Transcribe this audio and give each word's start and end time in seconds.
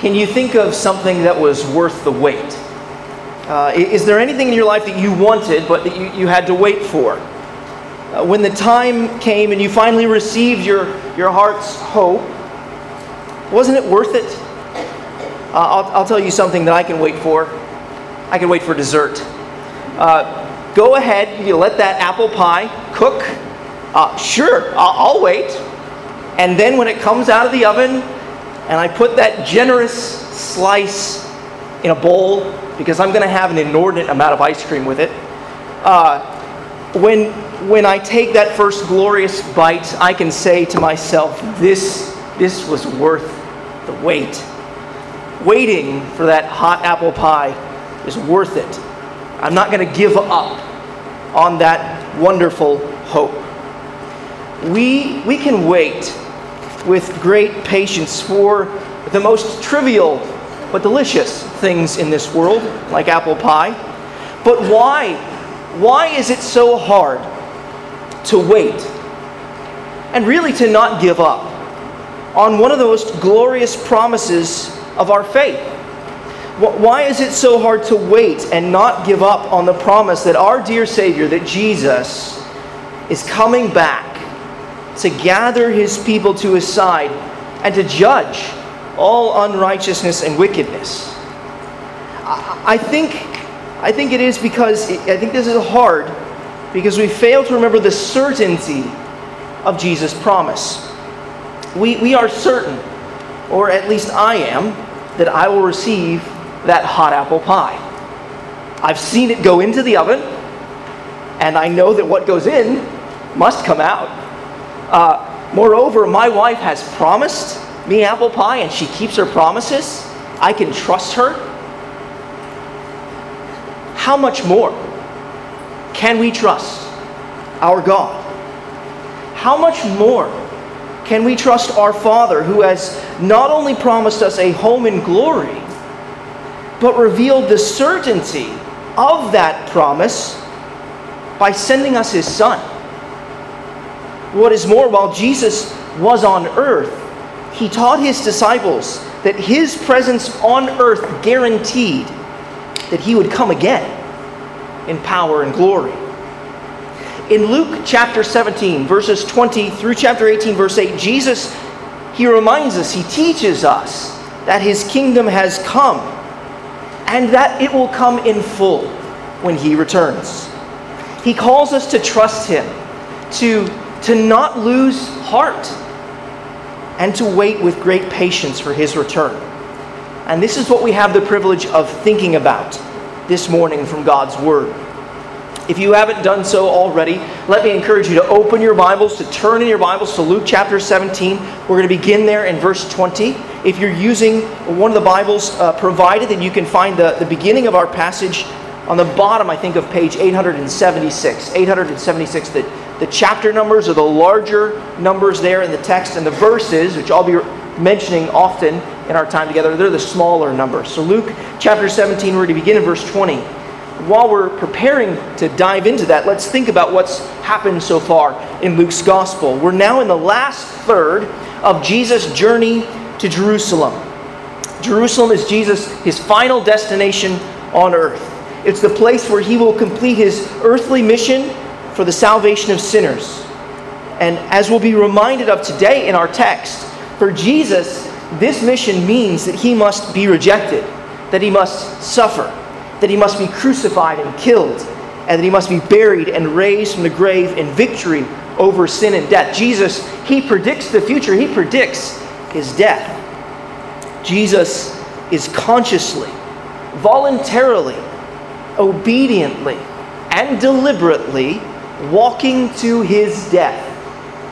can 0.00 0.14
you 0.14 0.26
think 0.26 0.54
of 0.54 0.74
something 0.74 1.22
that 1.22 1.40
was 1.40 1.66
worth 1.66 2.04
the 2.04 2.12
wait? 2.12 2.56
Uh, 3.48 3.72
is 3.74 4.04
there 4.04 4.20
anything 4.20 4.48
in 4.48 4.54
your 4.54 4.66
life 4.66 4.84
that 4.84 4.96
you 4.96 5.12
wanted 5.12 5.66
but 5.66 5.82
that 5.82 5.96
you, 5.96 6.06
you 6.12 6.26
had 6.28 6.46
to 6.46 6.54
wait 6.54 6.82
for? 6.82 7.14
Uh, 7.14 8.24
when 8.24 8.42
the 8.42 8.50
time 8.50 9.18
came 9.18 9.50
and 9.50 9.60
you 9.60 9.68
finally 9.68 10.06
received 10.06 10.64
your, 10.64 10.86
your 11.16 11.32
heart's 11.32 11.80
hope, 11.80 12.20
wasn't 13.50 13.76
it 13.76 13.84
worth 13.84 14.14
it? 14.14 14.24
Uh, 15.52 15.54
I'll, 15.54 15.84
I'll 15.96 16.04
tell 16.04 16.20
you 16.20 16.30
something 16.30 16.64
that 16.66 16.74
I 16.74 16.82
can 16.82 17.00
wait 17.00 17.16
for. 17.16 17.48
I 18.30 18.38
can 18.38 18.48
wait 18.48 18.62
for 18.62 18.74
dessert. 18.74 19.20
Uh, 19.96 20.74
go 20.74 20.94
ahead, 20.94 21.44
you 21.44 21.56
let 21.56 21.76
that 21.78 22.00
apple 22.00 22.28
pie 22.28 22.68
cook. 22.94 23.24
Uh, 23.94 24.16
sure, 24.16 24.70
I'll, 24.78 25.16
I'll 25.16 25.22
wait. 25.22 25.50
And 26.38 26.56
then 26.56 26.76
when 26.76 26.86
it 26.86 27.00
comes 27.00 27.28
out 27.28 27.46
of 27.46 27.52
the 27.52 27.64
oven 27.64 28.02
and 28.68 28.78
I 28.78 28.86
put 28.86 29.16
that 29.16 29.46
generous 29.46 29.92
slice 30.38 31.26
in 31.82 31.90
a 31.90 31.94
bowl 31.94 32.52
because 32.76 33.00
I'm 33.00 33.10
going 33.10 33.22
to 33.22 33.28
have 33.28 33.50
an 33.50 33.56
inordinate 33.56 34.10
amount 34.10 34.34
of 34.34 34.40
ice 34.42 34.64
cream 34.64 34.84
with 34.84 35.00
it. 35.00 35.10
Uh, 35.84 36.20
when, 36.92 37.32
when 37.68 37.86
I 37.86 37.98
take 37.98 38.34
that 38.34 38.56
first 38.56 38.86
glorious 38.86 39.40
bite, 39.54 39.94
I 40.00 40.12
can 40.12 40.30
say 40.30 40.66
to 40.66 40.80
myself, 40.80 41.40
this, 41.58 42.14
this 42.36 42.68
was 42.68 42.86
worth 42.86 43.26
the 43.86 43.94
wait. 44.04 44.44
Waiting 45.44 46.04
for 46.10 46.26
that 46.26 46.44
hot 46.44 46.84
apple 46.84 47.12
pie 47.12 47.54
is 48.06 48.18
worth 48.18 48.56
it. 48.56 48.78
I'm 49.42 49.54
not 49.54 49.70
going 49.70 49.86
to 49.86 49.96
give 49.96 50.16
up 50.16 50.62
on 51.34 51.58
that 51.58 52.18
wonderful 52.18 52.86
hope. 53.06 53.32
We, 54.64 55.22
we 55.22 55.38
can 55.38 55.66
wait 55.66 56.04
with 56.88 57.20
great 57.20 57.64
patience 57.64 58.20
for 58.20 58.64
the 59.12 59.20
most 59.20 59.62
trivial 59.62 60.18
but 60.72 60.82
delicious 60.82 61.44
things 61.60 61.96
in 61.96 62.10
this 62.10 62.34
world, 62.34 62.62
like 62.90 63.08
apple 63.08 63.36
pie. 63.36 63.70
But 64.44 64.60
why? 64.70 65.14
Why 65.78 66.08
is 66.08 66.30
it 66.30 66.40
so 66.40 66.76
hard 66.76 67.20
to 68.26 68.38
wait 68.38 68.80
and 70.12 70.26
really 70.26 70.52
to 70.54 70.70
not 70.70 71.00
give 71.00 71.20
up 71.20 71.44
on 72.36 72.58
one 72.58 72.70
of 72.70 72.78
the 72.78 72.84
most 72.84 73.20
glorious 73.20 73.76
promises 73.86 74.68
of 74.96 75.10
our 75.10 75.24
faith? 75.24 75.58
Why 76.58 77.02
is 77.02 77.20
it 77.20 77.32
so 77.32 77.60
hard 77.60 77.84
to 77.84 77.96
wait 77.96 78.48
and 78.52 78.72
not 78.72 79.06
give 79.06 79.22
up 79.22 79.52
on 79.52 79.64
the 79.64 79.74
promise 79.74 80.24
that 80.24 80.34
our 80.34 80.60
dear 80.60 80.86
Savior, 80.86 81.28
that 81.28 81.46
Jesus, 81.46 82.44
is 83.08 83.22
coming 83.28 83.72
back 83.72 84.07
to 84.98 85.10
gather 85.10 85.70
his 85.70 85.98
people 85.98 86.34
to 86.34 86.54
his 86.54 86.66
side 86.66 87.10
and 87.62 87.74
to 87.74 87.82
judge 87.84 88.52
all 88.96 89.44
unrighteousness 89.44 90.22
and 90.22 90.38
wickedness. 90.38 91.14
I 92.24 92.76
think, 92.76 93.14
I 93.80 93.92
think 93.92 94.12
it 94.12 94.20
is 94.20 94.38
because, 94.38 94.90
I 94.90 95.16
think 95.16 95.32
this 95.32 95.46
is 95.46 95.66
hard 95.68 96.12
because 96.72 96.98
we 96.98 97.08
fail 97.08 97.44
to 97.44 97.54
remember 97.54 97.78
the 97.78 97.90
certainty 97.90 98.84
of 99.64 99.78
Jesus' 99.78 100.20
promise. 100.22 100.84
We, 101.76 101.96
we 101.96 102.14
are 102.14 102.28
certain, 102.28 102.78
or 103.50 103.70
at 103.70 103.88
least 103.88 104.10
I 104.10 104.36
am, 104.36 104.72
that 105.16 105.28
I 105.28 105.48
will 105.48 105.62
receive 105.62 106.22
that 106.66 106.84
hot 106.84 107.12
apple 107.12 107.40
pie. 107.40 107.76
I've 108.82 108.98
seen 108.98 109.30
it 109.30 109.42
go 109.42 109.60
into 109.60 109.82
the 109.82 109.96
oven, 109.96 110.20
and 111.40 111.56
I 111.56 111.68
know 111.68 111.94
that 111.94 112.06
what 112.06 112.26
goes 112.26 112.46
in 112.46 112.84
must 113.38 113.64
come 113.64 113.80
out. 113.80 114.27
Uh, 114.88 115.50
moreover, 115.54 116.06
my 116.06 116.28
wife 116.28 116.58
has 116.58 116.82
promised 116.94 117.60
me 117.86 118.04
apple 118.04 118.30
pie 118.30 118.58
and 118.58 118.70
she 118.72 118.86
keeps 118.86 119.16
her 119.16 119.26
promises, 119.26 120.06
I 120.40 120.52
can 120.52 120.72
trust 120.72 121.14
her. 121.14 121.32
How 123.94 124.16
much 124.16 124.44
more 124.44 124.70
can 125.94 126.18
we 126.18 126.30
trust 126.30 126.86
our 127.60 127.82
God? 127.82 128.24
How 129.34 129.56
much 129.56 129.84
more 129.98 130.28
can 131.04 131.24
we 131.24 131.34
trust 131.36 131.76
our 131.76 131.92
Father 131.92 132.42
who 132.42 132.62
has 132.62 133.02
not 133.20 133.50
only 133.50 133.74
promised 133.74 134.22
us 134.22 134.38
a 134.38 134.52
home 134.52 134.86
in 134.86 135.02
glory, 135.02 135.60
but 136.80 136.96
revealed 136.96 137.48
the 137.48 137.58
certainty 137.58 138.50
of 138.96 139.32
that 139.32 139.68
promise 139.70 140.40
by 141.38 141.52
sending 141.52 141.96
us 141.96 142.12
his 142.12 142.26
Son? 142.26 142.77
What 144.32 144.52
is 144.52 144.66
more, 144.66 144.88
while 144.88 145.12
Jesus 145.12 145.74
was 145.98 146.24
on 146.24 146.46
earth, 146.58 146.94
he 147.54 147.68
taught 147.68 148.00
his 148.00 148.22
disciples 148.22 149.02
that 149.24 149.34
his 149.36 149.76
presence 149.76 150.34
on 150.40 150.68
earth 150.80 151.24
guaranteed 151.24 152.06
that 152.90 153.00
he 153.00 153.14
would 153.14 153.30
come 153.30 153.50
again 153.50 153.94
in 154.88 154.98
power 154.98 155.42
and 155.42 155.52
glory. 155.52 155.92
In 157.34 157.46
Luke 157.46 157.82
chapter 157.84 158.22
17, 158.22 158.86
verses 158.86 159.24
20 159.24 159.70
through 159.70 159.94
chapter 159.94 160.26
18, 160.28 160.54
verse 160.54 160.78
8, 160.78 160.98
Jesus, 160.98 161.54
he 162.14 162.26
reminds 162.26 162.76
us, 162.76 162.92
he 162.92 163.02
teaches 163.04 163.64
us 163.64 164.16
that 164.46 164.62
his 164.62 164.84
kingdom 164.84 165.26
has 165.26 165.58
come 165.64 165.98
and 167.06 167.28
that 167.30 167.60
it 167.60 167.72
will 167.72 167.88
come 167.88 168.18
in 168.26 168.42
full 168.42 168.88
when 169.42 169.56
he 169.56 169.74
returns. 169.74 170.48
He 171.22 171.34
calls 171.34 171.72
us 171.72 171.90
to 171.90 171.98
trust 171.98 172.48
him, 172.48 172.64
to, 173.32 173.66
to 174.02 174.14
not 174.14 174.58
lose 174.58 175.08
heart 175.24 175.66
and 176.98 177.14
to 177.16 177.24
wait 177.24 177.60
with 177.60 177.80
great 177.80 178.10
patience 178.10 178.58
for 178.58 178.72
his 178.72 178.96
return. 178.96 179.34
And 180.26 180.42
this 180.42 180.56
is 180.56 180.68
what 180.68 180.82
we 180.82 180.92
have 180.92 181.14
the 181.14 181.20
privilege 181.20 181.66
of 181.66 181.90
thinking 182.02 182.36
about 182.36 182.72
this 183.28 183.48
morning 183.48 183.86
from 183.86 184.04
God's 184.04 184.36
Word. 184.36 184.74
If 185.68 185.78
you 185.78 185.92
haven't 185.92 186.22
done 186.22 186.44
so 186.44 186.66
already, 186.68 187.18
let 187.46 187.62
me 187.62 187.76
encourage 187.76 188.08
you 188.08 188.14
to 188.14 188.26
open 188.26 188.62
your 188.62 188.74
Bibles, 188.74 189.18
to 189.18 189.30
turn 189.30 189.60
in 189.60 189.68
your 189.68 189.78
Bibles 189.78 190.14
to 190.14 190.22
Luke 190.22 190.44
chapter 190.46 190.80
17. 190.80 191.36
We're 191.36 191.66
going 191.68 191.82
to 191.82 191.88
begin 191.88 192.24
there 192.24 192.46
in 192.46 192.56
verse 192.56 192.90
20. 192.90 193.36
If 193.66 193.78
you're 193.78 193.92
using 193.92 194.40
one 194.78 194.90
of 194.90 194.94
the 194.94 195.02
Bibles 195.02 195.50
uh, 195.56 195.78
provided, 195.78 196.30
then 196.30 196.40
you 196.40 196.50
can 196.50 196.64
find 196.64 196.96
the, 196.96 197.16
the 197.18 197.26
beginning 197.26 197.66
of 197.66 197.74
our 197.74 197.86
passage 197.86 198.44
on 198.88 198.96
the 198.96 199.04
bottom, 199.04 199.50
I 199.50 199.56
think, 199.56 199.76
of 199.76 199.88
page 199.90 200.16
876. 200.16 201.54
876, 201.54 202.48
the, 202.48 202.62
the 203.00 203.06
chapter 203.06 203.52
numbers 203.52 203.88
are 203.88 203.94
the 203.94 204.02
larger 204.02 204.80
numbers 204.98 205.40
there 205.40 205.62
in 205.62 205.70
the 205.70 205.78
text, 205.78 206.16
and 206.16 206.26
the 206.26 206.32
verses, 206.32 206.96
which 206.96 207.10
I'll 207.10 207.24
be 207.24 207.38
mentioning 207.80 208.28
often 208.30 208.74
in 209.08 209.16
our 209.16 209.24
time 209.24 209.48
together, 209.48 209.76
they're 209.76 209.90
the 209.90 209.98
smaller 209.98 210.52
numbers. 210.52 210.92
So, 210.92 211.02
Luke 211.02 211.32
chapter 211.60 211.88
17, 211.88 212.34
we're 212.34 212.46
going 212.46 212.56
to 212.56 212.60
begin 212.60 212.76
in 212.76 212.82
verse 212.82 213.08
20. 213.10 213.36
While 214.06 214.30
we're 214.30 214.50
preparing 214.58 215.16
to 215.36 215.48
dive 215.56 215.86
into 215.86 216.06
that, 216.06 216.26
let's 216.26 216.46
think 216.46 216.68
about 216.68 216.92
what's 216.92 217.26
happened 217.42 217.82
so 217.82 217.98
far 217.98 218.34
in 218.62 218.76
Luke's 218.76 219.02
gospel. 219.02 219.56
We're 219.56 219.72
now 219.72 220.00
in 220.00 220.08
the 220.08 220.16
last 220.16 220.66
third 220.84 221.24
of 221.62 221.82
Jesus' 221.82 222.32
journey 222.32 222.82
to 223.18 223.28
Jerusalem. 223.28 223.92
Jerusalem 224.82 225.32
is 225.32 225.48
Jesus, 225.48 225.90
his 226.02 226.18
final 226.18 226.62
destination 226.62 227.32
on 227.72 227.94
earth. 227.94 228.22
It's 228.64 228.80
the 228.80 228.88
place 228.88 229.28
where 229.30 229.40
he 229.40 229.56
will 229.56 229.72
complete 229.72 230.16
his 230.16 230.48
earthly 230.62 231.02
mission 231.02 231.50
for 231.98 232.04
the 232.04 232.12
salvation 232.12 232.70
of 232.70 232.80
sinners. 232.80 233.44
And 234.20 234.38
as 234.54 234.70
we'll 234.70 234.78
be 234.78 234.94
reminded 234.94 235.48
of 235.48 235.62
today 235.62 236.08
in 236.08 236.14
our 236.14 236.28
text, 236.28 236.86
for 237.18 237.32
Jesus, 237.32 238.04
this 238.38 238.62
mission 238.62 239.04
means 239.04 239.44
that 239.46 239.56
he 239.56 239.74
must 239.74 240.14
be 240.14 240.28
rejected, 240.28 240.84
that 241.32 241.42
he 241.42 241.50
must 241.50 242.00
suffer, 242.00 242.44
that 243.00 243.10
he 243.10 243.16
must 243.16 243.36
be 243.36 243.48
crucified 243.48 244.20
and 244.20 244.38
killed, 244.38 244.80
and 245.26 245.40
that 245.40 245.42
he 245.42 245.50
must 245.50 245.68
be 245.68 245.80
buried 245.80 246.28
and 246.28 246.46
raised 246.54 246.94
from 246.94 247.02
the 247.02 247.10
grave 247.10 247.58
in 247.58 247.66
victory 247.72 248.24
over 248.58 248.86
sin 248.86 249.14
and 249.14 249.28
death. 249.28 249.52
Jesus, 249.52 250.08
he 250.22 250.40
predicts 250.40 250.92
the 250.92 251.00
future, 251.00 251.34
he 251.34 251.52
predicts 251.52 252.16
his 252.52 252.70
death. 252.76 253.04
Jesus 254.24 254.96
is 255.32 255.48
consciously, 255.48 256.30
voluntarily, 256.98 257.98
obediently, 258.78 259.74
and 260.30 260.60
deliberately 260.60 261.60
walking 262.10 262.72
to 262.76 263.02
his 263.02 263.50
death 263.50 263.84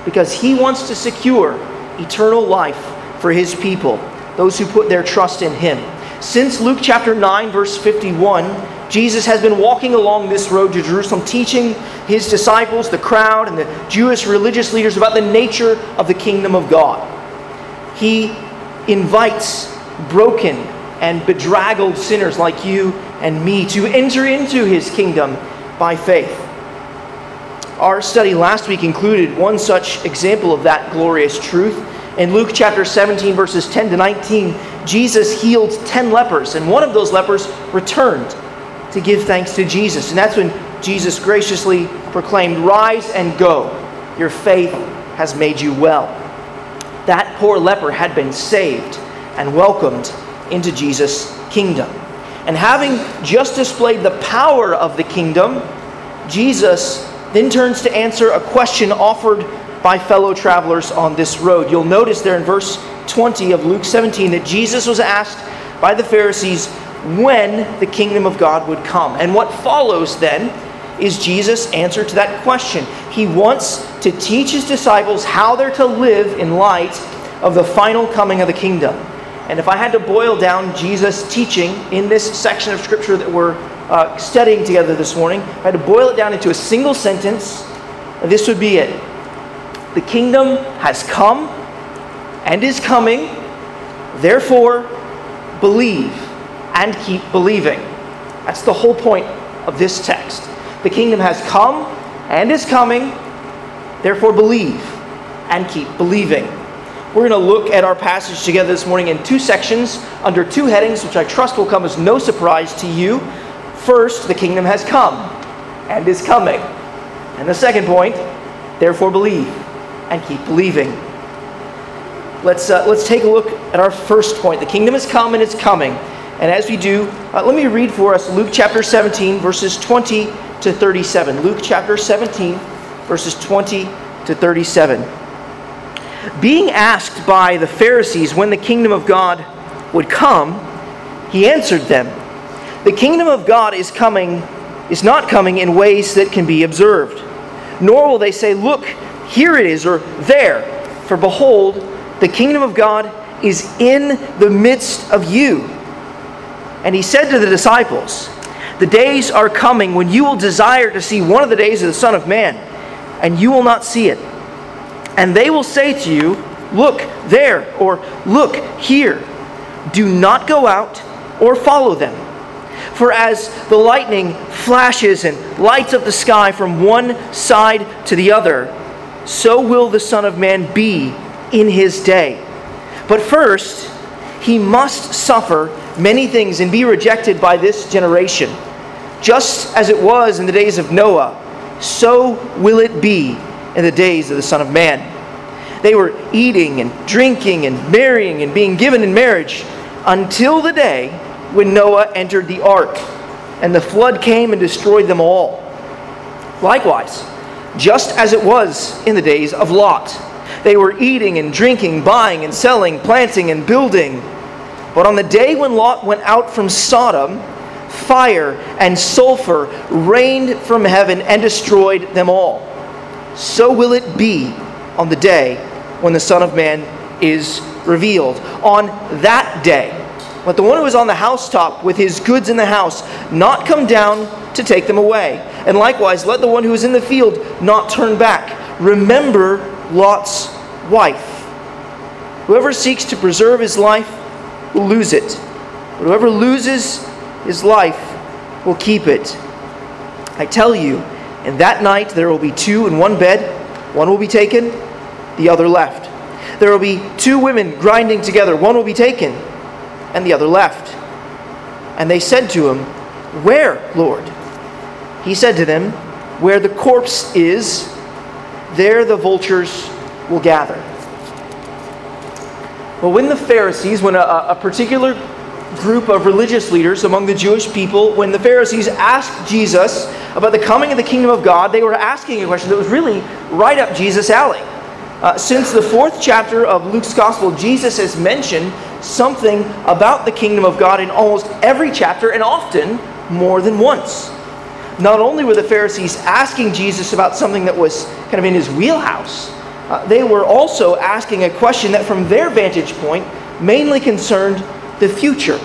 because 0.05 0.33
he 0.33 0.55
wants 0.55 0.89
to 0.89 0.95
secure 0.95 1.55
eternal 1.99 2.45
life 2.45 2.81
for 3.21 3.33
his 3.33 3.55
people, 3.55 3.97
those 4.37 4.59
who 4.59 4.67
put 4.67 4.89
their 4.89 5.03
trust 5.03 5.43
in 5.43 5.53
him. 5.53 5.79
Since 6.23 6.61
Luke 6.61 6.79
chapter 6.83 7.15
9, 7.15 7.51
verse 7.51 7.77
51, 7.77 8.91
Jesus 8.91 9.27
has 9.27 9.43
been 9.43 9.59
walking 9.59 9.95
along 9.95 10.29
this 10.29 10.51
road 10.51 10.73
to 10.73 10.83
Jerusalem, 10.83 11.25
teaching 11.25 11.75
his 12.07 12.29
disciples, 12.29 12.89
the 12.89 12.99
crowd, 12.99 13.49
and 13.49 13.59
the 13.59 13.87
Jewish 13.89 14.27
religious 14.27 14.73
leaders 14.73 14.97
about 14.97 15.15
the 15.15 15.21
nature 15.21 15.77
of 15.99 16.07
the 16.07 16.15
kingdom 16.15 16.55
of 16.55 16.71
God. 16.71 17.13
He 17.97 18.37
invites 18.87 19.75
broken 20.09 20.57
and 21.01 21.25
bedraggled 21.27 21.99
sinners 21.99 22.39
like 22.39 22.65
you 22.65 22.93
and 23.21 23.45
me 23.45 23.67
to 23.71 23.87
enter 23.87 24.27
into 24.27 24.65
his 24.65 24.91
kingdom 24.91 25.37
by 25.79 25.97
faith. 25.97 26.46
Our 27.78 28.00
study 28.00 28.34
last 28.34 28.69
week 28.69 28.84
included 28.84 29.37
one 29.37 29.58
such 29.58 30.05
example 30.05 30.52
of 30.52 30.62
that 30.62 30.93
glorious 30.93 31.38
truth 31.38 31.76
In 32.19 32.32
Luke 32.32 32.52
chapter 32.55 32.82
17, 32.82 33.34
verses 33.34 33.69
10 33.69 33.90
to 33.90 33.96
19, 33.99 34.55
Jesus 34.87 35.43
healed 35.43 35.73
10 35.87 36.11
lepers, 36.11 36.55
and 36.55 36.70
one 36.70 36.82
of 36.82 36.94
those 36.94 37.12
lepers 37.12 37.46
returned 37.75 38.34
to 38.93 39.02
give 39.02 39.25
thanks 39.25 39.55
to 39.56 39.67
Jesus. 39.67 40.08
And 40.08 40.17
that's 40.17 40.34
when 40.34 40.50
Jesus 40.82 41.19
graciously 41.19 41.88
proclaimed, 42.12 42.56
Rise 42.56 43.11
and 43.11 43.38
go. 43.38 43.69
Your 44.19 44.31
faith 44.31 44.73
has 45.17 45.34
made 45.34 45.61
you 45.61 45.75
well. 45.75 46.06
That 47.05 47.37
poor 47.38 47.58
leper 47.58 47.90
had 47.90 48.14
been 48.14 48.32
saved 48.32 48.96
and 49.37 49.55
welcomed 49.55 50.11
into 50.50 50.73
Jesus' 50.73 51.38
kingdom. 51.50 51.90
And 52.46 52.56
having 52.56 52.96
just 53.23 53.56
displayed 53.56 54.02
the 54.02 54.19
power 54.23 54.75
of 54.75 54.96
the 54.96 55.05
kingdom, 55.05 55.61
Jesus 56.31 57.05
then 57.32 57.50
turns 57.50 57.82
to 57.82 57.94
answer 57.94 58.31
a 58.31 58.40
question 58.40 58.93
offered 58.93 59.44
by 59.82 59.99
fellow 59.99 60.34
travelers 60.34 60.90
on 60.90 61.14
this 61.14 61.38
road. 61.38 61.70
You'll 61.70 61.84
notice 61.84 62.20
there 62.20 62.37
in 62.37 62.43
verse 62.43 62.78
20 63.08 63.52
of 63.52 63.64
Luke 63.64 63.84
17 63.84 64.31
that 64.32 64.44
Jesus 64.44 64.87
was 64.87 65.00
asked 65.00 65.38
by 65.81 65.94
the 65.94 66.05
Pharisees 66.05 66.67
when 67.19 67.78
the 67.78 67.87
kingdom 67.87 68.26
of 68.26 68.38
God 68.38 68.69
would 68.69 68.84
come. 68.84 69.12
And 69.17 69.34
what 69.34 69.52
follows 69.62 70.19
then 70.19 70.50
is 71.00 71.23
Jesus' 71.23 71.70
answer 71.73 72.05
to 72.05 72.14
that 72.14 72.43
question. 72.43 72.84
He 73.11 73.26
wants 73.26 73.87
to 74.00 74.11
teach 74.12 74.50
his 74.50 74.67
disciples 74.67 75.25
how 75.25 75.55
they're 75.55 75.75
to 75.75 75.87
live 75.87 76.38
in 76.38 76.56
light 76.56 76.99
of 77.43 77.55
the 77.55 77.64
final 77.64 78.06
coming 78.08 78.40
of 78.40 78.49
the 78.49 78.52
kingdom. 78.52 78.94
And 79.49 79.61
if 79.61 79.69
I 79.69 79.76
had 79.76 79.93
to 79.93 80.00
boil 80.00 80.37
down 80.37 80.75
Jesus' 80.75 81.32
teaching 81.32 81.70
in 81.93 82.08
this 82.08 82.37
section 82.37 82.73
of 82.73 82.81
Scripture 82.81 83.17
that 83.17 83.31
we're 83.31 83.55
uh, 83.88 84.17
studying 84.17 84.65
together 84.65 84.94
this 84.94 85.15
morning, 85.15 85.41
if 85.41 85.59
I 85.59 85.71
had 85.71 85.73
to 85.73 85.79
boil 85.79 86.09
it 86.09 86.17
down 86.17 86.33
into 86.33 86.50
a 86.50 86.55
single 86.55 86.94
sentence, 86.94 87.62
this 88.25 88.49
would 88.49 88.59
be 88.59 88.79
it. 88.79 88.91
The 89.94 90.00
kingdom 90.00 90.56
has 90.79 91.03
come 91.05 91.49
and 92.44 92.62
is 92.62 92.81
coming, 92.81 93.35
therefore, 94.17 94.83
believe 95.61 96.12
and 96.75 96.94
keep 97.05 97.23
believing. 97.33 97.79
That's 98.44 98.62
the 98.62 98.73
whole 98.73 98.94
point 98.94 99.27
of 99.67 99.79
this 99.79 100.05
text. 100.05 100.49
The 100.83 100.91
kingdom 100.91 101.19
has 101.21 101.41
come 101.49 101.85
and 102.29 102.53
is 102.53 102.65
coming, 102.65 103.11
therefore, 104.03 104.33
believe 104.33 104.81
and 105.49 105.69
keep 105.69 105.88
believing. 105.97 106.44
We're 107.15 107.29
going 107.29 107.41
to 107.41 107.47
look 107.47 107.71
at 107.71 107.83
our 107.83 107.94
passage 107.94 108.44
together 108.44 108.69
this 108.69 108.87
morning 108.87 109.09
in 109.09 109.23
two 109.25 109.38
sections 109.38 109.97
under 110.23 110.44
two 110.44 110.67
headings, 110.67 111.03
which 111.03 111.17
I 111.17 111.25
trust 111.25 111.56
will 111.56 111.65
come 111.65 111.85
as 111.85 111.97
no 111.97 112.19
surprise 112.19 112.75
to 112.83 112.87
you. 112.87 113.21
First, 113.87 114.27
the 114.27 114.35
kingdom 114.35 114.65
has 114.65 114.85
come 114.85 115.15
and 115.88 116.09
is 116.09 116.21
coming. 116.21 116.59
And 117.38 117.49
the 117.49 117.55
second 117.55 117.87
point, 117.87 118.17
therefore 118.81 119.12
believe 119.12 119.47
and 120.11 120.21
keep 120.25 120.44
believing. 120.44 120.91
Let's, 122.43 122.69
uh, 122.69 122.85
let's 122.88 123.06
take 123.06 123.23
a 123.23 123.29
look 123.29 123.47
at 123.73 123.79
our 123.79 123.93
first 123.93 124.43
point. 124.43 124.59
The 124.59 124.67
kingdom 124.67 124.94
has 124.94 125.06
come 125.06 125.35
and 125.35 125.43
it's 125.43 125.55
coming. 125.55 125.93
And 126.41 126.50
as 126.50 126.69
we 126.69 126.77
do, 126.77 127.09
uh, 127.33 127.44
let 127.47 127.55
me 127.55 127.69
read 127.69 127.93
for 127.93 128.12
us 128.12 128.29
Luke 128.31 128.49
chapter 128.53 128.83
17, 128.83 129.38
verses 129.38 129.77
20 129.77 130.25
to 130.62 130.73
37. 130.73 131.43
Luke 131.43 131.61
chapter 131.62 131.97
17, 131.97 132.59
verses 133.06 133.37
20 133.37 133.85
to 133.85 134.35
37. 134.35 135.00
Being 136.41 136.71
asked 136.71 137.25
by 137.25 137.56
the 137.56 137.69
Pharisees 137.69 138.35
when 138.35 138.50
the 138.50 138.56
kingdom 138.56 138.91
of 138.91 139.06
God 139.06 139.47
would 139.94 140.11
come, 140.11 140.59
he 141.31 141.49
answered 141.49 141.83
them, 141.83 142.09
The 142.87 142.93
kingdom 142.93 143.29
of 143.29 143.44
God 143.44 143.75
is 143.75 143.91
coming, 143.91 144.43
is 144.88 145.05
not 145.05 145.29
coming 145.29 145.59
in 145.59 145.75
ways 145.75 146.15
that 146.15 146.33
can 146.33 146.47
be 146.47 146.62
observed. 146.62 147.23
Nor 147.83 148.09
will 148.09 148.19
they 148.19 148.33
say, 148.33 148.55
Look, 148.55 148.87
here 149.29 149.56
it 149.56 149.67
is, 149.67 149.85
or 149.85 149.99
there. 149.99 150.62
For 151.03 151.19
behold, 151.19 151.75
the 152.21 152.29
kingdom 152.29 152.62
of 152.62 152.75
God 152.75 153.12
is 153.44 153.71
in 153.79 154.19
the 154.38 154.49
midst 154.49 155.11
of 155.11 155.31
you. 155.31 155.65
And 156.83 156.94
he 156.94 157.03
said 157.03 157.31
to 157.31 157.38
the 157.38 157.50
disciples, 157.50 158.31
The 158.79 158.87
days 158.87 159.31
are 159.31 159.50
coming 159.50 159.94
when 159.94 160.09
you 160.09 160.25
will 160.25 160.37
desire 160.37 160.91
to 160.91 161.03
see 161.03 161.21
one 161.21 161.43
of 161.43 161.50
the 161.50 161.56
days 161.56 161.83
of 161.83 161.88
the 161.88 161.94
Son 161.94 162.15
of 162.15 162.27
Man, 162.27 162.56
and 163.21 163.38
you 163.38 163.53
will 163.53 163.62
not 163.62 163.85
see 163.85 164.09
it 164.09 164.19
and 165.17 165.35
they 165.35 165.50
will 165.50 165.65
say 165.65 165.99
to 166.05 166.15
you, 166.15 166.35
Look 166.73 166.99
there, 167.29 167.73
or 167.79 168.05
Look 168.27 168.56
here. 168.79 169.25
Do 169.93 170.09
not 170.12 170.47
go 170.47 170.67
out 170.67 171.03
or 171.41 171.56
follow 171.56 171.94
them. 171.94 172.15
For 172.97 173.13
as 173.13 173.51
the 173.69 173.77
lightning 173.77 174.33
flashes 174.33 175.25
and 175.25 175.59
lights 175.59 175.93
up 175.93 176.05
the 176.05 176.13
sky 176.13 176.51
from 176.51 176.83
one 176.83 177.15
side 177.33 177.87
to 178.07 178.17
the 178.17 178.33
other, 178.33 178.73
so 179.27 179.61
will 179.61 179.91
the 179.91 180.01
Son 180.01 180.25
of 180.25 180.39
Man 180.39 180.73
be 180.73 181.15
in 181.53 181.69
his 181.69 182.03
day. 182.03 182.43
But 183.07 183.21
first, 183.21 183.93
he 184.41 184.59
must 184.59 185.13
suffer 185.13 185.67
many 185.99 186.27
things 186.27 186.61
and 186.61 186.73
be 186.73 186.85
rejected 186.85 187.39
by 187.39 187.59
this 187.59 187.93
generation. 187.93 188.51
Just 189.21 189.77
as 189.77 189.91
it 189.91 190.01
was 190.03 190.39
in 190.39 190.47
the 190.47 190.53
days 190.53 190.79
of 190.79 190.91
Noah, 190.91 191.43
so 191.81 192.33
will 192.57 192.79
it 192.79 193.03
be 193.03 193.37
in 193.77 193.85
the 193.85 193.93
days 193.93 194.31
of 194.31 194.37
the 194.37 194.43
Son 194.43 194.63
of 194.63 194.73
Man. 194.73 195.13
They 195.83 195.95
were 195.95 196.15
eating 196.33 196.81
and 196.81 196.91
drinking 197.07 197.67
and 197.67 197.93
marrying 197.93 198.43
and 198.43 198.55
being 198.55 198.77
given 198.77 199.03
in 199.03 199.13
marriage 199.13 199.65
until 200.07 200.63
the 200.63 200.73
day 200.73 201.09
when 201.56 201.75
Noah 201.75 202.12
entered 202.14 202.47
the 202.47 202.61
ark 202.61 202.97
and 203.62 203.75
the 203.75 203.81
flood 203.81 204.23
came 204.23 204.53
and 204.53 204.61
destroyed 204.61 205.08
them 205.08 205.20
all. 205.20 205.62
Likewise, 206.62 207.25
just 207.76 208.17
as 208.17 208.32
it 208.32 208.43
was 208.43 209.05
in 209.06 209.14
the 209.14 209.23
days 209.23 209.53
of 209.53 209.70
Lot, 209.70 210.17
they 210.62 210.76
were 210.76 210.97
eating 210.99 211.38
and 211.38 211.53
drinking, 211.53 212.05
buying 212.05 212.44
and 212.44 212.55
selling, 212.55 213.00
planting 213.00 213.50
and 213.50 213.67
building. 213.67 214.20
But 214.94 215.06
on 215.06 215.17
the 215.17 215.23
day 215.23 215.55
when 215.55 215.75
Lot 215.75 216.05
went 216.05 216.23
out 216.23 216.50
from 216.50 216.69
Sodom, 216.69 217.41
fire 217.88 218.52
and 218.79 218.99
sulfur 218.99 219.67
rained 219.91 220.59
from 220.61 220.85
heaven 220.85 221.20
and 221.23 221.41
destroyed 221.41 222.14
them 222.14 222.29
all. 222.29 222.67
So 223.35 223.73
will 223.73 223.93
it 223.93 224.17
be 224.17 224.55
on 224.97 225.09
the 225.09 225.17
day 225.17 225.56
when 226.00 226.12
the 226.12 226.20
Son 226.20 226.43
of 226.43 226.55
Man 226.55 226.81
is 227.23 227.61
revealed. 227.87 228.37
On 228.62 228.87
that 229.23 229.64
day, 229.64 230.06
let 230.47 230.57
the 230.57 230.63
one 230.63 230.79
who 230.79 230.87
is 230.87 230.95
on 230.95 231.09
the 231.09 231.15
housetop 231.15 231.83
with 231.83 231.97
his 231.97 232.21
goods 232.21 232.49
in 232.49 232.57
the 232.57 232.65
house 232.65 233.03
not 233.33 233.67
come 233.67 233.85
down 233.85 234.55
to 234.55 234.63
take 234.63 234.87
them 234.87 234.97
away. 234.97 235.39
And 235.67 235.77
likewise, 235.77 236.25
let 236.25 236.41
the 236.41 236.47
one 236.47 236.63
who 236.63 236.73
is 236.73 236.85
in 236.85 236.93
the 236.93 237.01
field 237.01 237.45
not 237.61 237.91
turn 237.91 238.17
back. 238.17 238.81
Remember 238.81 239.59
Lot's 239.91 240.49
wife. 240.89 241.43
Whoever 242.47 242.73
seeks 242.73 243.05
to 243.07 243.17
preserve 243.17 243.59
his 243.59 243.77
life 243.77 244.09
will 244.73 244.87
lose 244.87 245.13
it. 245.13 245.37
But 245.99 246.05
whoever 246.05 246.31
loses 246.31 247.05
his 247.45 247.65
life 247.65 248.15
will 248.65 248.76
keep 248.76 249.09
it. 249.09 249.37
I 250.38 250.47
tell 250.47 250.76
you, 250.76 250.99
in 251.45 251.59
that 251.59 251.83
night 251.83 252.11
there 252.11 252.29
will 252.29 252.38
be 252.38 252.53
two 252.53 252.87
in 252.87 252.99
one 252.99 253.19
bed, 253.19 253.53
one 253.97 254.09
will 254.09 254.19
be 254.19 254.29
taken 254.29 254.71
the 255.38 255.49
other 255.49 255.69
left. 255.69 256.09
There 256.61 256.71
will 256.71 256.79
be 256.79 257.03
two 257.17 257.38
women 257.41 257.73
grinding 257.81 258.21
together, 258.21 258.55
one 258.55 258.76
will 258.76 258.85
be 258.85 258.95
taken, 258.95 259.33
and 260.16 260.25
the 260.25 260.32
other 260.32 260.46
left. 260.46 260.94
And 261.99 262.11
they 262.11 262.20
said 262.20 262.49
to 262.50 262.70
him, 262.70 262.78
Where, 263.44 263.92
Lord? 263.94 264.25
He 265.25 265.35
said 265.35 265.56
to 265.56 265.66
them, 265.66 265.92
Where 266.40 266.58
the 266.58 266.70
corpse 266.70 267.35
is, 267.37 267.94
there 268.75 269.04
the 269.04 269.16
vultures 269.16 269.88
will 270.30 270.40
gather. 270.40 270.76
Well, 273.02 273.12
when 273.12 273.28
the 273.28 273.37
Pharisees, 273.37 274.00
when 274.00 274.14
a, 274.14 274.20
a 274.20 274.58
particular 274.58 275.12
group 275.76 276.08
of 276.08 276.25
religious 276.25 276.73
leaders 276.73 277.04
among 277.04 277.26
the 277.26 277.35
Jewish 277.35 277.70
people, 277.70 278.14
when 278.14 278.32
the 278.32 278.38
Pharisees 278.38 278.88
asked 278.88 279.49
Jesus 279.49 280.06
about 280.35 280.52
the 280.52 280.58
coming 280.58 280.92
of 280.92 280.96
the 280.96 281.02
kingdom 281.02 281.30
of 281.30 281.44
God, 281.44 281.73
they 281.73 281.82
were 281.82 281.92
asking 281.92 282.42
a 282.42 282.46
question 282.46 282.70
that 282.70 282.76
was 282.76 282.88
really 282.88 283.20
right 283.50 283.78
up 283.78 283.94
Jesus' 283.94 284.30
alley. 284.30 284.61
Uh, 285.23 285.37
since 285.37 285.73
the 285.73 285.82
fourth 285.82 286.23
chapter 286.23 286.64
of 286.64 286.87
Luke's 286.92 287.12
Gospel, 287.12 287.54
Jesus 287.54 287.99
has 287.99 288.18
mentioned 288.18 288.73
something 289.07 289.63
about 289.85 290.25
the 290.25 290.33
kingdom 290.33 290.65
of 290.65 290.79
God 290.79 291.01
in 291.01 291.11
almost 291.11 291.47
every 291.63 291.91
chapter 291.91 292.31
and 292.33 292.43
often 292.43 292.99
more 293.35 293.63
than 293.63 293.79
once. 293.79 294.31
Not 294.99 295.21
only 295.21 295.45
were 295.45 295.55
the 295.55 295.63
Pharisees 295.63 296.17
asking 296.19 296.73
Jesus 296.73 297.13
about 297.13 297.37
something 297.37 297.65
that 297.67 297.77
was 297.77 298.05
kind 298.25 298.39
of 298.39 298.45
in 298.45 298.55
his 298.55 298.69
wheelhouse, 298.71 299.51
uh, 299.89 300.05
they 300.07 300.25
were 300.25 300.45
also 300.45 300.97
asking 300.97 301.45
a 301.45 301.51
question 301.51 301.93
that, 301.93 302.05
from 302.05 302.29
their 302.29 302.51
vantage 302.51 302.93
point, 302.95 303.27
mainly 303.61 304.01
concerned 304.01 304.65
the 304.99 305.09
future. 305.09 305.61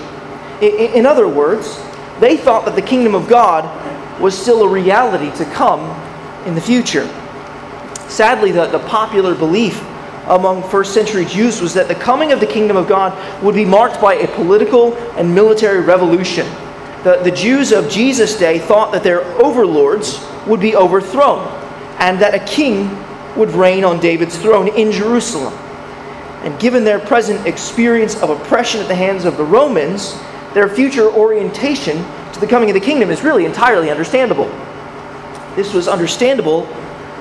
In, 0.60 0.92
in 0.94 1.06
other 1.06 1.26
words, 1.26 1.82
they 2.20 2.36
thought 2.36 2.64
that 2.66 2.76
the 2.76 2.82
kingdom 2.82 3.14
of 3.14 3.28
God 3.28 3.64
was 4.20 4.40
still 4.40 4.62
a 4.62 4.68
reality 4.68 5.36
to 5.38 5.50
come 5.52 5.80
in 6.46 6.54
the 6.54 6.60
future. 6.60 7.06
Sadly, 8.08 8.52
the, 8.52 8.66
the 8.66 8.78
popular 8.80 9.34
belief 9.34 9.82
among 10.26 10.62
first 10.68 10.94
century 10.94 11.24
Jews 11.24 11.60
was 11.60 11.74
that 11.74 11.88
the 11.88 11.94
coming 11.94 12.32
of 12.32 12.40
the 12.40 12.46
kingdom 12.46 12.76
of 12.76 12.88
God 12.88 13.42
would 13.42 13.54
be 13.54 13.64
marked 13.64 14.00
by 14.00 14.14
a 14.14 14.28
political 14.34 14.94
and 15.16 15.34
military 15.34 15.80
revolution. 15.80 16.46
The, 17.02 17.20
the 17.24 17.32
Jews 17.32 17.72
of 17.72 17.90
Jesus' 17.90 18.38
day 18.38 18.58
thought 18.58 18.92
that 18.92 19.02
their 19.02 19.22
overlords 19.42 20.24
would 20.46 20.60
be 20.60 20.76
overthrown 20.76 21.40
and 21.98 22.20
that 22.20 22.34
a 22.34 22.44
king 22.44 22.90
would 23.36 23.50
reign 23.50 23.84
on 23.84 23.98
David's 23.98 24.36
throne 24.36 24.68
in 24.68 24.92
Jerusalem. 24.92 25.52
And 26.42 26.58
given 26.60 26.84
their 26.84 26.98
present 26.98 27.46
experience 27.46 28.20
of 28.20 28.30
oppression 28.30 28.80
at 28.80 28.88
the 28.88 28.94
hands 28.94 29.24
of 29.24 29.36
the 29.36 29.44
Romans, 29.44 30.18
their 30.54 30.68
future 30.68 31.10
orientation 31.10 32.04
to 32.32 32.40
the 32.40 32.46
coming 32.46 32.70
of 32.70 32.74
the 32.74 32.80
kingdom 32.80 33.10
is 33.10 33.22
really 33.22 33.44
entirely 33.44 33.90
understandable. 33.90 34.48
This 35.56 35.72
was 35.72 35.88
understandable, 35.88 36.66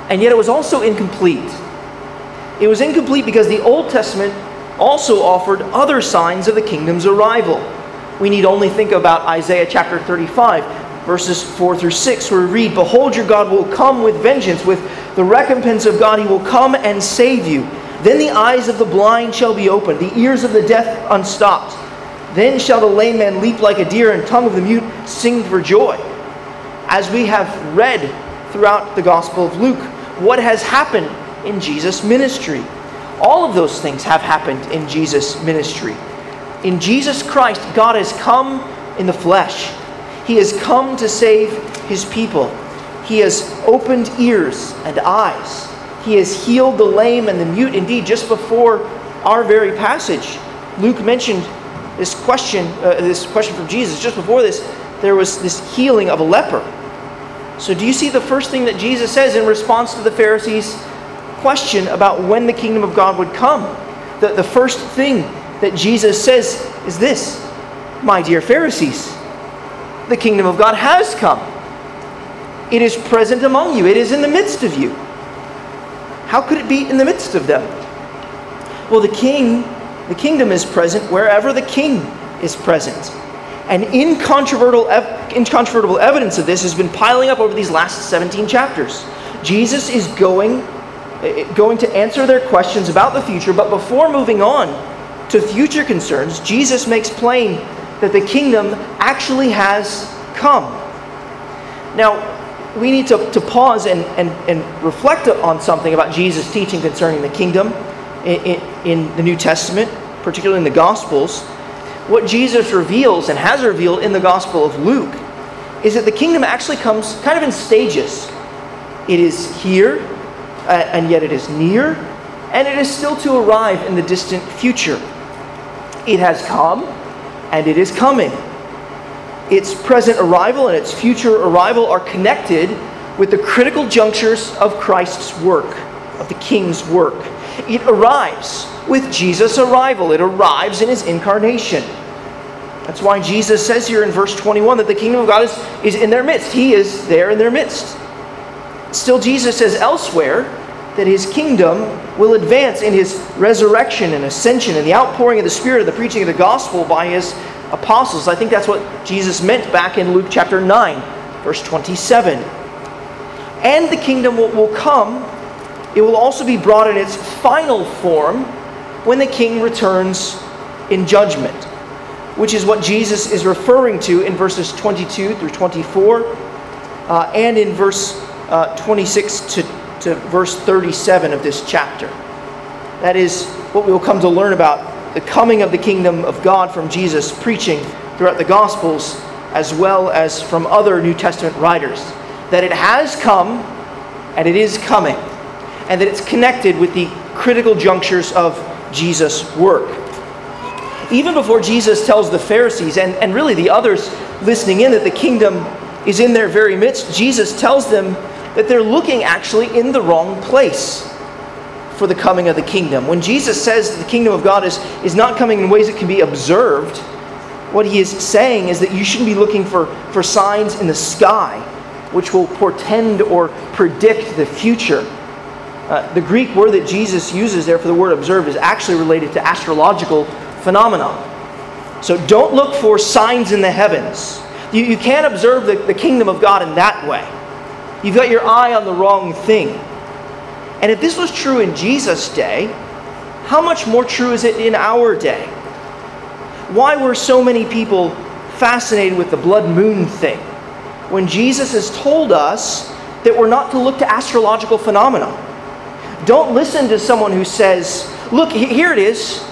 and 0.09 0.21
yet 0.21 0.31
it 0.31 0.37
was 0.37 0.49
also 0.49 0.81
incomplete. 0.81 1.51
It 2.61 2.67
was 2.67 2.79
incomplete 2.79 3.25
because 3.25 3.47
the 3.47 3.61
Old 3.63 3.89
Testament 3.89 4.31
also 4.79 5.23
offered 5.23 5.63
other 5.73 5.99
signs 5.99 6.47
of 6.47 6.53
the 6.53 6.61
kingdom's 6.61 7.07
arrival. 7.07 7.59
We 8.19 8.29
need 8.29 8.45
only 8.45 8.69
think 8.69 8.91
about 8.91 9.21
Isaiah 9.21 9.65
chapter 9.67 9.97
35, 9.97 10.63
verses 11.05 11.41
4 11.57 11.75
through 11.75 11.89
6, 11.89 12.29
where 12.29 12.45
we 12.45 12.51
read, 12.51 12.75
Behold, 12.75 13.15
your 13.15 13.27
God 13.27 13.51
will 13.51 13.65
come 13.75 14.03
with 14.03 14.15
vengeance, 14.17 14.63
with 14.63 14.79
the 15.15 15.23
recompense 15.23 15.87
of 15.87 15.97
God, 15.97 16.19
he 16.19 16.25
will 16.25 16.39
come 16.39 16.75
and 16.75 17.01
save 17.01 17.47
you. 17.47 17.61
Then 18.03 18.19
the 18.19 18.29
eyes 18.29 18.67
of 18.67 18.77
the 18.77 18.85
blind 18.85 19.33
shall 19.33 19.55
be 19.55 19.67
opened, 19.67 19.99
the 19.99 20.15
ears 20.15 20.43
of 20.43 20.53
the 20.53 20.61
deaf 20.61 21.07
unstopped. 21.09 21.75
Then 22.35 22.59
shall 22.59 22.79
the 22.79 22.85
lame 22.85 23.17
man 23.17 23.41
leap 23.41 23.59
like 23.61 23.79
a 23.79 23.89
deer, 23.89 24.11
and 24.11 24.25
tongue 24.27 24.45
of 24.45 24.53
the 24.53 24.61
mute 24.61 24.83
sing 25.07 25.43
for 25.43 25.61
joy. 25.61 25.97
As 26.87 27.09
we 27.09 27.25
have 27.25 27.75
read 27.75 28.01
throughout 28.51 28.95
the 28.95 29.01
Gospel 29.01 29.47
of 29.47 29.57
Luke, 29.57 29.81
what 30.19 30.37
has 30.37 30.61
happened 30.61 31.07
in 31.45 31.59
Jesus' 31.59 32.03
ministry? 32.03 32.63
All 33.19 33.47
of 33.47 33.53
those 33.53 33.79
things 33.81 34.03
have 34.03 34.21
happened 34.21 34.71
in 34.71 34.87
Jesus' 34.87 35.41
ministry. 35.43 35.95
In 36.63 36.79
Jesus 36.79 37.23
Christ, 37.23 37.61
God 37.75 37.95
has 37.95 38.11
come 38.13 38.61
in 38.97 39.05
the 39.05 39.13
flesh. 39.13 39.71
He 40.25 40.37
has 40.37 40.53
come 40.61 40.95
to 40.97 41.09
save 41.09 41.51
his 41.85 42.05
people. 42.05 42.55
He 43.05 43.19
has 43.19 43.51
opened 43.65 44.11
ears 44.19 44.73
and 44.85 44.99
eyes. 44.99 45.67
He 46.05 46.15
has 46.15 46.45
healed 46.45 46.77
the 46.77 46.85
lame 46.85 47.29
and 47.29 47.39
the 47.39 47.45
mute. 47.45 47.75
Indeed, 47.75 48.05
just 48.05 48.27
before 48.27 48.85
our 49.23 49.43
very 49.43 49.75
passage, 49.77 50.39
Luke 50.79 51.01
mentioned 51.03 51.43
this 51.97 52.15
question, 52.23 52.65
uh, 52.83 52.95
this 53.01 53.25
question 53.25 53.55
from 53.55 53.67
Jesus. 53.67 54.01
Just 54.01 54.15
before 54.15 54.41
this, 54.41 54.59
there 55.01 55.15
was 55.15 55.41
this 55.41 55.75
healing 55.75 56.09
of 56.09 56.19
a 56.19 56.23
leper. 56.23 56.61
So, 57.59 57.75
do 57.75 57.85
you 57.85 57.93
see 57.93 58.09
the 58.09 58.21
first 58.21 58.49
thing 58.49 58.65
that 58.65 58.77
Jesus 58.77 59.11
says 59.11 59.35
in 59.35 59.45
response 59.45 59.93
to 59.93 60.01
the 60.01 60.11
Pharisees' 60.11 60.73
question 61.41 61.87
about 61.87 62.23
when 62.23 62.47
the 62.47 62.53
kingdom 62.53 62.83
of 62.83 62.95
God 62.95 63.17
would 63.17 63.33
come? 63.33 63.63
The, 64.21 64.33
the 64.33 64.43
first 64.43 64.79
thing 64.79 65.21
that 65.61 65.75
Jesus 65.75 66.23
says 66.23 66.65
is 66.85 66.97
this 66.97 67.45
My 68.03 68.21
dear 68.21 68.41
Pharisees, 68.41 69.13
the 70.09 70.17
kingdom 70.17 70.45
of 70.45 70.57
God 70.57 70.75
has 70.75 71.15
come. 71.15 71.39
It 72.71 72.81
is 72.81 72.95
present 72.95 73.43
among 73.43 73.77
you, 73.77 73.85
it 73.85 73.97
is 73.97 74.11
in 74.11 74.21
the 74.21 74.27
midst 74.27 74.63
of 74.63 74.77
you. 74.77 74.93
How 76.27 76.41
could 76.41 76.57
it 76.57 76.69
be 76.69 76.89
in 76.89 76.97
the 76.97 77.03
midst 77.03 77.35
of 77.35 77.45
them? 77.47 77.61
Well, 78.89 79.01
the 79.01 79.09
king, 79.09 79.63
the 80.07 80.15
kingdom 80.15 80.51
is 80.51 80.63
present 80.63 81.11
wherever 81.11 81.51
the 81.51 81.61
king 81.61 81.97
is 82.41 82.55
present. 82.55 83.11
And 83.67 83.83
incontrovertible, 83.83 84.89
incontrovertible 85.35 85.99
evidence 85.99 86.37
of 86.37 86.45
this 86.45 86.63
has 86.63 86.73
been 86.73 86.89
piling 86.89 87.29
up 87.29 87.39
over 87.39 87.53
these 87.53 87.69
last 87.69 88.09
17 88.09 88.47
chapters. 88.47 89.05
Jesus 89.43 89.89
is 89.89 90.07
going, 90.07 90.61
going 91.55 91.77
to 91.79 91.89
answer 91.95 92.25
their 92.25 92.45
questions 92.47 92.89
about 92.89 93.13
the 93.13 93.21
future, 93.21 93.53
but 93.53 93.69
before 93.69 94.11
moving 94.11 94.41
on 94.41 94.67
to 95.29 95.41
future 95.41 95.83
concerns, 95.83 96.39
Jesus 96.39 96.87
makes 96.87 97.09
plain 97.09 97.55
that 98.01 98.11
the 98.11 98.21
kingdom 98.21 98.73
actually 98.99 99.49
has 99.49 100.11
come. 100.35 100.63
Now, 101.95 102.39
we 102.79 102.91
need 102.91 103.07
to, 103.07 103.31
to 103.31 103.41
pause 103.41 103.85
and, 103.85 104.01
and, 104.17 104.29
and 104.49 104.83
reflect 104.83 105.27
on 105.27 105.61
something 105.61 105.93
about 105.93 106.13
Jesus' 106.13 106.51
teaching 106.51 106.81
concerning 106.81 107.21
the 107.21 107.29
kingdom 107.29 107.73
in, 108.25 108.41
in, 108.45 108.87
in 108.87 109.15
the 109.17 109.23
New 109.23 109.35
Testament, 109.35 109.91
particularly 110.23 110.57
in 110.57 110.63
the 110.63 110.75
Gospels. 110.75 111.41
What 112.07 112.27
Jesus 112.27 112.71
reveals 112.71 113.29
and 113.29 113.37
has 113.37 113.63
revealed 113.63 113.99
in 114.03 114.13
the 114.13 114.19
Gospel 114.19 114.65
of 114.65 114.79
Luke 114.79 115.13
is 115.83 115.95
that 115.95 116.05
the 116.05 116.11
kingdom 116.11 116.43
actually 116.43 116.77
comes 116.77 117.15
kind 117.21 117.37
of 117.37 117.43
in 117.43 117.51
stages. 117.51 118.31
It 119.07 119.19
is 119.19 119.55
here, 119.61 119.99
and 120.71 121.09
yet 121.09 121.23
it 121.23 121.31
is 121.31 121.49
near, 121.49 121.95
and 122.51 122.67
it 122.67 122.77
is 122.77 122.89
still 122.89 123.15
to 123.17 123.35
arrive 123.35 123.85
in 123.87 123.95
the 123.95 124.01
distant 124.01 124.43
future. 124.43 124.95
It 126.07 126.19
has 126.19 126.41
come, 126.45 126.83
and 127.51 127.67
it 127.67 127.77
is 127.77 127.91
coming 127.91 128.31
its 129.51 129.75
present 129.75 130.17
arrival 130.17 130.69
and 130.69 130.77
its 130.77 130.93
future 130.93 131.35
arrival 131.35 131.85
are 131.85 131.99
connected 131.99 132.69
with 133.19 133.29
the 133.29 133.37
critical 133.37 133.87
junctures 133.87 134.55
of 134.55 134.79
Christ's 134.79 135.37
work, 135.41 135.77
of 136.19 136.29
the 136.29 136.35
King's 136.35 136.87
work. 136.87 137.15
It 137.67 137.81
arrives 137.83 138.65
with 138.87 139.11
Jesus' 139.13 139.57
arrival, 139.57 140.13
it 140.13 140.21
arrives 140.21 140.81
in 140.81 140.87
his 140.87 141.03
incarnation. 141.03 141.83
That's 142.87 143.01
why 143.01 143.21
Jesus 143.21 143.65
says 143.65 143.87
here 143.87 144.03
in 144.03 144.09
verse 144.09 144.35
21 144.35 144.77
that 144.77 144.87
the 144.87 144.95
kingdom 144.95 145.21
of 145.21 145.27
God 145.27 145.43
is, 145.43 145.65
is 145.83 145.95
in 145.95 146.09
their 146.09 146.23
midst. 146.23 146.51
He 146.51 146.73
is 146.73 147.07
there 147.07 147.29
in 147.29 147.37
their 147.37 147.51
midst. 147.51 147.97
Still, 148.91 149.19
Jesus 149.19 149.57
says 149.57 149.75
elsewhere 149.75 150.49
that 150.95 151.07
his 151.07 151.25
kingdom 151.25 151.79
will 152.17 152.33
advance 152.33 152.81
in 152.81 152.93
his 152.93 153.15
resurrection 153.37 154.13
and 154.13 154.25
ascension 154.25 154.75
and 154.75 154.85
the 154.85 154.93
outpouring 154.93 155.39
of 155.39 155.45
the 155.45 155.49
Spirit 155.49 155.79
and 155.79 155.87
the 155.87 155.93
preaching 155.93 156.21
of 156.21 156.27
the 156.27 156.33
gospel 156.33 156.83
by 156.83 157.07
his 157.07 157.33
apostles. 157.71 158.27
I 158.27 158.35
think 158.35 158.51
that's 158.51 158.67
what 158.67 159.05
Jesus 159.05 159.41
meant 159.41 159.71
back 159.71 159.97
in 159.97 160.13
Luke 160.13 160.27
chapter 160.29 160.59
9, 160.59 161.43
verse 161.43 161.63
27. 161.63 162.37
And 163.63 163.89
the 163.89 164.01
kingdom 164.01 164.37
will, 164.37 164.49
will 164.49 164.75
come, 164.75 165.23
it 165.95 166.01
will 166.01 166.15
also 166.15 166.45
be 166.45 166.57
brought 166.57 166.89
in 166.89 166.97
its 166.97 167.15
final 167.15 167.85
form 167.85 168.43
when 169.05 169.17
the 169.17 169.27
king 169.27 169.61
returns 169.61 170.37
in 170.89 171.07
judgment, 171.07 171.63
which 172.37 172.53
is 172.53 172.65
what 172.65 172.83
Jesus 172.83 173.31
is 173.31 173.45
referring 173.45 173.99
to 174.01 174.21
in 174.21 174.33
verses 174.33 174.71
22 174.73 175.35
through 175.35 175.49
24 175.49 176.23
uh, 177.07 177.31
and 177.33 177.57
in 177.57 177.73
verse 177.73 178.13
uh, 178.49 178.75
26 178.77 179.53
to, 179.53 179.63
to 180.01 180.15
verse 180.15 180.55
37 180.55 181.33
of 181.33 181.43
this 181.43 181.63
chapter. 181.67 182.07
That 183.01 183.15
is 183.15 183.47
what 183.73 183.85
we 183.85 183.91
will 183.91 183.99
come 183.99 184.19
to 184.21 184.29
learn 184.29 184.53
about 184.53 185.13
the 185.13 185.21
coming 185.21 185.61
of 185.61 185.71
the 185.71 185.77
kingdom 185.77 186.23
of 186.25 186.41
God 186.43 186.73
from 186.73 186.89
Jesus 186.89 187.31
preaching 187.41 187.83
throughout 188.17 188.37
the 188.37 188.45
Gospels, 188.45 189.19
as 189.53 189.73
well 189.73 190.09
as 190.09 190.41
from 190.41 190.65
other 190.67 191.01
New 191.01 191.13
Testament 191.13 191.55
writers. 191.57 191.99
That 192.51 192.63
it 192.63 192.71
has 192.71 193.15
come 193.15 193.59
and 194.37 194.47
it 194.47 194.55
is 194.55 194.77
coming, 194.77 195.15
and 195.89 195.99
that 195.99 196.07
it's 196.07 196.23
connected 196.23 196.77
with 196.77 196.93
the 196.93 197.07
critical 197.35 197.75
junctures 197.75 198.31
of 198.33 198.57
Jesus' 198.93 199.55
work. 199.55 199.89
Even 201.11 201.33
before 201.33 201.59
Jesus 201.59 202.05
tells 202.05 202.31
the 202.31 202.39
Pharisees 202.39 202.97
and, 202.97 203.13
and 203.15 203.33
really 203.33 203.53
the 203.53 203.69
others 203.69 204.09
listening 204.43 204.81
in 204.81 204.91
that 204.91 205.03
the 205.03 205.11
kingdom 205.11 205.55
is 206.07 206.19
in 206.21 206.33
their 206.33 206.47
very 206.47 206.75
midst, 206.75 207.15
Jesus 207.15 207.59
tells 207.59 207.89
them 207.89 208.15
that 208.55 208.67
they're 208.67 208.81
looking 208.81 209.23
actually 209.23 209.77
in 209.77 209.91
the 209.91 210.01
wrong 210.01 210.41
place 210.41 211.07
for 211.95 212.07
the 212.07 212.15
coming 212.15 212.47
of 212.47 212.55
the 212.55 212.63
kingdom. 212.63 213.07
When 213.07 213.21
Jesus 213.21 213.63
says 213.63 213.91
that 213.91 214.03
the 214.03 214.09
kingdom 214.09 214.33
of 214.33 214.43
God 214.43 214.63
is, 214.63 214.77
is 215.03 215.15
not 215.15 215.37
coming 215.37 215.59
in 215.59 215.69
ways 215.69 215.87
that 215.87 215.97
can 215.97 216.07
be 216.07 216.21
observed, 216.21 216.97
what 217.71 217.85
he 217.85 217.99
is 217.99 218.09
saying 218.09 218.69
is 218.69 218.79
that 218.79 218.93
you 218.93 219.03
shouldn't 219.03 219.29
be 219.29 219.35
looking 219.35 219.63
for, 219.63 219.85
for 220.11 220.23
signs 220.23 220.79
in 220.81 220.87
the 220.87 220.95
sky 220.95 221.59
which 222.11 222.33
will 222.33 222.47
portend 222.47 223.21
or 223.21 223.47
predict 223.73 224.35
the 224.35 224.45
future. 224.45 225.05
Uh, 225.87 226.11
the 226.13 226.21
Greek 226.21 226.53
word 226.55 226.71
that 226.71 226.87
Jesus 226.87 227.33
uses 227.33 227.65
there 227.65 227.79
for 227.79 227.87
the 227.87 227.93
word 227.93 228.11
observe 228.11 228.47
is 228.47 228.55
actually 228.55 228.97
related 228.97 229.31
to 229.33 229.45
astrological 229.45 230.25
phenomena. 230.63 231.27
So 232.01 232.17
don't 232.27 232.53
look 232.53 232.75
for 232.75 232.97
signs 232.97 233.51
in 233.51 233.61
the 233.61 233.71
heavens. 233.71 234.41
You, 234.73 234.83
you 234.83 234.97
can't 234.97 235.31
observe 235.31 235.65
the, 235.65 235.75
the 235.75 235.93
kingdom 235.93 236.27
of 236.27 236.41
God 236.41 236.61
in 236.67 236.75
that 236.75 237.07
way. 237.07 237.25
You've 238.03 238.15
got 238.15 238.29
your 238.29 238.43
eye 238.43 238.73
on 238.73 238.85
the 238.85 238.93
wrong 238.93 239.33
thing. 239.33 239.69
And 240.81 240.91
if 240.91 240.99
this 240.99 241.17
was 241.17 241.31
true 241.31 241.59
in 241.59 241.75
Jesus' 241.75 242.33
day, 242.33 242.65
how 243.45 243.61
much 243.61 243.85
more 243.85 244.03
true 244.03 244.31
is 244.33 244.43
it 244.43 244.59
in 244.59 244.73
our 244.73 245.15
day? 245.15 245.45
Why 246.71 246.95
were 246.95 247.13
so 247.13 247.43
many 247.43 247.65
people 247.65 248.09
fascinated 248.57 249.17
with 249.17 249.29
the 249.29 249.37
blood 249.37 249.69
moon 249.69 250.05
thing 250.05 250.39
when 251.09 251.27
Jesus 251.27 251.73
has 251.73 251.95
told 251.97 252.31
us 252.31 252.89
that 253.23 253.37
we're 253.37 253.49
not 253.49 253.71
to 253.71 253.77
look 253.77 253.99
to 253.99 254.11
astrological 254.11 254.77
phenomena? 254.77 255.29
Don't 256.25 256.55
listen 256.55 256.87
to 256.87 256.97
someone 256.97 257.31
who 257.31 257.45
says, 257.45 258.11
Look, 258.31 258.51
here 258.51 258.93
it 258.93 258.99
is, 258.99 259.43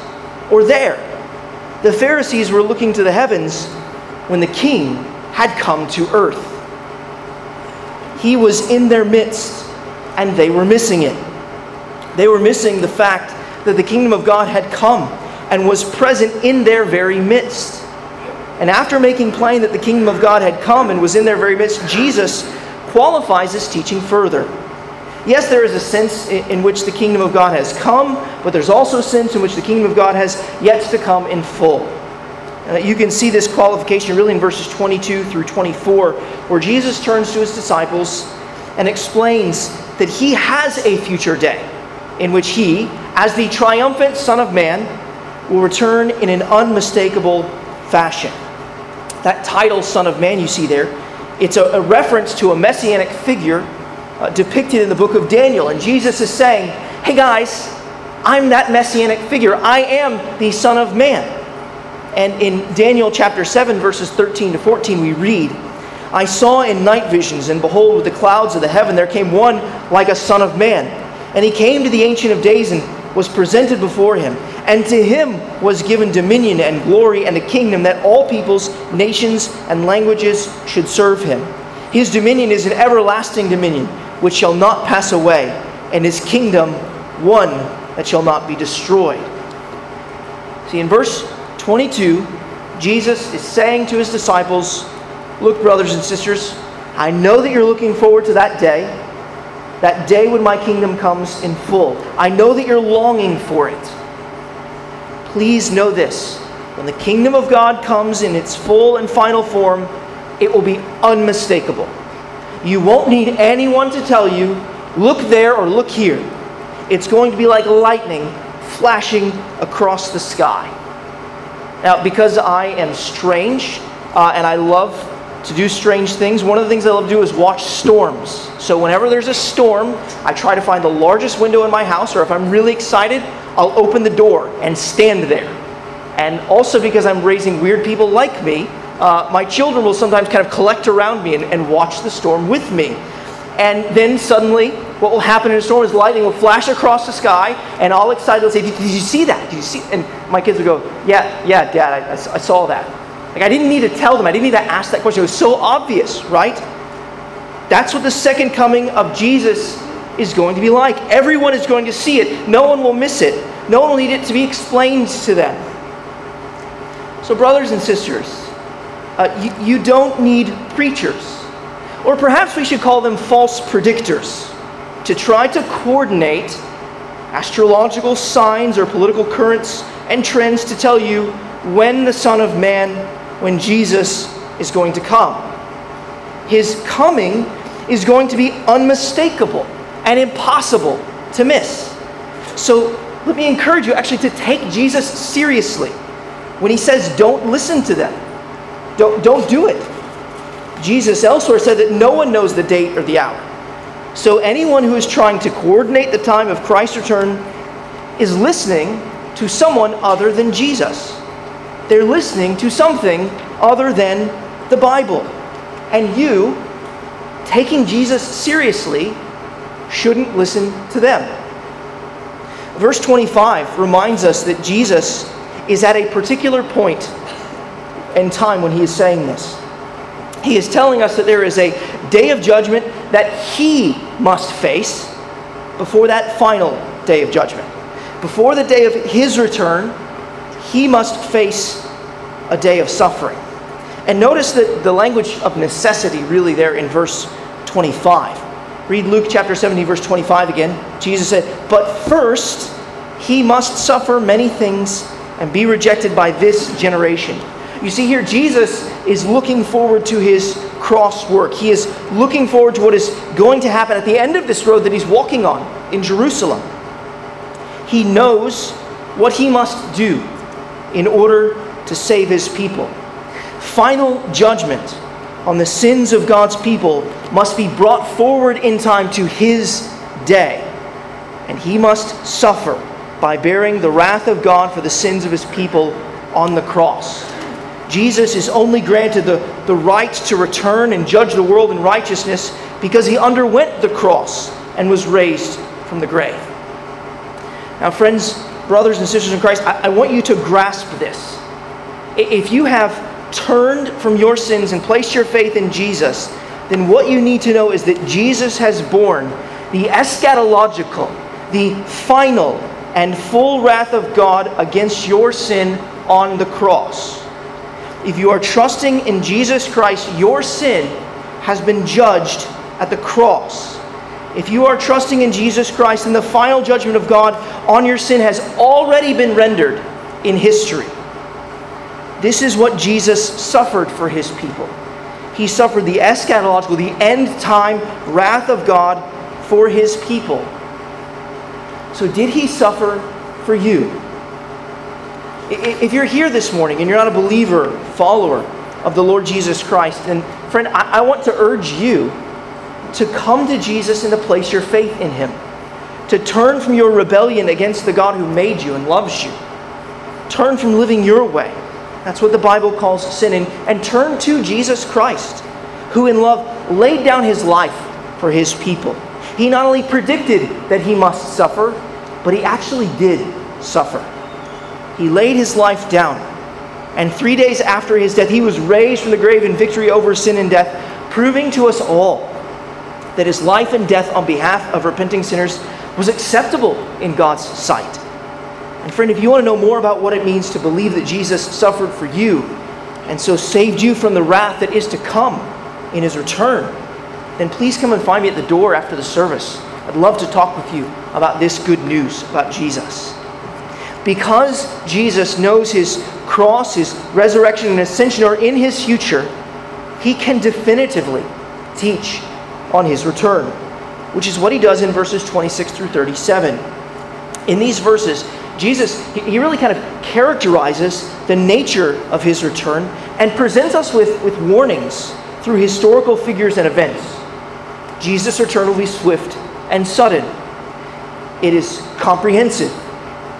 or 0.49 0.63
there. 0.63 1.05
The 1.83 1.93
Pharisees 1.93 2.51
were 2.51 2.63
looking 2.63 2.93
to 2.93 3.03
the 3.03 3.11
heavens 3.11 3.67
when 4.27 4.39
the 4.39 4.47
king 4.47 4.95
had 5.33 5.57
come 5.59 5.87
to 5.89 6.07
earth. 6.15 6.58
He 8.19 8.35
was 8.35 8.69
in 8.69 8.89
their 8.89 9.05
midst 9.05 9.65
and 10.17 10.35
they 10.35 10.49
were 10.49 10.65
missing 10.65 11.03
it. 11.03 11.15
They 12.17 12.27
were 12.27 12.39
missing 12.39 12.81
the 12.81 12.87
fact 12.87 13.31
that 13.65 13.77
the 13.77 13.83
kingdom 13.83 14.13
of 14.13 14.25
God 14.25 14.47
had 14.47 14.71
come 14.71 15.03
and 15.49 15.67
was 15.67 15.83
present 15.83 16.43
in 16.43 16.63
their 16.63 16.85
very 16.85 17.19
midst. 17.19 17.83
And 18.59 18.69
after 18.69 18.99
making 18.99 19.31
plain 19.31 19.61
that 19.61 19.71
the 19.71 19.79
kingdom 19.79 20.13
of 20.13 20.21
God 20.21 20.41
had 20.41 20.61
come 20.61 20.89
and 20.89 21.01
was 21.01 21.15
in 21.15 21.23
their 21.23 21.37
very 21.37 21.55
midst, 21.55 21.87
Jesus 21.87 22.43
qualifies 22.87 23.53
his 23.53 23.67
teaching 23.69 24.01
further. 24.01 24.43
Yes, 25.25 25.49
there 25.49 25.63
is 25.63 25.73
a 25.73 25.79
sense 25.79 26.27
in 26.27 26.63
which 26.63 26.83
the 26.83 26.91
kingdom 26.91 27.21
of 27.21 27.33
God 27.33 27.53
has 27.53 27.71
come, 27.73 28.15
but 28.43 28.51
there's 28.51 28.69
also 28.69 28.99
a 28.99 29.03
sense 29.03 29.35
in 29.35 29.41
which 29.41 29.55
the 29.55 29.61
kingdom 29.61 29.89
of 29.89 29.95
God 29.95 30.15
has 30.15 30.35
yet 30.61 30.89
to 30.91 30.97
come 30.97 31.27
in 31.27 31.43
full. 31.43 31.87
Uh, 32.69 32.75
you 32.75 32.93
can 32.93 33.09
see 33.09 33.31
this 33.31 33.47
qualification 33.47 34.15
really 34.15 34.31
in 34.31 34.39
verses 34.39 34.67
22 34.69 35.23
through 35.23 35.43
24, 35.43 36.13
where 36.13 36.59
Jesus 36.59 37.03
turns 37.03 37.33
to 37.33 37.39
his 37.39 37.55
disciples 37.55 38.31
and 38.77 38.87
explains 38.87 39.69
that 39.97 40.07
he 40.07 40.33
has 40.33 40.77
a 40.85 40.97
future 40.97 41.35
day 41.35 41.67
in 42.19 42.31
which 42.31 42.49
he, 42.49 42.87
as 43.15 43.33
the 43.33 43.49
triumphant 43.49 44.15
Son 44.15 44.39
of 44.39 44.53
Man, 44.53 44.85
will 45.49 45.61
return 45.61 46.11
in 46.11 46.29
an 46.29 46.43
unmistakable 46.43 47.43
fashion. 47.89 48.31
That 49.23 49.43
title, 49.43 49.81
Son 49.81 50.05
of 50.05 50.19
Man, 50.19 50.39
you 50.39 50.47
see 50.47 50.67
there, 50.67 50.93
it's 51.41 51.57
a, 51.57 51.63
a 51.71 51.81
reference 51.81 52.37
to 52.39 52.51
a 52.51 52.55
messianic 52.55 53.09
figure 53.09 53.61
uh, 54.19 54.29
depicted 54.29 54.81
in 54.81 54.89
the 54.89 54.95
book 54.95 55.15
of 55.15 55.27
Daniel. 55.27 55.69
And 55.69 55.81
Jesus 55.81 56.21
is 56.21 56.29
saying, 56.29 56.69
Hey 57.03 57.15
guys, 57.15 57.67
I'm 58.23 58.49
that 58.49 58.71
messianic 58.71 59.17
figure. 59.29 59.55
I 59.55 59.79
am 59.79 60.39
the 60.39 60.51
Son 60.51 60.77
of 60.77 60.95
Man. 60.95 61.38
And 62.15 62.41
in 62.41 62.73
Daniel 62.73 63.11
chapter 63.11 63.45
7, 63.45 63.77
verses 63.79 64.09
13 64.11 64.53
to 64.53 64.59
14, 64.59 65.01
we 65.01 65.13
read, 65.13 65.51
I 66.11 66.25
saw 66.25 66.63
in 66.63 66.83
night 66.83 67.11
visions, 67.11 67.49
and 67.49 67.61
behold, 67.61 67.95
with 67.95 68.05
the 68.05 68.11
clouds 68.11 68.55
of 68.55 68.61
the 68.61 68.67
heaven 68.67 68.95
there 68.95 69.07
came 69.07 69.31
one 69.31 69.57
like 69.91 70.09
a 70.09 70.15
Son 70.15 70.41
of 70.41 70.57
Man. 70.57 70.85
And 71.35 71.45
he 71.45 71.51
came 71.51 71.83
to 71.83 71.89
the 71.89 72.01
Ancient 72.01 72.33
of 72.33 72.41
Days 72.41 72.71
and 72.71 72.83
was 73.15 73.27
presented 73.27 73.79
before 73.79 74.15
him. 74.15 74.33
And 74.65 74.85
to 74.87 75.03
him 75.03 75.39
was 75.61 75.83
given 75.83 76.11
dominion 76.11 76.59
and 76.59 76.81
glory 76.83 77.27
and 77.27 77.37
a 77.37 77.47
kingdom 77.47 77.83
that 77.83 78.03
all 78.03 78.27
peoples, 78.27 78.69
nations, 78.91 79.49
and 79.67 79.85
languages 79.85 80.51
should 80.67 80.87
serve 80.87 81.23
him. 81.23 81.43
His 81.91 82.11
dominion 82.11 82.51
is 82.51 82.65
an 82.65 82.73
everlasting 82.73 83.49
dominion 83.49 83.85
which 84.21 84.33
shall 84.33 84.53
not 84.53 84.87
pass 84.87 85.11
away, 85.11 85.49
and 85.93 86.03
his 86.03 86.19
kingdom 86.19 86.73
one 87.23 87.49
that 87.95 88.07
shall 88.07 88.23
not 88.23 88.47
be 88.47 88.55
destroyed. 88.55 89.23
See, 90.69 90.79
in 90.79 90.87
verse 90.87 91.23
22, 91.59 92.25
Jesus 92.79 93.33
is 93.33 93.41
saying 93.41 93.87
to 93.87 93.97
his 93.97 94.11
disciples, 94.11 94.85
Look, 95.41 95.61
brothers 95.61 95.93
and 95.93 96.03
sisters, 96.03 96.53
I 96.95 97.11
know 97.11 97.41
that 97.41 97.51
you're 97.51 97.63
looking 97.63 97.93
forward 97.93 98.25
to 98.25 98.33
that 98.33 98.59
day, 98.59 98.81
that 99.81 100.07
day 100.09 100.27
when 100.27 100.43
my 100.43 100.57
kingdom 100.63 100.97
comes 100.97 101.41
in 101.43 101.55
full. 101.55 101.97
I 102.17 102.29
know 102.29 102.53
that 102.53 102.67
you're 102.67 102.79
longing 102.79 103.37
for 103.37 103.69
it. 103.69 103.83
Please 105.31 105.71
know 105.71 105.91
this 105.91 106.37
when 106.75 106.85
the 106.85 106.93
kingdom 106.93 107.35
of 107.35 107.49
God 107.49 107.83
comes 107.83 108.21
in 108.21 108.35
its 108.35 108.55
full 108.55 108.97
and 108.97 109.09
final 109.09 109.43
form, 109.43 109.85
it 110.39 110.49
will 110.49 110.61
be 110.61 110.77
unmistakable. 111.03 111.89
You 112.63 112.79
won't 112.79 113.09
need 113.09 113.29
anyone 113.37 113.91
to 113.91 114.05
tell 114.05 114.27
you, 114.27 114.53
look 114.95 115.19
there 115.29 115.55
or 115.55 115.67
look 115.67 115.89
here. 115.89 116.19
It's 116.89 117.05
going 117.05 117.31
to 117.31 117.37
be 117.37 117.47
like 117.47 117.65
lightning 117.65 118.31
flashing 118.61 119.31
across 119.59 120.11
the 120.11 120.19
sky. 120.19 120.73
Now, 121.83 122.03
because 122.03 122.37
I 122.37 122.65
am 122.65 122.93
strange 122.93 123.79
uh, 124.13 124.33
and 124.35 124.45
I 124.45 124.55
love 124.55 124.93
to 125.45 125.53
do 125.53 125.69
strange 125.69 126.13
things, 126.13 126.43
one 126.43 126.57
of 126.57 126.65
the 126.65 126.69
things 126.69 126.85
I 126.85 126.89
love 126.89 127.05
to 127.05 127.09
do 127.09 127.21
is 127.21 127.31
watch 127.31 127.63
storms. 127.63 128.29
So, 128.59 128.77
whenever 128.77 129.09
there's 129.09 129.29
a 129.29 129.33
storm, 129.33 129.95
I 130.25 130.33
try 130.33 130.55
to 130.55 130.61
find 130.61 130.83
the 130.83 130.89
largest 130.89 131.39
window 131.39 131.63
in 131.63 131.71
my 131.71 131.85
house, 131.85 132.15
or 132.15 132.21
if 132.21 132.31
I'm 132.31 132.49
really 132.49 132.73
excited, 132.73 133.21
I'll 133.55 133.71
open 133.79 134.03
the 134.03 134.09
door 134.09 134.49
and 134.61 134.77
stand 134.77 135.23
there. 135.31 135.47
And 136.17 136.41
also 136.49 136.81
because 136.81 137.05
I'm 137.05 137.23
raising 137.23 137.61
weird 137.61 137.85
people 137.85 138.09
like 138.09 138.43
me, 138.43 138.67
uh, 138.99 139.29
my 139.31 139.45
children 139.45 139.85
will 139.85 139.93
sometimes 139.93 140.27
kind 140.27 140.45
of 140.45 140.51
collect 140.51 140.89
around 140.89 141.23
me 141.23 141.35
and, 141.35 141.45
and 141.45 141.69
watch 141.69 142.01
the 142.01 142.11
storm 142.11 142.49
with 142.49 142.69
me. 142.73 142.87
And 143.57 143.95
then 143.95 144.17
suddenly, 144.17 144.71
what 144.99 145.11
will 145.11 145.21
happen 145.21 145.51
in 145.51 145.57
a 145.57 145.61
storm 145.61 145.85
is 145.85 145.93
lightning 145.93 146.23
will 146.23 146.33
flash 146.33 146.67
across 146.67 147.05
the 147.05 147.13
sky, 147.13 147.51
and 147.79 147.93
all 147.93 148.11
excited 148.11 148.43
will 148.43 148.51
say, 148.51 148.61
did, 148.61 148.77
did 148.77 148.91
you 148.91 148.99
see 148.99 149.23
that? 149.25 149.49
Did 149.49 149.55
you 149.55 149.61
see? 149.61 149.81
And 149.93 150.05
my 150.29 150.41
kids 150.41 150.57
would 150.57 150.65
go, 150.65 150.83
Yeah, 151.07 151.45
yeah, 151.45 151.71
Dad, 151.71 152.03
I, 152.03 152.11
I, 152.11 152.37
saw 152.37 152.65
that. 152.67 152.85
Like, 153.33 153.41
I 153.41 153.47
didn't 153.47 153.69
need 153.69 153.81
to 153.81 153.89
tell 153.89 154.17
them, 154.17 154.27
I 154.27 154.33
didn't 154.33 154.43
need 154.43 154.51
to 154.51 154.59
ask 154.59 154.91
that 154.91 155.01
question. 155.01 155.21
It 155.21 155.29
was 155.31 155.37
so 155.37 155.55
obvious, 155.55 156.25
right? 156.25 156.55
That's 157.69 157.93
what 157.93 158.03
the 158.03 158.11
second 158.11 158.49
coming 158.49 158.89
of 158.89 159.15
Jesus 159.17 159.81
is 160.17 160.33
going 160.33 160.55
to 160.55 160.61
be 160.61 160.69
like. 160.69 160.97
Everyone 161.09 161.53
is 161.53 161.65
going 161.65 161.85
to 161.85 161.93
see 161.93 162.19
it, 162.19 162.49
no 162.49 162.67
one 162.67 162.83
will 162.83 162.93
miss 162.93 163.21
it, 163.21 163.35
no 163.69 163.79
one 163.79 163.91
will 163.91 163.97
need 163.97 164.11
it 164.11 164.25
to 164.25 164.33
be 164.33 164.43
explained 164.43 165.07
to 165.07 165.33
them. 165.33 165.55
So, 167.23 167.35
brothers 167.35 167.71
and 167.71 167.81
sisters, 167.81 168.27
uh, 169.17 169.53
you, 169.59 169.77
you 169.77 169.83
don't 169.83 170.19
need 170.21 170.47
preachers. 170.71 171.37
Or 172.05 172.17
perhaps 172.17 172.57
we 172.57 172.65
should 172.65 172.81
call 172.81 172.99
them 172.99 173.15
false 173.15 173.61
predictors 173.61 174.53
to 175.05 175.15
try 175.15 175.47
to 175.47 175.61
coordinate 175.63 176.57
astrological 177.31 178.15
signs 178.15 178.77
or 178.77 178.85
political 178.85 179.23
currents 179.23 179.83
and 180.09 180.25
trends 180.25 180.65
to 180.65 180.75
tell 180.75 180.99
you 180.99 181.31
when 181.75 182.05
the 182.05 182.13
Son 182.13 182.41
of 182.41 182.57
Man, 182.57 182.89
when 183.41 183.59
Jesus 183.59 184.35
is 184.59 184.71
going 184.71 184.93
to 184.93 184.99
come. 184.99 185.35
His 186.47 186.81
coming 186.85 187.45
is 187.89 188.03
going 188.03 188.27
to 188.29 188.37
be 188.37 188.51
unmistakable 188.67 189.65
and 190.05 190.19
impossible 190.19 191.03
to 191.33 191.43
miss. 191.43 191.95
So 192.55 192.89
let 193.25 193.35
me 193.35 193.47
encourage 193.47 193.85
you 193.85 193.93
actually 193.93 194.29
to 194.29 194.29
take 194.31 194.71
Jesus 194.71 195.07
seriously 195.07 195.91
when 196.59 196.71
he 196.71 196.77
says, 196.77 197.15
don't 197.17 197.51
listen 197.51 197.83
to 197.83 197.95
them. 197.95 198.13
Don't, 198.97 199.23
don't 199.23 199.47
do 199.49 199.67
it. 199.67 199.81
Jesus 200.83 201.23
elsewhere 201.23 201.59
said 201.59 201.77
that 201.77 201.91
no 201.91 202.11
one 202.11 202.31
knows 202.31 202.55
the 202.55 202.63
date 202.63 202.97
or 202.97 203.03
the 203.03 203.19
hour. 203.19 203.48
So 204.15 204.39
anyone 204.39 204.83
who 204.83 204.95
is 204.95 205.07
trying 205.07 205.39
to 205.39 205.49
coordinate 205.49 206.11
the 206.11 206.17
time 206.17 206.47
of 206.47 206.61
Christ's 206.63 206.97
return 206.97 207.37
is 208.19 208.37
listening 208.37 209.01
to 209.35 209.47
someone 209.47 209.93
other 209.95 210.31
than 210.31 210.51
Jesus. 210.51 211.19
They're 211.87 212.03
listening 212.03 212.57
to 212.57 212.69
something 212.69 213.29
other 213.61 213.93
than 213.93 214.27
the 214.69 214.77
Bible. 214.77 215.21
And 215.91 216.15
you, 216.17 216.55
taking 217.45 217.85
Jesus 217.85 218.21
seriously, 218.21 219.13
shouldn't 219.89 220.35
listen 220.35 220.71
to 220.89 220.99
them. 220.99 221.23
Verse 222.77 222.99
25 222.99 223.79
reminds 223.79 224.23
us 224.23 224.43
that 224.43 224.63
Jesus 224.63 225.29
is 225.67 225.83
at 225.83 225.95
a 225.95 226.09
particular 226.11 226.63
point 226.63 227.09
and 228.15 228.31
time 228.31 228.61
when 228.61 228.71
he 228.71 228.81
is 228.81 228.93
saying 228.93 229.25
this. 229.27 229.59
He 230.43 230.57
is 230.57 230.69
telling 230.69 231.01
us 231.01 231.17
that 231.17 231.25
there 231.25 231.43
is 231.43 231.57
a 231.57 231.71
day 232.09 232.29
of 232.29 232.41
judgment 232.41 232.85
that 233.11 233.31
he 233.55 233.93
must 234.19 234.53
face 234.53 235.05
before 235.77 236.07
that 236.07 236.37
final 236.37 236.71
day 237.05 237.21
of 237.21 237.31
judgment. 237.31 237.67
Before 238.21 238.53
the 238.53 238.63
day 238.63 238.85
of 238.85 238.93
his 238.93 239.39
return, 239.39 239.93
he 240.71 240.87
must 240.87 241.31
face 241.31 241.87
a 242.49 242.57
day 242.57 242.79
of 242.79 242.89
suffering. 242.89 243.37
And 244.07 244.19
notice 244.19 244.51
that 244.53 244.83
the 244.83 244.91
language 244.91 245.39
of 245.39 245.57
necessity 245.57 246.23
really 246.23 246.53
there 246.53 246.75
in 246.75 246.87
verse 246.87 247.31
25. 247.65 248.89
Read 248.89 249.05
Luke 249.05 249.27
chapter 249.29 249.53
17, 249.55 249.85
verse 249.85 250.01
25 250.01 250.49
again. 250.49 251.01
Jesus 251.01 251.29
said, 251.29 251.69
But 251.69 251.95
first 252.07 252.75
he 253.19 253.43
must 253.43 253.85
suffer 253.85 254.19
many 254.19 254.49
things 254.49 255.03
and 255.39 255.53
be 255.53 255.65
rejected 255.65 256.15
by 256.15 256.31
this 256.31 256.77
generation. 256.79 257.39
You 257.81 257.89
see 257.89 258.07
here, 258.07 258.21
Jesus 258.21 258.89
is 259.05 259.25
looking 259.25 259.63
forward 259.63 260.05
to 260.07 260.19
his 260.19 260.55
cross 260.79 261.29
work. 261.29 261.53
He 261.53 261.69
is 261.69 261.87
looking 262.11 262.47
forward 262.47 262.75
to 262.75 262.81
what 262.81 262.93
is 262.93 263.09
going 263.37 263.61
to 263.61 263.69
happen 263.69 263.95
at 263.95 264.03
the 264.03 264.17
end 264.17 264.35
of 264.35 264.47
this 264.47 264.65
road 264.65 264.79
that 264.79 264.91
he's 264.91 265.05
walking 265.05 265.45
on 265.45 265.93
in 265.93 266.03
Jerusalem. 266.03 266.61
He 267.87 268.03
knows 268.03 268.71
what 269.15 269.33
he 269.33 269.49
must 269.49 269.95
do 269.95 270.21
in 270.93 271.07
order 271.07 271.53
to 271.85 271.95
save 271.95 272.27
his 272.27 272.49
people. 272.49 272.87
Final 273.59 274.29
judgment 274.31 274.93
on 275.45 275.57
the 275.57 275.65
sins 275.65 276.11
of 276.11 276.27
God's 276.27 276.55
people 276.57 277.01
must 277.31 277.55
be 277.55 277.67
brought 277.75 278.05
forward 278.17 278.57
in 278.57 278.77
time 278.77 279.09
to 279.11 279.25
his 279.25 279.89
day. 280.25 280.61
And 281.47 281.57
he 281.57 281.77
must 281.77 282.25
suffer 282.25 282.75
by 283.21 283.37
bearing 283.37 283.79
the 283.79 283.89
wrath 283.91 284.27
of 284.27 284.43
God 284.43 284.73
for 284.73 284.81
the 284.81 284.89
sins 284.89 285.25
of 285.25 285.31
his 285.31 285.45
people 285.45 285.93
on 286.35 286.55
the 286.55 286.61
cross. 286.61 287.28
Jesus 287.89 288.35
is 288.35 288.47
only 288.49 288.81
granted 288.81 289.25
the, 289.25 289.37
the 289.65 289.75
right 289.75 290.13
to 290.13 290.37
return 290.37 290.93
and 290.93 291.07
judge 291.07 291.33
the 291.33 291.43
world 291.43 291.71
in 291.71 291.79
righteousness 291.79 292.55
because 292.81 293.05
he 293.05 293.17
underwent 293.17 293.81
the 293.81 293.89
cross 293.89 294.51
and 294.77 294.89
was 294.89 295.07
raised 295.07 295.59
from 295.87 295.99
the 295.99 296.07
grave. 296.07 296.35
Now, 297.81 297.89
friends, 297.89 298.41
brothers 298.67 298.99
and 298.99 299.07
sisters 299.07 299.33
in 299.33 299.39
Christ, 299.39 299.63
I, 299.63 299.85
I 299.85 299.89
want 299.89 300.11
you 300.11 300.21
to 300.21 300.35
grasp 300.35 300.87
this. 300.99 301.37
If 302.15 302.51
you 302.51 302.65
have 302.65 302.93
turned 303.33 303.89
from 304.01 304.15
your 304.15 304.37
sins 304.37 304.71
and 304.71 304.81
placed 304.81 305.15
your 305.15 305.25
faith 305.25 305.55
in 305.55 305.71
Jesus, 305.71 306.27
then 306.69 306.87
what 306.87 307.09
you 307.09 307.19
need 307.19 307.41
to 307.41 307.53
know 307.53 307.71
is 307.71 307.83
that 307.85 308.07
Jesus 308.07 308.57
has 308.59 308.81
borne 308.83 309.29
the 309.71 309.85
eschatological, 309.85 311.09
the 311.51 311.73
final, 311.85 312.55
and 312.95 313.17
full 313.17 313.61
wrath 313.61 313.93
of 313.93 314.15
God 314.15 314.51
against 314.57 315.07
your 315.07 315.31
sin 315.31 315.79
on 316.07 316.37
the 316.37 316.45
cross. 316.45 317.23
If 318.05 318.17
you 318.17 318.29
are 318.29 318.39
trusting 318.39 319.07
in 319.07 319.21
Jesus 319.21 319.71
Christ, 319.71 320.09
your 320.17 320.41
sin 320.41 320.87
has 321.41 321.59
been 321.59 321.85
judged 321.85 322.47
at 322.79 322.89
the 322.89 322.97
cross. 322.97 323.77
if 324.35 324.47
you 324.47 324.67
are 324.67 324.77
trusting 324.77 325.23
in 325.23 325.31
Jesus 325.31 325.71
Christ, 325.71 326.03
then 326.05 326.13
the 326.13 326.21
final 326.21 326.61
judgment 326.61 326.95
of 326.95 327.07
God 327.07 327.33
on 327.67 327.85
your 327.85 327.97
sin 327.97 328.21
has 328.21 328.39
already 328.57 329.13
been 329.13 329.35
rendered 329.35 329.83
in 330.23 330.37
history. 330.37 330.85
This 332.21 332.41
is 332.41 332.55
what 332.55 332.77
Jesus 332.77 333.27
suffered 333.41 333.89
for 333.89 334.07
his 334.07 334.31
people. 334.31 334.67
He 335.35 335.47
suffered 335.47 335.85
the 335.85 335.97
eschatological, 335.97 336.77
the 336.77 336.91
end 337.03 337.39
time 337.41 337.79
wrath 338.13 338.49
of 338.49 338.67
God 338.67 339.01
for 339.45 339.69
his 339.69 339.97
people. 340.05 340.45
So, 341.93 342.11
did 342.11 342.29
he 342.29 342.45
suffer 342.45 342.99
for 343.45 343.55
you? 343.55 343.89
If 345.51 345.93
you're 345.93 346.05
here 346.05 346.29
this 346.29 346.53
morning 346.53 346.79
and 346.79 346.89
you're 346.89 346.97
not 346.97 347.07
a 347.07 347.11
believer, 347.11 347.77
follower 347.95 348.39
of 348.83 348.95
the 348.95 349.03
Lord 349.03 349.25
Jesus 349.25 349.63
Christ, 349.63 350.05
then, 350.05 350.21
friend, 350.51 350.67
I, 350.67 351.01
want 351.01 351.23
to 351.23 351.33
urge 351.35 351.71
you 351.71 352.09
to 352.93 353.05
come 353.13 353.47
to 353.47 353.59
Jesus 353.59 354.03
and 354.03 354.11
to 354.11 354.17
place 354.17 354.51
your 354.51 354.61
faith 354.61 354.99
in 355.01 355.11
him, 355.11 355.31
to 356.09 356.19
turn 356.19 356.61
from 356.61 356.73
your 356.75 356.91
rebellion 356.91 357.49
against 357.49 357.85
the 357.85 357.93
God 357.93 358.15
who 358.15 358.31
made 358.31 358.61
you 358.61 358.75
and 358.75 358.87
loves 358.87 359.23
you. 359.23 359.31
Turn 360.29 360.57
from 360.57 360.73
living 360.73 361.03
your 361.03 361.25
way 361.25 361.53
that's 362.03 362.21
what 362.21 362.31
the 362.31 362.37
Bible 362.37 362.71
calls 362.71 363.05
sin. 363.17 363.33
And, 363.33 363.47
and 363.67 363.83
turn 363.83 364.19
to 364.21 364.41
Jesus 364.43 364.89
Christ, 364.89 365.43
who 365.91 366.07
in 366.07 366.21
love 366.21 366.71
laid 366.71 367.03
down 367.03 367.23
his 367.23 367.43
life 367.43 367.75
for 368.19 368.31
his 368.31 368.53
people. 368.53 368.93
He 369.37 369.49
not 369.49 369.65
only 369.65 369.83
predicted 369.83 370.49
that 370.69 370.81
he 370.81 370.95
must 370.95 371.35
suffer, 371.35 371.71
but 372.23 372.33
he 372.33 372.43
actually 372.43 372.87
did 372.97 373.19
suffer. 373.61 373.99
He 374.99 375.09
laid 375.09 375.37
his 375.37 375.55
life 375.55 375.89
down. 375.89 376.17
And 376.97 377.11
three 377.11 377.37
days 377.37 377.61
after 377.61 377.97
his 377.97 378.13
death, 378.13 378.29
he 378.29 378.41
was 378.41 378.59
raised 378.59 379.01
from 379.01 379.11
the 379.11 379.17
grave 379.17 379.43
in 379.43 379.55
victory 379.55 379.89
over 379.89 380.13
sin 380.13 380.35
and 380.35 380.49
death, 380.49 380.67
proving 381.09 381.49
to 381.51 381.67
us 381.67 381.79
all 381.79 382.27
that 383.15 383.25
his 383.25 383.41
life 383.41 383.71
and 383.71 383.87
death 383.87 384.13
on 384.13 384.25
behalf 384.25 384.73
of 384.73 384.83
repenting 384.83 385.23
sinners 385.23 385.59
was 385.97 386.09
acceptable 386.09 386.77
in 386.99 387.15
God's 387.15 387.45
sight. 387.45 387.97
And 388.83 388.93
friend, 388.93 389.09
if 389.09 389.23
you 389.23 389.29
want 389.29 389.41
to 389.41 389.45
know 389.45 389.55
more 389.55 389.79
about 389.79 390.01
what 390.01 390.11
it 390.11 390.25
means 390.25 390.49
to 390.49 390.59
believe 390.59 390.93
that 390.95 391.07
Jesus 391.07 391.45
suffered 391.45 391.91
for 391.91 392.05
you 392.05 392.43
and 393.07 393.19
so 393.19 393.37
saved 393.37 393.81
you 393.81 393.95
from 393.95 394.13
the 394.13 394.21
wrath 394.21 394.59
that 394.59 394.73
is 394.73 394.85
to 394.87 394.97
come 394.97 395.39
in 395.93 396.03
his 396.03 396.17
return, 396.17 396.63
then 397.37 397.49
please 397.49 397.77
come 397.77 397.93
and 397.93 398.01
find 398.01 398.23
me 398.23 398.29
at 398.29 398.35
the 398.35 398.47
door 398.47 398.75
after 398.75 398.97
the 398.97 399.03
service. 399.03 399.59
I'd 399.87 399.95
love 399.95 400.17
to 400.19 400.27
talk 400.27 400.57
with 400.57 400.73
you 400.73 400.85
about 401.13 401.39
this 401.39 401.57
good 401.65 401.79
news 401.85 402.23
about 402.23 402.51
Jesus. 402.51 403.18
Because 404.05 404.67
Jesus 404.89 405.37
knows 405.37 405.71
his 405.71 406.03
cross, 406.25 406.75
his 406.75 406.93
resurrection, 407.13 407.69
and 407.69 407.79
ascension 407.79 408.23
are 408.23 408.35
in 408.35 408.55
his 408.55 408.83
future, 408.83 409.27
he 410.01 410.13
can 410.13 410.39
definitively 410.39 411.23
teach 411.75 412.21
on 412.73 412.85
his 412.85 413.05
return, 413.05 413.45
which 414.13 414.27
is 414.27 414.39
what 414.39 414.51
he 414.51 414.59
does 414.59 414.81
in 414.81 414.91
verses 414.91 415.23
26 415.25 415.71
through 415.71 415.87
37. 415.87 416.57
In 417.47 417.59
these 417.59 417.79
verses, 417.79 418.23
Jesus, 418.57 419.05
he 419.15 419.39
really 419.39 419.57
kind 419.57 419.75
of 419.75 420.03
characterizes 420.03 421.09
the 421.27 421.35
nature 421.35 421.95
of 422.11 422.23
his 422.23 422.43
return 422.43 422.83
and 423.19 423.31
presents 423.31 423.75
us 423.75 423.93
with, 423.93 424.21
with 424.23 424.37
warnings 424.41 425.13
through 425.41 425.55
historical 425.55 426.15
figures 426.15 426.57
and 426.57 426.67
events. 426.67 427.03
Jesus' 428.03 428.39
return 428.39 428.67
will 428.67 428.77
be 428.77 428.85
swift 428.85 429.35
and 429.69 429.85
sudden. 429.85 430.23
It 431.41 431.53
is 431.53 431.81
comprehensive 431.97 432.71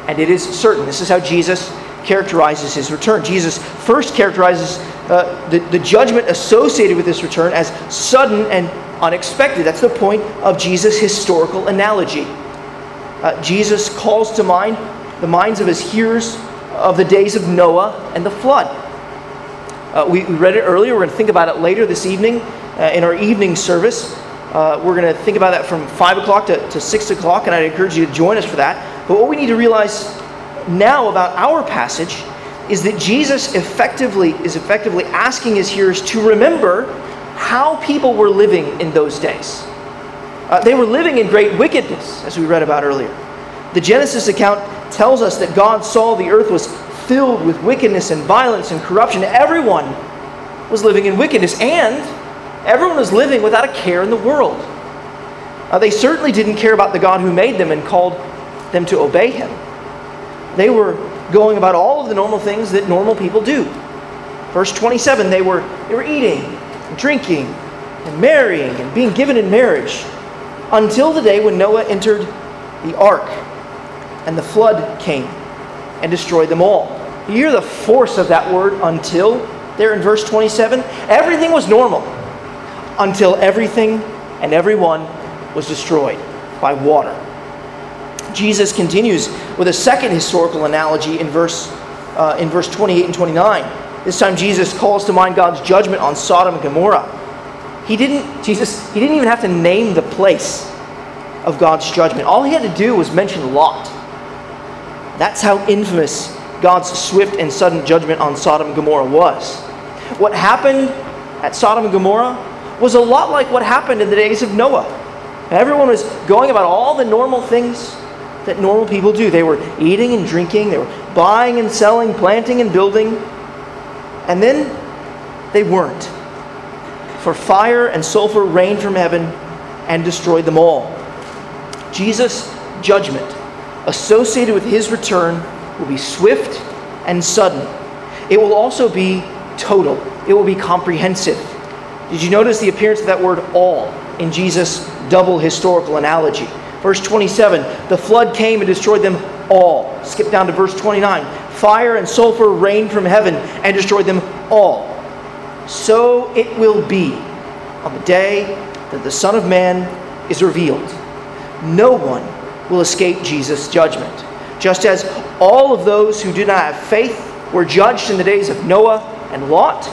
and 0.09 0.17
it 0.17 0.31
is 0.31 0.43
certain. 0.43 0.87
This 0.87 1.01
is 1.01 1.07
how 1.07 1.19
Jesus 1.19 1.69
characterizes 2.03 2.73
his 2.73 2.91
return. 2.91 3.23
Jesus 3.23 3.59
first 3.59 4.15
characterizes 4.15 4.79
uh, 5.07 5.47
the, 5.51 5.59
the 5.69 5.77
judgment 5.77 6.27
associated 6.27 6.97
with 6.97 7.05
this 7.05 7.21
return 7.21 7.53
as 7.53 7.67
sudden 7.93 8.49
and 8.49 8.67
unexpected. 9.03 9.67
That's 9.67 9.81
the 9.81 9.89
point 9.89 10.23
of 10.41 10.57
Jesus' 10.57 10.99
historical 10.99 11.67
analogy. 11.67 12.23
Uh, 13.21 13.39
Jesus 13.43 13.95
calls 13.99 14.31
to 14.31 14.43
mind 14.43 14.77
the 15.21 15.27
minds 15.27 15.59
of 15.59 15.67
his 15.67 15.79
hearers 15.79 16.37
of 16.71 16.97
the 16.97 17.05
days 17.05 17.35
of 17.35 17.47
Noah 17.47 18.11
and 18.15 18.25
the 18.25 18.31
flood. 18.31 18.65
Uh, 19.93 20.07
we, 20.09 20.25
we, 20.25 20.33
read 20.33 20.55
it 20.55 20.61
earlier. 20.61 20.93
We're 20.93 21.01
going 21.01 21.11
to 21.11 21.17
think 21.17 21.29
about 21.29 21.55
it 21.55 21.61
later 21.61 21.85
this 21.85 22.07
evening 22.07 22.41
uh, 22.79 22.89
in 22.95 23.03
our 23.03 23.13
evening 23.13 23.55
service. 23.55 24.17
Uh, 24.53 24.81
we're 24.83 24.99
going 24.99 25.13
to 25.13 25.21
think 25.21 25.37
about 25.37 25.51
that 25.51 25.67
from 25.67 25.87
5 25.87 26.17
o'clock 26.17 26.47
to, 26.47 26.69
to 26.69 26.81
6 26.81 27.11
o'clock, 27.11 27.45
and 27.45 27.53
I'd 27.53 27.65
encourage 27.65 27.95
you 27.95 28.07
to 28.07 28.11
join 28.11 28.37
us 28.37 28.45
for 28.45 28.55
that. 28.55 28.98
But 29.09 29.19
what 29.19 29.27
we 29.27 29.37
need 29.37 29.47
to 29.47 29.55
realize 29.55 30.05
now 30.67 31.09
about 31.09 31.35
our 31.35 31.67
passage 31.67 32.23
is 32.69 32.83
that 32.83 32.99
Jesus 32.99 33.55
effectively 33.55 34.33
is 34.45 34.55
effectively 34.55 35.03
asking 35.05 35.55
his 35.55 35.67
hearers 35.67 35.99
to 36.03 36.21
remember 36.21 36.85
how 37.35 37.77
people 37.83 38.13
were 38.13 38.29
living 38.29 38.79
in 38.79 38.91
those 38.93 39.17
days. 39.17 39.63
Uh, 40.47 40.61
they 40.63 40.75
were 40.75 40.85
living 40.85 41.17
in 41.17 41.25
great 41.25 41.57
wickedness, 41.57 42.23
as 42.23 42.37
we 42.37 42.45
read 42.45 42.61
about 42.61 42.83
earlier. 42.83 43.09
The 43.73 43.81
Genesis 43.81 44.27
account 44.27 44.59
tells 44.93 45.23
us 45.23 45.39
that 45.39 45.55
God 45.55 45.83
saw 45.83 46.13
the 46.13 46.29
earth 46.29 46.51
was 46.51 46.67
filled 47.07 47.43
with 47.43 47.59
wickedness 47.63 48.11
and 48.11 48.21
violence 48.25 48.69
and 48.69 48.79
corruption. 48.81 49.23
Everyone 49.23 49.85
was 50.69 50.83
living 50.83 51.07
in 51.07 51.17
wickedness, 51.17 51.59
and 51.59 51.95
everyone 52.67 52.97
was 52.97 53.11
living 53.11 53.41
without 53.41 53.67
a 53.67 53.73
care 53.73 54.03
in 54.03 54.11
the 54.11 54.17
world. 54.17 54.57
Uh, 55.71 55.79
they 55.79 55.89
certainly 55.89 56.31
didn't 56.31 56.57
care 56.57 56.75
about 56.75 56.93
the 56.93 56.99
God 56.99 57.21
who 57.21 57.33
made 57.33 57.57
them 57.57 57.71
and 57.71 57.83
called 57.83 58.13
them 58.71 58.85
to 58.87 58.99
obey 58.99 59.31
Him. 59.31 59.49
They 60.55 60.69
were 60.69 60.93
going 61.31 61.57
about 61.57 61.75
all 61.75 62.01
of 62.01 62.09
the 62.09 62.15
normal 62.15 62.39
things 62.39 62.71
that 62.71 62.89
normal 62.89 63.15
people 63.15 63.41
do. 63.41 63.63
Verse 64.51 64.71
27 64.71 65.29
they 65.29 65.41
were, 65.41 65.61
they 65.87 65.95
were 65.95 66.03
eating, 66.03 66.41
and 66.41 66.97
drinking, 66.97 67.45
and 67.45 68.19
marrying, 68.19 68.75
and 68.75 68.93
being 68.93 69.13
given 69.13 69.37
in 69.37 69.49
marriage 69.49 70.03
until 70.71 71.13
the 71.13 71.21
day 71.21 71.43
when 71.43 71.57
Noah 71.57 71.83
entered 71.85 72.21
the 72.83 72.97
ark 72.97 73.27
and 74.25 74.37
the 74.37 74.43
flood 74.43 74.99
came 74.99 75.25
and 76.01 76.11
destroyed 76.11 76.49
them 76.49 76.61
all. 76.61 76.95
You 77.27 77.35
hear 77.35 77.51
the 77.51 77.61
force 77.61 78.17
of 78.17 78.27
that 78.29 78.51
word 78.51 78.73
until 78.81 79.45
there 79.77 79.93
in 79.93 80.01
verse 80.01 80.23
27? 80.23 80.81
Everything 81.09 81.51
was 81.51 81.67
normal 81.67 82.01
until 82.99 83.35
everything 83.35 84.01
and 84.41 84.53
everyone 84.53 85.07
was 85.53 85.67
destroyed 85.67 86.19
by 86.61 86.73
water. 86.73 87.13
Jesus 88.33 88.71
continues 88.73 89.29
with 89.57 89.67
a 89.67 89.73
second 89.73 90.11
historical 90.11 90.65
analogy 90.65 91.19
in 91.19 91.27
verse, 91.27 91.69
uh, 92.15 92.37
in 92.39 92.49
verse 92.49 92.69
28 92.69 93.05
and 93.05 93.13
29. 93.13 94.05
This 94.05 94.17
time 94.17 94.35
Jesus 94.35 94.77
calls 94.77 95.05
to 95.05 95.13
mind 95.13 95.35
God's 95.35 95.61
judgment 95.67 96.01
on 96.01 96.15
Sodom 96.15 96.55
and 96.55 96.63
Gomorrah. 96.63 97.15
He 97.85 97.97
didn't, 97.97 98.43
Jesus, 98.43 98.91
he 98.93 98.99
didn't 98.99 99.15
even 99.15 99.27
have 99.27 99.41
to 99.41 99.47
name 99.47 99.93
the 99.93 100.01
place 100.01 100.69
of 101.43 101.59
God's 101.59 101.89
judgment. 101.91 102.27
All 102.27 102.43
he 102.43 102.53
had 102.53 102.61
to 102.61 102.75
do 102.77 102.95
was 102.95 103.11
mention 103.11 103.53
Lot. 103.53 103.85
That's 105.17 105.41
how 105.41 105.65
infamous 105.67 106.35
God's 106.61 106.89
swift 106.89 107.35
and 107.35 107.51
sudden 107.51 107.85
judgment 107.85 108.21
on 108.21 108.37
Sodom 108.37 108.67
and 108.67 108.75
Gomorrah 108.75 109.05
was. 109.05 109.59
What 110.17 110.33
happened 110.33 110.89
at 111.43 111.55
Sodom 111.55 111.85
and 111.85 111.93
Gomorrah 111.93 112.37
was 112.79 112.95
a 112.95 112.99
lot 112.99 113.31
like 113.31 113.51
what 113.51 113.63
happened 113.63 114.01
in 114.01 114.09
the 114.09 114.15
days 114.15 114.41
of 114.41 114.53
Noah. 114.53 114.87
Everyone 115.51 115.87
was 115.87 116.03
going 116.27 116.51
about 116.51 116.63
all 116.63 116.95
the 116.95 117.05
normal 117.05 117.41
things 117.41 117.95
that 118.45 118.59
normal 118.59 118.87
people 118.87 119.13
do. 119.13 119.29
They 119.29 119.43
were 119.43 119.59
eating 119.79 120.13
and 120.13 120.27
drinking, 120.27 120.69
they 120.69 120.77
were 120.77 121.11
buying 121.13 121.59
and 121.59 121.69
selling, 121.71 122.13
planting 122.13 122.61
and 122.61 122.71
building. 122.71 123.17
And 124.27 124.41
then 124.41 124.75
they 125.53 125.63
weren't. 125.63 126.03
For 127.21 127.33
fire 127.33 127.87
and 127.87 128.03
sulfur 128.03 128.43
rained 128.43 128.81
from 128.81 128.95
heaven 128.95 129.23
and 129.87 130.03
destroyed 130.03 130.45
them 130.45 130.57
all. 130.57 130.95
Jesus' 131.91 132.55
judgment 132.81 133.35
associated 133.87 134.53
with 134.53 134.63
his 134.63 134.91
return 134.91 135.41
will 135.79 135.87
be 135.87 135.97
swift 135.97 136.61
and 137.05 137.23
sudden. 137.23 137.67
It 138.29 138.39
will 138.39 138.53
also 138.53 138.87
be 138.87 139.23
total, 139.57 139.97
it 140.27 140.33
will 140.33 140.43
be 140.43 140.55
comprehensive. 140.55 141.37
Did 142.11 142.21
you 142.21 142.29
notice 142.29 142.59
the 142.59 142.69
appearance 142.69 143.01
of 143.01 143.07
that 143.07 143.21
word 143.21 143.39
all 143.53 143.87
in 144.19 144.31
Jesus' 144.31 144.87
double 145.09 145.39
historical 145.39 145.97
analogy? 145.97 146.47
Verse 146.81 147.01
27 147.01 147.89
the 147.89 147.97
flood 147.97 148.35
came 148.35 148.61
and 148.61 148.67
destroyed 148.67 149.01
them 149.01 149.17
all. 149.49 150.03
Skip 150.03 150.31
down 150.31 150.47
to 150.47 150.53
verse 150.53 150.73
29. 150.79 151.25
Fire 151.51 151.97
and 151.97 152.07
sulfur 152.07 152.49
rained 152.49 152.91
from 152.91 153.05
heaven 153.05 153.35
and 153.35 153.75
destroyed 153.75 154.05
them 154.05 154.21
all. 154.51 154.87
So 155.67 156.33
it 156.35 156.57
will 156.57 156.85
be 156.87 157.13
on 157.83 157.93
the 157.93 158.05
day 158.05 158.45
that 158.91 159.03
the 159.03 159.11
Son 159.11 159.35
of 159.35 159.47
Man 159.47 159.87
is 160.31 160.41
revealed. 160.41 160.89
No 161.63 161.91
one 161.91 162.23
will 162.69 162.81
escape 162.81 163.21
Jesus' 163.23 163.67
judgment. 163.67 164.25
Just 164.59 164.85
as 164.85 165.05
all 165.39 165.73
of 165.73 165.85
those 165.85 166.21
who 166.21 166.31
do 166.33 166.45
not 166.45 166.73
have 166.73 166.79
faith 166.87 167.25
were 167.53 167.65
judged 167.65 168.09
in 168.09 168.17
the 168.17 168.23
days 168.23 168.49
of 168.49 168.65
Noah 168.65 168.99
and 169.31 169.49
Lot, 169.49 169.83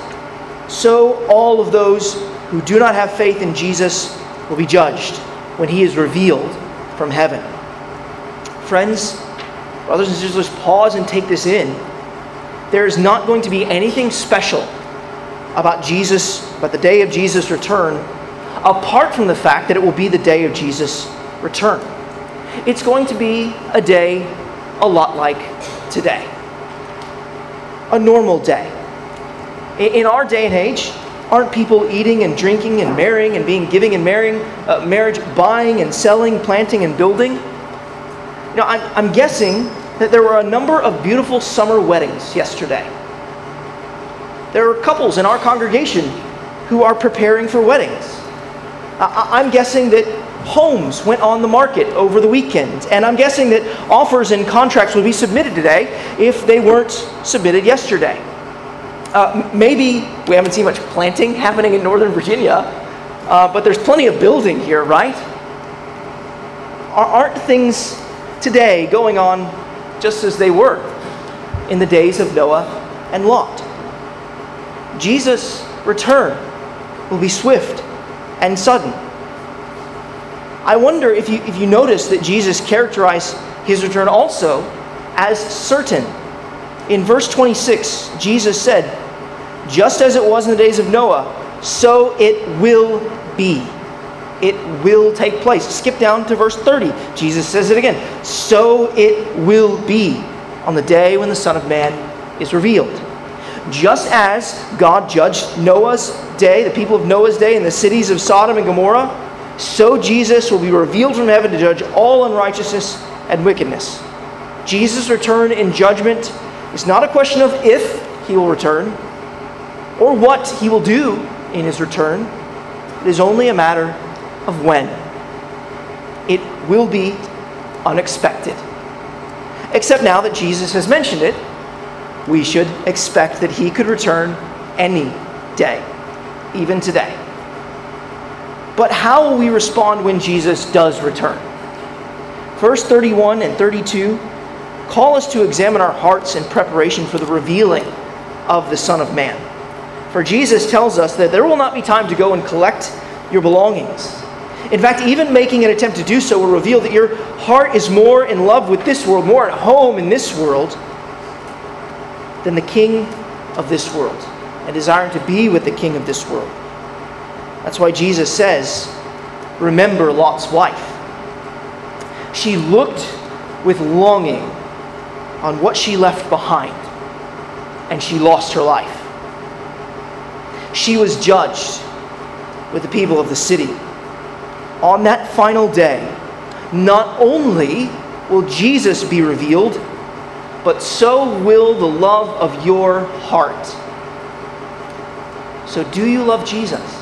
so 0.71 1.27
all 1.27 1.61
of 1.61 1.73
those 1.73 2.15
who 2.51 2.61
do 2.63 2.79
not 2.79 2.95
have 2.95 3.13
faith 3.13 3.41
in 3.41 3.55
Jesus 3.55 4.17
will 4.49 4.57
be 4.57 4.67
judged 4.67 5.17
when 5.59 5.69
he 5.69 5.83
is 5.83 5.97
revealed 5.97 6.51
from 6.97 7.11
heaven. 7.11 7.41
Friends, 8.67 9.21
brothers 9.87 10.09
and 10.09 10.17
sisters, 10.17 10.49
pause 10.61 10.95
and 10.95 11.07
take 11.07 11.29
this 11.29 11.47
in. 11.47 11.69
There 12.71 12.87
is 12.87 12.99
not 12.99 13.27
going 13.27 13.43
to 13.43 13.51
be 13.51 13.65
anything 13.65 14.11
special 14.11 14.63
about 15.55 15.85
Jesus, 15.85 16.43
about 16.59 16.73
the 16.73 16.79
day 16.79 17.03
of 17.03 17.11
Jesus' 17.11 17.51
return, 17.51 17.95
apart 18.65 19.15
from 19.15 19.27
the 19.27 19.35
fact 19.35 19.69
that 19.69 19.77
it 19.77 19.83
will 19.83 19.93
be 19.93 20.09
the 20.09 20.19
day 20.19 20.45
of 20.45 20.53
Jesus' 20.53 21.07
return. 21.41 21.81
It's 22.67 22.83
going 22.83 23.07
to 23.07 23.15
be 23.15 23.55
a 23.73 23.81
day 23.81 24.27
a 24.81 24.89
lot 24.89 25.17
like 25.17 25.39
today, 25.91 26.29
a 27.93 27.99
normal 27.99 28.39
day. 28.39 28.73
In 29.79 30.07
our 30.07 30.25
day 30.25 30.47
and 30.47 30.55
age, 30.55 30.91
aren't 31.31 31.53
people 31.53 31.91
eating 31.91 32.23
and 32.23 32.37
drinking 32.37 32.81
and 32.81 32.97
marrying 32.97 33.37
and 33.37 33.45
being 33.45 33.69
giving 33.69 33.95
and 33.95 34.05
marrying, 34.05 34.41
uh, 34.69 34.85
marriage, 34.87 35.19
buying 35.35 35.81
and 35.81 35.93
selling, 35.93 36.39
planting 36.41 36.85
and 36.85 36.97
building? 36.97 37.33
You 37.33 38.57
know, 38.57 38.65
I'm, 38.67 39.07
I'm 39.07 39.13
guessing 39.13 39.65
that 39.99 40.11
there 40.11 40.23
were 40.23 40.39
a 40.39 40.43
number 40.43 40.81
of 40.81 41.03
beautiful 41.03 41.41
summer 41.41 41.81
weddings 41.81 42.37
yesterday. 42.37 42.85
There 44.53 44.71
are 44.71 44.81
couples 44.83 45.19
in 45.19 45.27
our 45.27 45.39
congregation 45.39 46.09
who 46.69 46.83
are 46.83 46.95
preparing 46.95 47.49
for 47.49 47.61
weddings. 47.61 48.21
I'm 48.99 49.51
guessing 49.51 49.91
that 49.91 50.07
homes 50.47 51.05
went 51.05 51.21
on 51.21 51.43
the 51.43 51.49
market 51.49 51.87
over 51.89 52.21
the 52.21 52.29
weekend, 52.29 52.87
and 52.91 53.05
I'm 53.05 53.17
guessing 53.17 53.51
that 53.51 53.91
offers 53.91 54.31
and 54.31 54.47
contracts 54.47 54.95
would 54.95 55.05
be 55.05 55.13
submitted 55.13 55.55
today 55.55 55.89
if 56.19 56.47
they 56.47 56.61
weren't 56.61 56.93
submitted 57.25 57.65
yesterday. 57.67 58.23
Uh, 59.17 59.51
maybe 59.55 60.07
we 60.29 60.37
haven't 60.37 60.53
seen 60.53 60.67
much 60.67 60.77
planting 60.93 61.33
happening 61.33 61.73
in 61.73 61.83
Northern 61.83 62.13
Virginia, 62.13 62.57
uh, 63.31 63.51
but 63.51 63.65
there's 63.65 63.79
plenty 63.79 64.09
of 64.09 64.21
building 64.21 64.61
here, 64.61 64.85
right? 64.85 65.17
Aren't 66.91 67.39
things 67.45 67.99
today 68.43 68.87
going 68.89 69.17
on 69.17 69.51
just 70.03 70.23
as 70.23 70.37
they 70.37 70.51
were 70.51 70.85
in 71.71 71.79
the 71.79 71.87
days 71.87 72.21
of 72.21 72.35
Noah 72.35 72.67
and 73.11 73.25
Lot? 73.25 73.65
Jesus' 75.01 75.67
return 75.87 76.37
will 77.11 77.19
be 77.19 77.31
swift 77.31 77.83
and 78.43 78.59
sudden. 78.59 78.93
I 80.67 80.77
wonder 80.77 81.11
if 81.11 81.31
you, 81.31 81.37
if 81.45 81.57
you 81.57 81.67
notice 81.67 82.09
that 82.09 82.23
Jesus 82.23 82.61
characterized 82.61 83.35
his 83.65 83.83
return 83.83 84.09
also 84.09 84.61
as 85.17 85.39
certain. 85.39 86.05
In 86.91 87.03
verse 87.03 87.31
26, 87.31 88.11
Jesus 88.21 88.61
said, 88.61 89.05
Just 89.69 90.01
as 90.01 90.17
it 90.17 90.25
was 90.25 90.47
in 90.47 90.53
the 90.53 90.57
days 90.57 90.79
of 90.79 90.89
Noah, 90.89 91.61
so 91.63 92.17
it 92.19 92.47
will 92.61 93.01
be. 93.37 93.67
It 94.43 94.55
will 94.85 95.15
take 95.15 95.35
place. 95.41 95.67
Skip 95.67 95.99
down 95.99 96.27
to 96.27 96.37
verse 96.37 96.57
30. 96.57 96.93
Jesus 97.17 97.49
says 97.49 97.71
it 97.71 97.79
again. 97.79 98.25
So 98.25 98.95
it 98.97 99.37
will 99.39 99.85
be 99.87 100.17
on 100.65 100.75
the 100.75 100.83
day 100.83 101.17
when 101.17 101.29
the 101.29 101.37
Son 101.37 101.57
of 101.57 101.69
Man 101.69 101.93
is 102.41 102.53
revealed. 102.53 103.03
Just 103.71 104.11
as 104.13 104.63
God 104.79 105.09
judged 105.09 105.59
Noah's 105.59 106.11
day, 106.37 106.63
the 106.63 106.71
people 106.71 106.97
of 106.97 107.07
Noah's 107.07 107.39
day, 107.39 107.57
in 107.57 107.63
the 107.63 107.71
cities 107.71 108.11
of 108.11 108.21
Sodom 108.21 108.59
and 108.59 108.67
Gomorrah, 108.67 109.25
so 109.59 110.01
Jesus 110.01 110.51
will 110.51 110.61
be 110.61 110.71
revealed 110.71 111.17
from 111.17 111.29
heaven 111.29 111.51
to 111.51 111.59
judge 111.59 111.83
all 111.95 112.27
unrighteousness 112.27 113.03
and 113.29 113.45
wickedness. 113.45 114.03
Jesus' 114.67 115.09
return 115.09 115.51
in 115.51 115.73
judgment 115.73 116.33
is 116.75 116.87
not 116.87 117.03
a 117.03 117.09
question 117.09 117.41
of 117.41 117.53
if 117.65 118.05
he 118.27 118.37
will 118.37 118.49
return 118.49 118.97
or 120.01 120.15
what 120.15 120.49
he 120.61 120.69
will 120.69 120.83
do 120.83 121.17
in 121.53 121.65
his 121.65 121.81
return. 121.81 122.23
It 123.03 123.09
is 123.09 123.21
only 123.21 123.49
a 123.49 123.55
matter 123.55 123.91
of 124.47 124.65
when. 124.65 124.87
It 126.29 126.41
will 126.69 126.87
be 126.87 127.17
unexpected. 127.85 128.57
Except 129.73 130.03
now 130.03 130.21
that 130.21 130.35
Jesus 130.35 130.73
has 130.73 130.89
mentioned 130.89 131.23
it, 131.23 131.35
we 132.29 132.43
should 132.43 132.67
expect 132.87 133.41
that 133.41 133.51
he 133.53 133.71
could 133.71 133.87
return 133.87 134.31
any 134.77 135.13
day, 135.57 135.85
even 136.55 136.81
today. 136.81 137.15
But 138.77 138.91
how 138.91 139.31
will 139.31 139.39
we 139.39 139.49
respond 139.49 140.05
when 140.05 140.21
Jesus 140.21 140.71
does 140.73 141.01
return? 141.03 141.39
Verse 142.59 142.85
31 142.85 143.43
and 143.43 143.57
32 143.57 144.19
call 144.89 145.17
us 145.17 145.31
to 145.33 145.45
examine 145.45 145.81
our 145.81 145.93
hearts 145.93 146.37
in 146.37 146.45
preparation 146.45 147.07
for 147.07 147.19
the 147.19 147.27
revealing 147.27 147.85
of 148.49 148.71
the 148.71 148.77
Son 148.77 149.01
of 149.01 149.15
Man. 149.15 149.37
For 150.13 150.23
Jesus 150.23 150.71
tells 150.71 150.99
us 150.99 151.17
that 151.17 151.33
there 151.33 151.45
will 151.45 151.57
not 151.57 151.75
be 151.75 151.83
time 151.83 152.09
to 152.09 152.15
go 152.15 152.35
and 152.35 152.45
collect 152.45 152.93
your 153.33 153.43
belongings. 153.43 154.23
In 154.73 154.81
fact, 154.81 155.03
even 155.03 155.33
making 155.33 155.65
an 155.65 155.71
attempt 155.71 155.97
to 155.99 156.05
do 156.05 156.21
so 156.21 156.39
will 156.39 156.53
reveal 156.53 156.81
that 156.81 156.93
your 156.93 157.17
heart 157.37 157.75
is 157.75 157.89
more 157.89 158.27
in 158.27 158.47
love 158.47 158.69
with 158.69 158.85
this 158.85 159.07
world, 159.07 159.25
more 159.25 159.49
at 159.49 159.59
home 159.59 159.99
in 159.99 160.09
this 160.09 160.37
world, 160.37 160.77
than 162.45 162.55
the 162.55 162.63
king 162.63 163.07
of 163.57 163.69
this 163.69 163.95
world 163.95 164.21
and 164.67 164.75
desiring 164.75 165.13
to 165.13 165.25
be 165.27 165.49
with 165.49 165.65
the 165.65 165.71
king 165.71 165.95
of 165.95 166.07
this 166.07 166.29
world. 166.29 166.51
That's 167.63 167.79
why 167.79 167.93
Jesus 167.93 168.33
says, 168.33 168.93
Remember 169.61 170.13
Lot's 170.13 170.51
wife. 170.51 170.93
She 172.35 172.57
looked 172.57 173.01
with 173.65 173.81
longing 173.81 174.43
on 175.41 175.63
what 175.63 175.77
she 175.77 175.97
left 175.97 176.29
behind, 176.29 176.75
and 177.91 178.03
she 178.03 178.19
lost 178.19 178.53
her 178.55 178.63
life. 178.63 178.96
She 180.77 180.99
was 180.99 181.19
judged 181.25 181.81
with 182.71 182.83
the 182.83 182.89
people 182.89 183.19
of 183.19 183.31
the 183.31 183.35
city. 183.35 183.73
On 184.83 185.05
that 185.05 185.27
final 185.35 185.73
day, 185.73 186.05
not 186.71 187.19
only 187.19 187.89
will 188.29 188.47
Jesus 188.47 189.03
be 189.03 189.23
revealed, 189.23 189.81
but 190.63 190.83
so 190.83 191.43
will 191.43 191.73
the 191.73 191.87
love 191.87 192.29
of 192.29 192.67
your 192.67 193.07
heart. 193.23 193.67
So, 195.67 195.83
do 195.93 196.07
you 196.07 196.23
love 196.23 196.47
Jesus? 196.47 196.95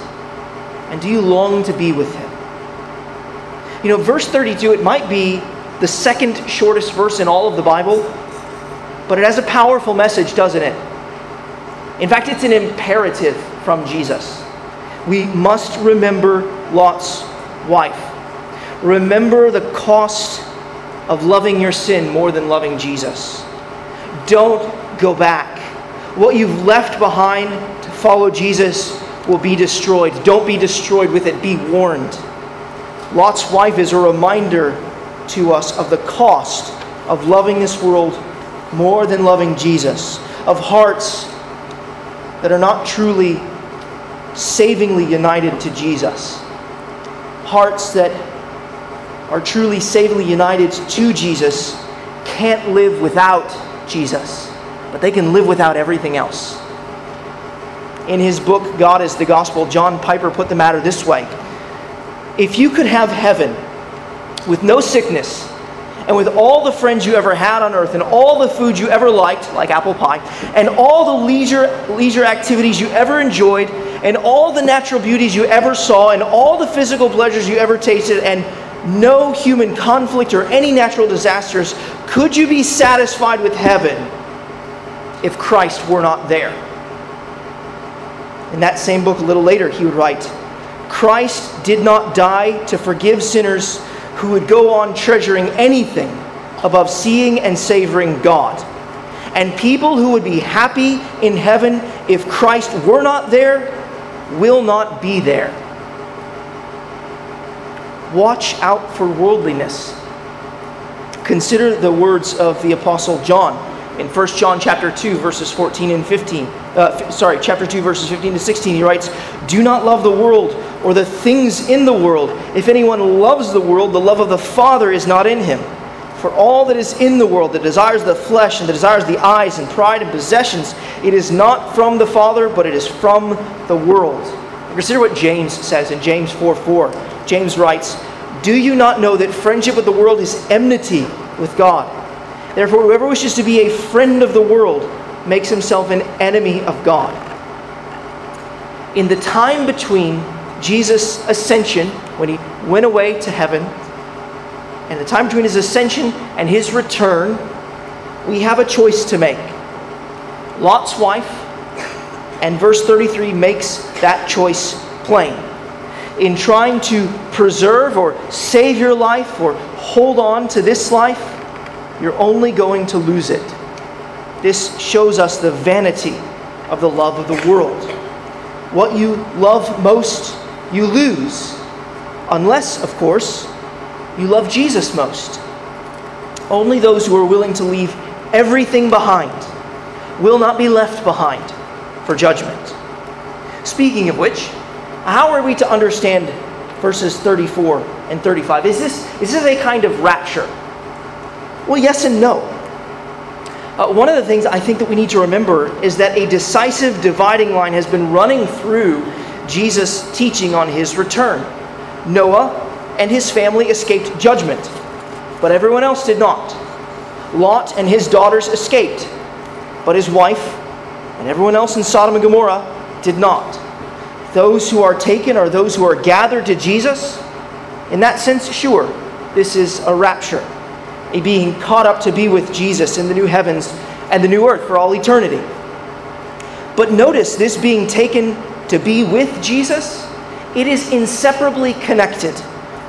And 0.90 1.00
do 1.02 1.08
you 1.08 1.20
long 1.20 1.64
to 1.64 1.72
be 1.72 1.90
with 1.90 2.14
him? 2.14 2.30
You 3.82 3.88
know, 3.88 3.96
verse 3.96 4.28
32, 4.28 4.72
it 4.72 4.82
might 4.84 5.08
be 5.08 5.42
the 5.80 5.88
second 5.88 6.37
shortest 6.48 6.92
verse 6.92 7.18
in 7.18 7.26
all 7.26 7.48
of 7.48 7.56
the 7.56 7.62
Bible, 7.62 8.02
but 9.08 9.18
it 9.18 9.24
has 9.24 9.37
a 9.37 9.42
powerful 9.42 9.94
message, 9.94 10.34
doesn't 10.37 10.62
it? 10.62 10.93
In 12.00 12.09
fact, 12.09 12.28
it's 12.28 12.44
an 12.44 12.52
imperative 12.52 13.37
from 13.64 13.87
Jesus. 13.87 14.42
We 15.07 15.24
must 15.26 15.78
remember 15.80 16.42
Lot's 16.72 17.22
wife. 17.68 17.98
Remember 18.83 19.50
the 19.50 19.70
cost 19.72 20.40
of 21.09 21.24
loving 21.24 21.61
your 21.61 21.72
sin 21.72 22.12
more 22.12 22.33
than 22.33 22.48
loving 22.48 22.78
Jesus. 22.78 23.44
Don't 24.26 24.72
go 24.98 25.14
back. 25.14 25.61
What 26.16 26.37
you've 26.37 26.64
left 26.64 26.98
behind 26.98 27.48
to 27.85 27.90
follow 27.90 28.30
Jesus 28.30 29.00
will 29.28 29.38
be 29.38 29.54
destroyed. 29.57 30.24
Don't 30.24 30.46
be 30.46 30.57
destroyed 30.57 31.11
with 31.11 31.26
it. 31.26 31.40
Be 31.42 31.57
warned. 31.57 32.18
Lot's 33.12 33.50
wife 33.52 33.78
is 33.78 33.92
a 33.92 33.98
reminder 33.98 34.72
to 35.28 35.52
us 35.52 35.76
of 35.78 35.90
the 35.90 35.98
cost 35.98 36.72
of 37.09 37.28
loving 37.28 37.59
this 37.59 37.83
world 37.83 38.18
more 38.72 39.07
than 39.07 39.24
loving 39.24 39.57
Jesus, 39.57 40.18
of 40.46 40.59
hearts 40.59 41.24
that 42.44 42.52
are 42.52 42.59
not 42.59 42.87
truly 42.87 43.40
savingly 44.35 45.02
united 45.02 45.59
to 45.59 45.74
Jesus, 45.74 46.37
hearts 47.44 47.94
that 47.94 48.11
are 49.30 49.40
truly 49.40 49.80
savingly 49.80 50.26
united 50.26 50.70
to 50.70 51.14
Jesus 51.14 51.72
can't 52.26 52.72
live 52.72 53.00
without 53.00 53.48
Jesus, 53.88 54.52
but 54.92 55.00
they 55.00 55.11
can 55.11 55.33
live 55.33 55.46
without 55.46 55.78
everything 55.78 56.18
else. 56.18 56.61
In 58.09 58.20
his 58.20 58.40
book, 58.40 58.78
God 58.78 59.00
is 59.00 59.16
the 59.16 59.24
Gospel, 59.24 59.64
John 59.64 59.98
Piper 59.98 60.30
put 60.30 60.50
the 60.50 60.54
matter 60.54 60.83
this 60.83 61.07
way 61.07 61.26
If 62.37 62.59
you 62.59 62.68
could 62.68 62.85
have 62.85 63.09
heaven 63.09 63.57
with 64.46 64.62
no 64.62 64.80
sickness, 64.80 65.50
and 66.07 66.17
with 66.17 66.29
all 66.29 66.64
the 66.64 66.73
friends 66.73 67.07
you 67.07 67.14
ever 67.14 67.35
had 67.35 67.62
on 67.62 67.75
earth, 67.75 67.95
and 67.95 68.03
all 68.03 68.38
the 68.38 68.49
food 68.49 68.79
you 68.79 68.88
ever 68.88 69.11
liked, 69.11 69.53
like 69.55 69.71
apple 69.71 69.95
pie, 69.95 70.19
and 70.55 70.69
all 70.69 71.19
the 71.19 71.25
leisure, 71.25 71.87
leisure 71.88 72.25
activities 72.25 72.79
you 72.79 72.88
ever 72.88 73.21
enjoyed, 73.21 73.71
and 73.71 74.17
all 74.17 74.53
the 74.53 74.62
natural 74.62 75.01
beauties 75.01 75.35
you 75.35 75.45
ever 75.47 75.75
saw, 75.75 76.11
and 76.11 76.23
all 76.23 76.59
the 76.59 76.67
physical 76.67 77.09
pleasures 77.09 77.49
you 77.49 77.57
ever 77.57 77.79
tasted, 77.79 78.23
and 78.23 78.45
no 79.01 79.33
human 79.33 79.75
conflict 79.75 80.35
or 80.35 80.43
any 80.45 80.71
natural 80.71 81.09
disasters, 81.09 81.75
could 82.07 82.37
you 82.37 82.47
be 82.47 82.62
satisfied 82.62 83.40
with 83.40 83.55
heaven 83.55 83.97
if 85.25 85.38
Christ 85.38 85.88
were 85.88 86.03
not 86.03 86.29
there? 86.29 86.51
In 88.53 88.61
that 88.61 88.79
same 88.79 89.03
book, 89.03 89.19
a 89.19 89.25
little 89.25 89.43
later, 89.43 89.71
he 89.71 89.85
would 89.85 89.95
write 89.95 90.23
Christ 90.90 91.64
did 91.64 91.83
not 91.83 92.14
die 92.14 92.62
to 92.67 92.79
forgive 92.79 93.23
sinners 93.23 93.81
who 94.24 94.30
would 94.30 94.48
go 94.48 94.72
on 94.72 94.94
treasuring 94.94 95.48
anything 95.50 96.08
above 96.62 96.88
seeing 96.88 97.40
and 97.40 97.58
savoring 97.58 98.20
God. 98.22 98.58
And 99.34 99.54
people 99.58 99.98
who 99.98 100.12
would 100.12 100.24
be 100.24 100.40
happy 100.40 100.94
in 101.24 101.37
heaven 101.37 101.80
if 102.08 102.26
Christ 102.26 102.72
were 102.87 103.02
not 103.02 103.30
there 103.30 103.70
will 104.38 104.62
not 104.62 105.02
be 105.02 105.20
there. 105.20 105.52
Watch 108.14 108.54
out 108.60 108.96
for 108.96 109.06
worldliness. 109.06 109.92
Consider 111.24 111.76
the 111.76 111.92
words 111.92 112.34
of 112.34 112.62
the 112.62 112.72
apostle 112.72 113.22
John 113.24 113.54
in 114.00 114.08
1 114.08 114.26
John 114.28 114.58
chapter 114.58 114.90
2 114.90 115.18
verses 115.18 115.52
14 115.52 115.90
and 115.90 116.06
15. 116.06 116.46
Uh, 116.46 117.10
sorry, 117.10 117.38
chapter 117.42 117.66
2 117.66 117.82
verses 117.82 118.08
15 118.08 118.32
to 118.32 118.38
16 118.38 118.74
he 118.74 118.82
writes, 118.82 119.10
"Do 119.46 119.62
not 119.62 119.84
love 119.84 120.02
the 120.02 120.10
world 120.10 120.52
or 120.85 120.94
the 120.94 121.05
things 121.05 121.68
in 121.68 121.85
the 121.85 121.92
world. 121.92 122.31
If 122.55 122.68
anyone 122.68 123.18
loves 123.20 123.53
the 123.53 123.61
world, 123.61 123.92
the 123.92 124.01
love 124.01 124.20
of 124.20 124.29
the 124.29 124.38
Father 124.38 124.92
is 124.92 125.07
not 125.07 125.27
in 125.27 125.38
him. 125.38 125.59
For 126.18 126.31
all 126.33 126.64
that 126.66 126.77
is 126.77 127.01
in 127.01 127.18
the 127.18 127.27
world, 127.27 127.53
the 127.53 127.59
desires 127.59 128.03
of 128.03 128.07
the 128.07 128.14
flesh 128.14 128.61
and 128.61 128.68
the 128.68 128.73
desires 128.73 129.03
of 129.03 129.09
the 129.09 129.18
eyes 129.18 129.59
and 129.59 129.68
pride 129.70 130.03
and 130.03 130.11
possessions, 130.11 130.75
it 131.03 131.12
is 131.12 131.31
not 131.31 131.75
from 131.75 131.99
the 131.99 132.07
Father, 132.07 132.49
but 132.49 132.66
it 132.66 132.75
is 132.75 132.87
from 132.87 133.31
the 133.66 133.77
world. 133.77 134.23
Consider 134.73 135.01
what 135.01 135.14
James 135.16 135.53
says 135.53 135.90
in 135.90 136.01
James 136.01 136.33
4 136.33 136.55
4. 136.55 137.25
James 137.27 137.57
writes, 137.59 137.97
Do 138.42 138.55
you 138.55 138.75
not 138.75 139.01
know 139.01 139.16
that 139.16 139.33
friendship 139.33 139.77
with 139.77 139.85
the 139.85 139.92
world 139.92 140.20
is 140.20 140.35
enmity 140.51 141.03
with 141.38 141.55
God? 141.57 141.88
Therefore, 142.55 142.83
whoever 142.83 143.07
wishes 143.07 143.35
to 143.35 143.42
be 143.42 143.62
a 143.62 143.70
friend 143.70 144.23
of 144.23 144.33
the 144.33 144.42
world 144.42 144.88
makes 145.27 145.49
himself 145.49 145.90
an 145.90 146.03
enemy 146.20 146.61
of 146.62 146.83
God. 146.85 147.12
In 148.97 149.09
the 149.09 149.16
time 149.16 149.66
between 149.66 150.20
Jesus' 150.61 151.27
ascension, 151.29 151.88
when 152.19 152.29
he 152.29 152.37
went 152.67 152.87
away 152.87 153.21
to 153.21 153.31
heaven, 153.31 153.62
and 154.90 155.01
the 155.01 155.05
time 155.05 155.27
between 155.27 155.45
his 155.45 155.57
ascension 155.57 156.12
and 156.37 156.49
his 156.49 156.73
return, 156.73 157.38
we 158.29 158.40
have 158.40 158.59
a 158.59 158.64
choice 158.64 159.05
to 159.07 159.19
make. 159.19 159.38
Lot's 160.59 160.99
wife, 160.99 161.29
and 162.43 162.59
verse 162.59 162.85
33 162.87 163.33
makes 163.33 163.79
that 164.01 164.29
choice 164.29 164.75
plain. 165.05 165.35
In 166.21 166.37
trying 166.37 166.81
to 166.83 167.09
preserve 167.33 167.97
or 167.97 168.14
save 168.31 168.77
your 168.77 168.95
life 168.95 169.40
or 169.40 169.55
hold 169.55 170.19
on 170.19 170.49
to 170.49 170.62
this 170.62 170.93
life, 170.93 171.19
you're 172.01 172.17
only 172.19 172.53
going 172.53 172.87
to 172.87 172.99
lose 172.99 173.31
it. 173.31 173.43
This 174.43 174.79
shows 174.79 175.19
us 175.19 175.38
the 175.38 175.51
vanity 175.51 176.17
of 176.69 176.81
the 176.81 176.88
love 176.88 177.19
of 177.19 177.29
the 177.29 177.49
world. 177.49 177.83
What 178.73 178.97
you 178.97 179.17
love 179.37 179.83
most, 179.83 180.37
you 180.74 180.87
lose. 180.87 181.58
Unless, 182.30 182.82
of 182.82 182.90
course, 182.96 183.46
you 184.18 184.26
love 184.26 184.48
Jesus 184.48 184.94
most. 184.94 185.40
Only 186.50 186.78
those 186.78 187.06
who 187.06 187.16
are 187.16 187.24
willing 187.24 187.52
to 187.54 187.64
leave 187.64 187.94
everything 188.32 188.90
behind 188.90 189.32
will 190.22 190.38
not 190.38 190.58
be 190.58 190.68
left 190.68 191.04
behind 191.04 191.44
for 192.06 192.14
judgment. 192.14 192.74
Speaking 193.66 194.08
of 194.08 194.18
which, 194.18 194.48
how 195.04 195.32
are 195.32 195.42
we 195.42 195.54
to 195.56 195.70
understand 195.70 196.28
verses 196.80 197.18
34 197.18 197.80
and 198.10 198.20
35? 198.20 198.66
Is 198.66 198.78
this, 198.78 199.22
is 199.22 199.32
this 199.32 199.44
a 199.44 199.60
kind 199.62 199.84
of 199.84 200.00
rapture? 200.00 200.46
Well, 201.66 201.78
yes 201.78 202.04
and 202.04 202.20
no. 202.20 202.40
Uh, 203.76 203.92
one 203.92 204.08
of 204.08 204.16
the 204.16 204.24
things 204.24 204.46
I 204.46 204.60
think 204.60 204.78
that 204.78 204.88
we 204.88 204.94
need 204.94 205.10
to 205.10 205.20
remember 205.20 205.66
is 205.82 205.96
that 205.96 206.16
a 206.16 206.26
decisive 206.26 207.00
dividing 207.02 207.52
line 207.52 207.72
has 207.72 207.87
been 207.87 208.12
running 208.12 208.46
through 208.46 209.02
Jesus' 209.48 210.16
teaching 210.16 210.54
on 210.54 210.68
his 210.68 210.96
return. 210.96 211.40
Noah 212.07 212.61
and 212.98 213.11
his 213.11 213.30
family 213.30 213.66
escaped 213.66 214.18
judgment, 214.18 214.61
but 215.40 215.50
everyone 215.50 215.85
else 215.85 216.07
did 216.07 216.18
not. 216.18 216.54
Lot 217.35 217.76
and 217.76 217.88
his 217.88 218.07
daughters 218.07 218.48
escaped, 218.48 219.09
but 219.85 219.96
his 219.96 220.09
wife 220.09 220.54
and 221.18 221.28
everyone 221.28 221.57
else 221.57 221.76
in 221.76 221.83
Sodom 221.83 222.14
and 222.14 222.22
Gomorrah 222.22 223.00
did 223.02 223.18
not. 223.18 223.61
Those 224.35 224.70
who 224.70 224.83
are 224.83 224.94
taken 224.94 225.37
are 225.37 225.48
those 225.48 225.76
who 225.76 225.85
are 225.85 226.00
gathered 226.00 226.46
to 226.46 226.54
Jesus. 226.54 227.22
In 227.90 228.00
that 228.00 228.18
sense, 228.18 228.52
sure, 228.52 228.87
this 229.35 229.57
is 229.57 229.80
a 229.80 229.94
rapture, 229.94 230.44
a 231.12 231.20
being 231.20 231.59
caught 231.61 231.87
up 231.87 232.00
to 232.02 232.12
be 232.12 232.28
with 232.28 232.52
Jesus 232.52 232.98
in 232.98 233.09
the 233.09 233.14
new 233.14 233.26
heavens 233.26 233.68
and 234.11 234.22
the 234.22 234.28
new 234.28 234.48
earth 234.48 234.66
for 234.66 234.76
all 234.76 234.94
eternity. 234.94 235.42
But 236.76 236.92
notice 236.92 237.37
this 237.37 237.57
being 237.57 237.87
taken 237.87 238.37
to 238.68 238.79
be 238.79 239.05
with 239.05 239.42
Jesus, 239.42 240.09
it 240.55 240.66
is 240.66 240.92
inseparably 240.92 241.74
connected 241.74 242.35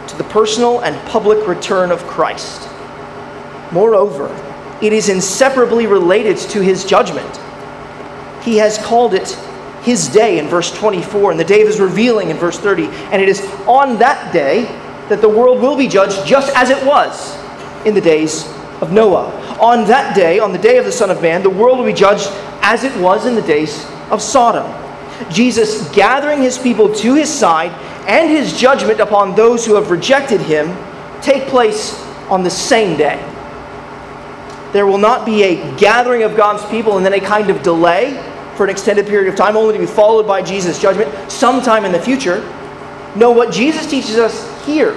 to 0.07 0.17
the 0.17 0.23
personal 0.25 0.81
and 0.81 0.95
public 1.07 1.47
return 1.47 1.91
of 1.91 2.03
Christ. 2.03 2.69
Moreover, 3.71 4.29
it 4.81 4.93
is 4.93 5.09
inseparably 5.09 5.87
related 5.87 6.37
to 6.37 6.61
his 6.61 6.85
judgment. 6.85 7.39
He 8.43 8.57
has 8.57 8.77
called 8.77 9.13
it 9.13 9.29
his 9.81 10.07
day 10.07 10.39
in 10.39 10.47
verse 10.47 10.71
24, 10.71 11.31
and 11.31 11.39
the 11.39 11.43
day 11.43 11.61
of 11.61 11.67
his 11.67 11.79
revealing 11.79 12.29
in 12.29 12.37
verse 12.37 12.59
30. 12.59 12.85
And 12.85 13.21
it 13.21 13.29
is 13.29 13.41
on 13.67 13.97
that 13.99 14.33
day 14.33 14.65
that 15.09 15.21
the 15.21 15.29
world 15.29 15.61
will 15.61 15.77
be 15.77 15.87
judged 15.87 16.25
just 16.25 16.55
as 16.55 16.69
it 16.69 16.83
was 16.85 17.35
in 17.85 17.93
the 17.93 18.01
days 18.01 18.47
of 18.81 18.91
Noah. 18.91 19.31
On 19.59 19.85
that 19.87 20.15
day, 20.15 20.39
on 20.39 20.51
the 20.51 20.57
day 20.57 20.77
of 20.77 20.85
the 20.85 20.91
Son 20.91 21.09
of 21.09 21.21
Man, 21.21 21.43
the 21.43 21.49
world 21.49 21.77
will 21.77 21.85
be 21.85 21.93
judged 21.93 22.27
as 22.61 22.83
it 22.83 22.95
was 22.99 23.25
in 23.25 23.35
the 23.35 23.41
days 23.43 23.85
of 24.09 24.21
Sodom. 24.21 24.84
Jesus 25.29 25.89
gathering 25.91 26.41
his 26.41 26.57
people 26.57 26.93
to 26.95 27.15
his 27.15 27.29
side 27.29 27.71
and 28.07 28.29
his 28.29 28.59
judgment 28.59 28.99
upon 28.99 29.35
those 29.35 29.65
who 29.65 29.75
have 29.75 29.91
rejected 29.91 30.41
him 30.41 30.75
take 31.21 31.47
place 31.47 31.99
on 32.29 32.43
the 32.43 32.49
same 32.49 32.97
day. 32.97 33.17
There 34.73 34.85
will 34.85 34.97
not 34.97 35.25
be 35.25 35.43
a 35.43 35.77
gathering 35.77 36.23
of 36.23 36.35
God's 36.35 36.65
people 36.69 36.97
and 36.97 37.05
then 37.05 37.13
a 37.13 37.19
kind 37.19 37.49
of 37.49 37.63
delay 37.63 38.21
for 38.55 38.65
an 38.65 38.69
extended 38.69 39.07
period 39.07 39.29
of 39.29 39.35
time, 39.35 39.55
only 39.57 39.73
to 39.73 39.79
be 39.79 39.85
followed 39.85 40.27
by 40.27 40.41
Jesus' 40.41 40.81
judgment 40.81 41.31
sometime 41.31 41.85
in 41.85 41.91
the 41.91 41.99
future. 41.99 42.41
No, 43.15 43.31
what 43.31 43.53
Jesus 43.53 43.89
teaches 43.89 44.17
us 44.17 44.65
here 44.65 44.91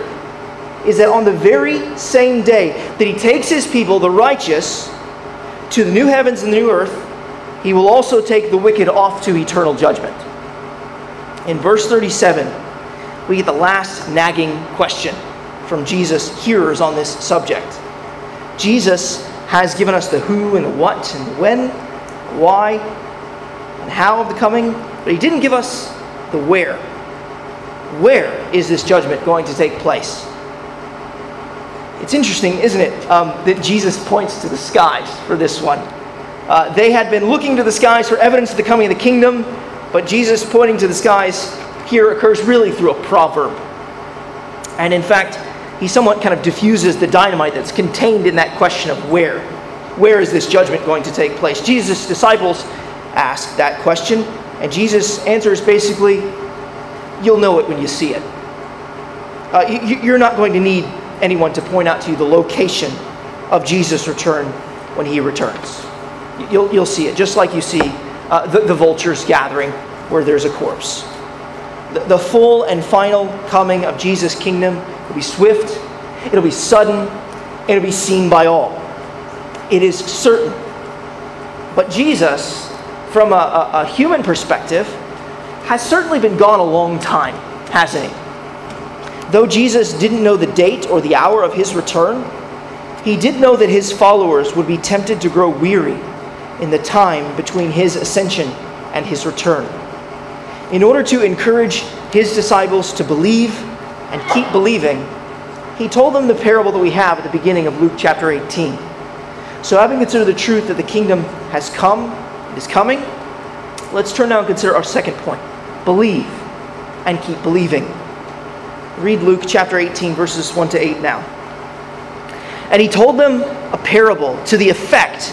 is 0.84 0.98
that 0.98 1.08
on 1.08 1.24
the 1.24 1.32
very 1.32 1.96
same 1.96 2.42
day 2.42 2.72
that 2.98 3.04
he 3.06 3.14
takes 3.14 3.48
his 3.48 3.66
people, 3.66 3.98
the 3.98 4.10
righteous, 4.10 4.88
to 5.70 5.84
the 5.84 5.92
new 5.92 6.06
heavens 6.06 6.42
and 6.42 6.52
the 6.52 6.56
new 6.56 6.70
earth, 6.70 7.07
he 7.62 7.72
will 7.72 7.88
also 7.88 8.20
take 8.20 8.50
the 8.50 8.56
wicked 8.56 8.88
off 8.88 9.24
to 9.24 9.36
eternal 9.36 9.74
judgment. 9.74 10.16
In 11.48 11.58
verse 11.58 11.88
37, 11.88 12.46
we 13.28 13.36
get 13.36 13.46
the 13.46 13.52
last 13.52 14.08
nagging 14.10 14.62
question 14.74 15.14
from 15.66 15.84
Jesus' 15.84 16.44
hearers 16.44 16.80
on 16.80 16.94
this 16.94 17.08
subject. 17.22 17.80
Jesus 18.58 19.26
has 19.46 19.74
given 19.74 19.94
us 19.94 20.08
the 20.08 20.20
who 20.20 20.56
and 20.56 20.64
the 20.64 20.70
what 20.70 21.14
and 21.14 21.26
the 21.26 21.40
when, 21.40 21.68
why, 22.38 22.72
and 22.72 23.90
how 23.90 24.20
of 24.20 24.28
the 24.28 24.34
coming, 24.34 24.72
but 24.72 25.12
he 25.12 25.18
didn't 25.18 25.40
give 25.40 25.52
us 25.52 25.88
the 26.32 26.38
where. 26.38 26.76
Where 28.00 28.32
is 28.54 28.68
this 28.68 28.84
judgment 28.84 29.24
going 29.24 29.46
to 29.46 29.54
take 29.54 29.72
place? 29.78 30.26
It's 32.00 32.14
interesting, 32.14 32.58
isn't 32.58 32.80
it, 32.80 33.10
um, 33.10 33.28
that 33.44 33.62
Jesus 33.62 34.02
points 34.08 34.42
to 34.42 34.48
the 34.48 34.56
skies 34.56 35.08
for 35.26 35.36
this 35.36 35.60
one. 35.60 35.78
Uh, 36.48 36.72
they 36.74 36.90
had 36.90 37.10
been 37.10 37.26
looking 37.26 37.56
to 37.56 37.62
the 37.62 37.72
skies 37.72 38.08
for 38.08 38.16
evidence 38.16 38.50
of 38.50 38.56
the 38.56 38.62
coming 38.62 38.90
of 38.90 38.96
the 38.96 39.02
kingdom, 39.02 39.42
but 39.92 40.06
Jesus 40.06 40.44
pointing 40.44 40.78
to 40.78 40.88
the 40.88 40.94
skies 40.94 41.54
here 41.86 42.10
occurs 42.12 42.42
really 42.42 42.72
through 42.72 42.92
a 42.92 43.02
proverb. 43.04 43.52
And 44.78 44.94
in 44.94 45.02
fact, 45.02 45.38
he 45.80 45.88
somewhat 45.88 46.22
kind 46.22 46.34
of 46.34 46.42
diffuses 46.42 46.96
the 46.96 47.06
dynamite 47.06 47.54
that's 47.54 47.72
contained 47.72 48.26
in 48.26 48.36
that 48.36 48.56
question 48.56 48.90
of 48.90 49.10
where. 49.10 49.40
Where 49.96 50.20
is 50.20 50.32
this 50.32 50.46
judgment 50.46 50.84
going 50.86 51.02
to 51.02 51.12
take 51.12 51.32
place? 51.36 51.60
Jesus' 51.60 52.06
disciples 52.06 52.64
ask 53.14 53.56
that 53.56 53.80
question, 53.80 54.20
and 54.60 54.72
Jesus 54.72 55.24
answers 55.26 55.60
basically, 55.60 56.22
You'll 57.22 57.38
know 57.38 57.58
it 57.58 57.68
when 57.68 57.80
you 57.80 57.88
see 57.88 58.14
it. 58.14 58.22
Uh, 59.52 59.66
you, 59.82 60.14
are 60.14 60.18
not 60.18 60.36
going 60.36 60.52
to 60.52 60.60
need 60.60 60.84
anyone 61.20 61.52
to 61.54 61.62
point 61.62 61.88
out 61.88 62.00
to 62.02 62.10
you 62.12 62.16
the 62.16 62.22
location 62.22 62.92
of 63.50 63.64
Jesus' 63.64 64.06
return 64.06 64.46
when 64.94 65.04
he 65.04 65.18
returns. 65.18 65.87
You'll, 66.50 66.72
you'll 66.72 66.86
see 66.86 67.06
it, 67.08 67.16
just 67.16 67.36
like 67.36 67.54
you 67.54 67.60
see 67.60 67.80
uh, 68.30 68.46
the, 68.46 68.60
the 68.60 68.74
vultures 68.74 69.24
gathering 69.24 69.70
where 70.10 70.24
there's 70.24 70.44
a 70.44 70.50
corpse. 70.50 71.02
The, 71.92 72.04
the 72.08 72.18
full 72.18 72.64
and 72.64 72.84
final 72.84 73.26
coming 73.48 73.84
of 73.84 73.98
Jesus' 73.98 74.34
kingdom 74.34 74.76
will 75.08 75.14
be 75.14 75.22
swift, 75.22 75.78
it'll 76.26 76.42
be 76.42 76.50
sudden, 76.50 77.08
it'll 77.68 77.82
be 77.82 77.92
seen 77.92 78.28
by 78.28 78.46
all. 78.46 78.76
It 79.70 79.82
is 79.82 79.98
certain. 79.98 80.52
But 81.74 81.90
Jesus 81.90 82.68
from 83.10 83.32
a, 83.32 83.36
a, 83.36 83.70
a 83.82 83.86
human 83.86 84.22
perspective, 84.22 84.86
has 85.64 85.86
certainly 85.86 86.18
been 86.18 86.36
gone 86.36 86.60
a 86.60 86.64
long 86.64 86.98
time, 86.98 87.34
hasn't 87.70 88.04
he? 88.04 89.30
Though 89.30 89.46
Jesus 89.46 89.92
didn't 89.92 90.22
know 90.22 90.36
the 90.36 90.46
date 90.46 90.88
or 90.88 91.00
the 91.00 91.14
hour 91.14 91.42
of 91.42 91.54
his 91.54 91.74
return, 91.74 92.24
he 93.04 93.16
did 93.16 93.40
know 93.40 93.56
that 93.56 93.68
his 93.68 93.92
followers 93.92 94.54
would 94.54 94.66
be 94.66 94.78
tempted 94.78 95.20
to 95.22 95.28
grow 95.28 95.48
weary 95.48 95.98
in 96.60 96.70
the 96.70 96.78
time 96.78 97.36
between 97.36 97.70
his 97.70 97.96
ascension 97.96 98.48
and 98.92 99.06
his 99.06 99.24
return. 99.26 99.64
In 100.72 100.82
order 100.82 101.02
to 101.04 101.22
encourage 101.22 101.80
his 102.12 102.34
disciples 102.34 102.92
to 102.94 103.04
believe 103.04 103.54
and 104.10 104.20
keep 104.32 104.50
believing, 104.52 105.06
he 105.76 105.88
told 105.88 106.14
them 106.14 106.26
the 106.26 106.34
parable 106.34 106.72
that 106.72 106.78
we 106.78 106.90
have 106.90 107.18
at 107.18 107.24
the 107.24 107.38
beginning 107.38 107.66
of 107.66 107.80
Luke 107.80 107.92
chapter 107.96 108.30
18. 108.30 108.76
So, 109.62 109.78
having 109.78 109.98
considered 109.98 110.26
the 110.26 110.34
truth 110.34 110.68
that 110.68 110.76
the 110.76 110.82
kingdom 110.82 111.22
has 111.50 111.70
come 111.70 112.10
is 112.56 112.66
coming. 112.66 113.00
Let's 113.92 114.12
turn 114.12 114.28
now 114.28 114.38
and 114.38 114.46
consider 114.46 114.74
our 114.76 114.84
second 114.84 115.14
point 115.18 115.40
believe 115.84 116.26
and 117.06 117.20
keep 117.22 117.42
believing. 117.42 117.90
Read 118.98 119.20
Luke 119.20 119.44
chapter 119.46 119.78
18, 119.78 120.12
verses 120.12 120.52
1 120.52 120.68
to 120.70 120.78
8 120.78 121.00
now. 121.00 121.20
And 122.70 122.82
he 122.82 122.88
told 122.88 123.18
them 123.18 123.40
a 123.72 123.78
parable 123.78 124.42
to 124.44 124.58
the 124.58 124.68
effect 124.68 125.32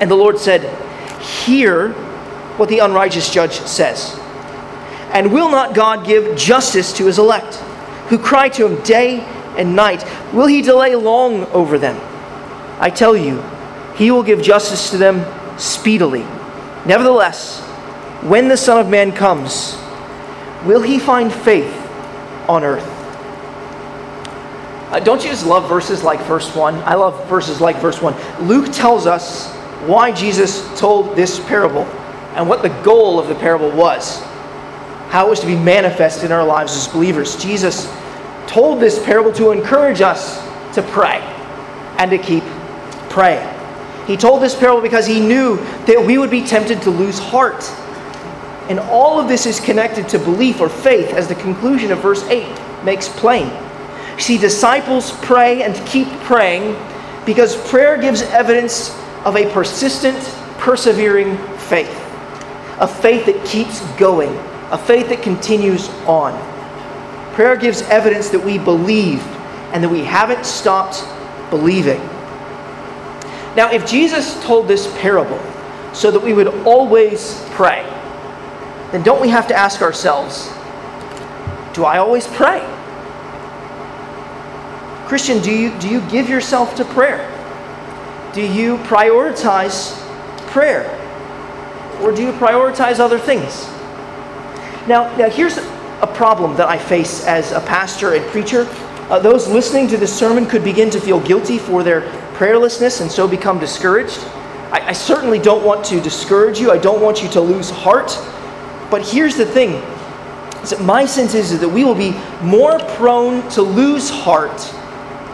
And 0.00 0.10
the 0.10 0.14
Lord 0.14 0.38
said, 0.38 0.62
Hear 1.22 1.92
what 2.58 2.68
the 2.68 2.80
unrighteous 2.80 3.32
judge 3.32 3.52
says. 3.60 4.18
And 5.12 5.32
will 5.32 5.50
not 5.50 5.74
God 5.74 6.06
give 6.06 6.36
justice 6.36 6.92
to 6.94 7.06
his 7.06 7.18
elect, 7.18 7.54
who 8.08 8.18
cry 8.18 8.48
to 8.50 8.66
him 8.66 8.82
day 8.82 9.20
and 9.56 9.74
night? 9.74 10.04
Will 10.32 10.46
he 10.46 10.62
delay 10.62 10.94
long 10.94 11.44
over 11.46 11.78
them? 11.78 11.98
I 12.78 12.90
tell 12.90 13.16
you, 13.16 13.42
he 13.96 14.10
will 14.10 14.22
give 14.22 14.42
justice 14.42 14.90
to 14.90 14.98
them 14.98 15.24
speedily. 15.58 16.22
Nevertheless, 16.84 17.60
when 18.22 18.48
the 18.48 18.56
Son 18.56 18.78
of 18.78 18.88
Man 18.88 19.12
comes, 19.12 19.76
will 20.64 20.82
he 20.82 20.98
find 20.98 21.32
faith 21.32 21.74
on 22.48 22.64
earth? 22.64 22.86
Uh, 24.90 25.00
don't 25.00 25.24
you 25.24 25.30
just 25.30 25.46
love 25.46 25.68
verses 25.68 26.02
like 26.02 26.20
verse 26.22 26.54
1? 26.54 26.74
I 26.76 26.94
love 26.94 27.28
verses 27.28 27.60
like 27.60 27.76
verse 27.76 28.00
1. 28.00 28.46
Luke 28.46 28.72
tells 28.72 29.06
us 29.06 29.55
why 29.86 30.12
Jesus 30.12 30.62
told 30.78 31.16
this 31.16 31.38
parable 31.46 31.84
and 32.34 32.48
what 32.48 32.62
the 32.62 32.68
goal 32.82 33.18
of 33.18 33.28
the 33.28 33.34
parable 33.34 33.70
was, 33.70 34.20
how 35.08 35.26
it 35.26 35.30
was 35.30 35.40
to 35.40 35.46
be 35.46 35.56
manifest 35.56 36.24
in 36.24 36.32
our 36.32 36.44
lives 36.44 36.76
as 36.76 36.88
believers. 36.88 37.36
Jesus 37.42 37.90
told 38.46 38.80
this 38.80 39.02
parable 39.04 39.32
to 39.32 39.50
encourage 39.50 40.00
us 40.00 40.44
to 40.74 40.82
pray 40.82 41.20
and 41.98 42.10
to 42.10 42.18
keep 42.18 42.44
praying. 43.08 43.48
He 44.06 44.16
told 44.16 44.42
this 44.42 44.54
parable 44.54 44.82
because 44.82 45.06
he 45.06 45.20
knew 45.20 45.56
that 45.86 46.02
we 46.04 46.18
would 46.18 46.30
be 46.30 46.44
tempted 46.44 46.82
to 46.82 46.90
lose 46.90 47.18
heart. 47.18 47.64
And 48.68 48.78
all 48.78 49.18
of 49.20 49.28
this 49.28 49.46
is 49.46 49.58
connected 49.58 50.08
to 50.10 50.18
belief 50.18 50.60
or 50.60 50.68
faith, 50.68 51.12
as 51.12 51.28
the 51.28 51.34
conclusion 51.36 51.90
of 51.90 52.00
verse 52.00 52.22
8 52.24 52.84
makes 52.84 53.08
plain. 53.08 53.50
See, 54.18 54.38
disciples 54.38 55.12
pray 55.22 55.62
and 55.62 55.74
keep 55.86 56.08
praying 56.20 56.76
because 57.24 57.56
prayer 57.68 57.96
gives 57.96 58.22
evidence 58.22 58.90
of 59.26 59.36
a 59.36 59.52
persistent, 59.52 60.16
persevering 60.56 61.36
faith 61.58 62.04
a 62.78 62.86
faith 62.86 63.26
that 63.26 63.44
keeps 63.46 63.80
going, 63.96 64.34
a 64.70 64.78
faith 64.78 65.08
that 65.08 65.22
continues 65.22 65.88
on. 66.06 66.34
Prayer 67.34 67.56
gives 67.56 67.82
evidence 67.82 68.28
that 68.30 68.44
we 68.44 68.58
believe 68.58 69.22
and 69.72 69.82
that 69.82 69.88
we 69.88 70.02
haven't 70.04 70.44
stopped 70.44 71.02
believing. 71.50 72.00
Now, 73.56 73.70
if 73.72 73.86
Jesus 73.86 74.42
told 74.44 74.68
this 74.68 74.92
parable 74.98 75.40
so 75.94 76.10
that 76.10 76.20
we 76.20 76.34
would 76.34 76.48
always 76.66 77.42
pray, 77.52 77.82
then 78.92 79.02
don't 79.02 79.20
we 79.20 79.28
have 79.28 79.48
to 79.48 79.54
ask 79.54 79.80
ourselves, 79.80 80.48
do 81.74 81.84
I 81.84 81.98
always 81.98 82.26
pray? 82.26 82.60
Christian, 85.06 85.40
do 85.40 85.50
you, 85.50 85.78
do 85.78 85.88
you 85.88 86.00
give 86.10 86.28
yourself 86.28 86.74
to 86.76 86.84
prayer? 86.84 87.32
Do 88.36 88.46
you 88.46 88.76
prioritize 88.78 89.98
prayer? 90.52 90.96
or 92.00 92.12
do 92.12 92.22
you 92.22 92.32
prioritize 92.32 92.98
other 92.98 93.18
things? 93.18 93.66
Now, 94.86 95.14
now 95.16 95.28
here's 95.28 95.58
a 95.58 96.06
problem 96.14 96.56
that 96.56 96.68
I 96.68 96.78
face 96.78 97.24
as 97.26 97.52
a 97.52 97.60
pastor 97.60 98.14
and 98.14 98.24
preacher. 98.30 98.66
Uh, 99.08 99.18
those 99.18 99.48
listening 99.48 99.88
to 99.88 99.96
this 99.96 100.16
sermon 100.16 100.46
could 100.46 100.62
begin 100.62 100.90
to 100.90 101.00
feel 101.00 101.20
guilty 101.20 101.58
for 101.58 101.82
their 101.82 102.02
prayerlessness 102.34 103.00
and 103.00 103.10
so 103.10 103.26
become 103.26 103.58
discouraged. 103.58 104.18
I, 104.72 104.88
I 104.88 104.92
certainly 104.92 105.38
don't 105.38 105.64
want 105.64 105.84
to 105.86 106.00
discourage 106.00 106.60
you. 106.60 106.70
I 106.70 106.78
don't 106.78 107.00
want 107.00 107.22
you 107.22 107.28
to 107.30 107.40
lose 107.40 107.70
heart. 107.70 108.18
But 108.90 109.06
here's 109.06 109.36
the 109.36 109.46
thing 109.46 109.82
my 110.84 111.06
sense 111.06 111.34
is 111.34 111.58
that 111.60 111.68
we 111.68 111.84
will 111.84 111.94
be 111.94 112.12
more 112.42 112.78
prone 112.80 113.48
to 113.50 113.62
lose 113.62 114.10
heart 114.10 114.60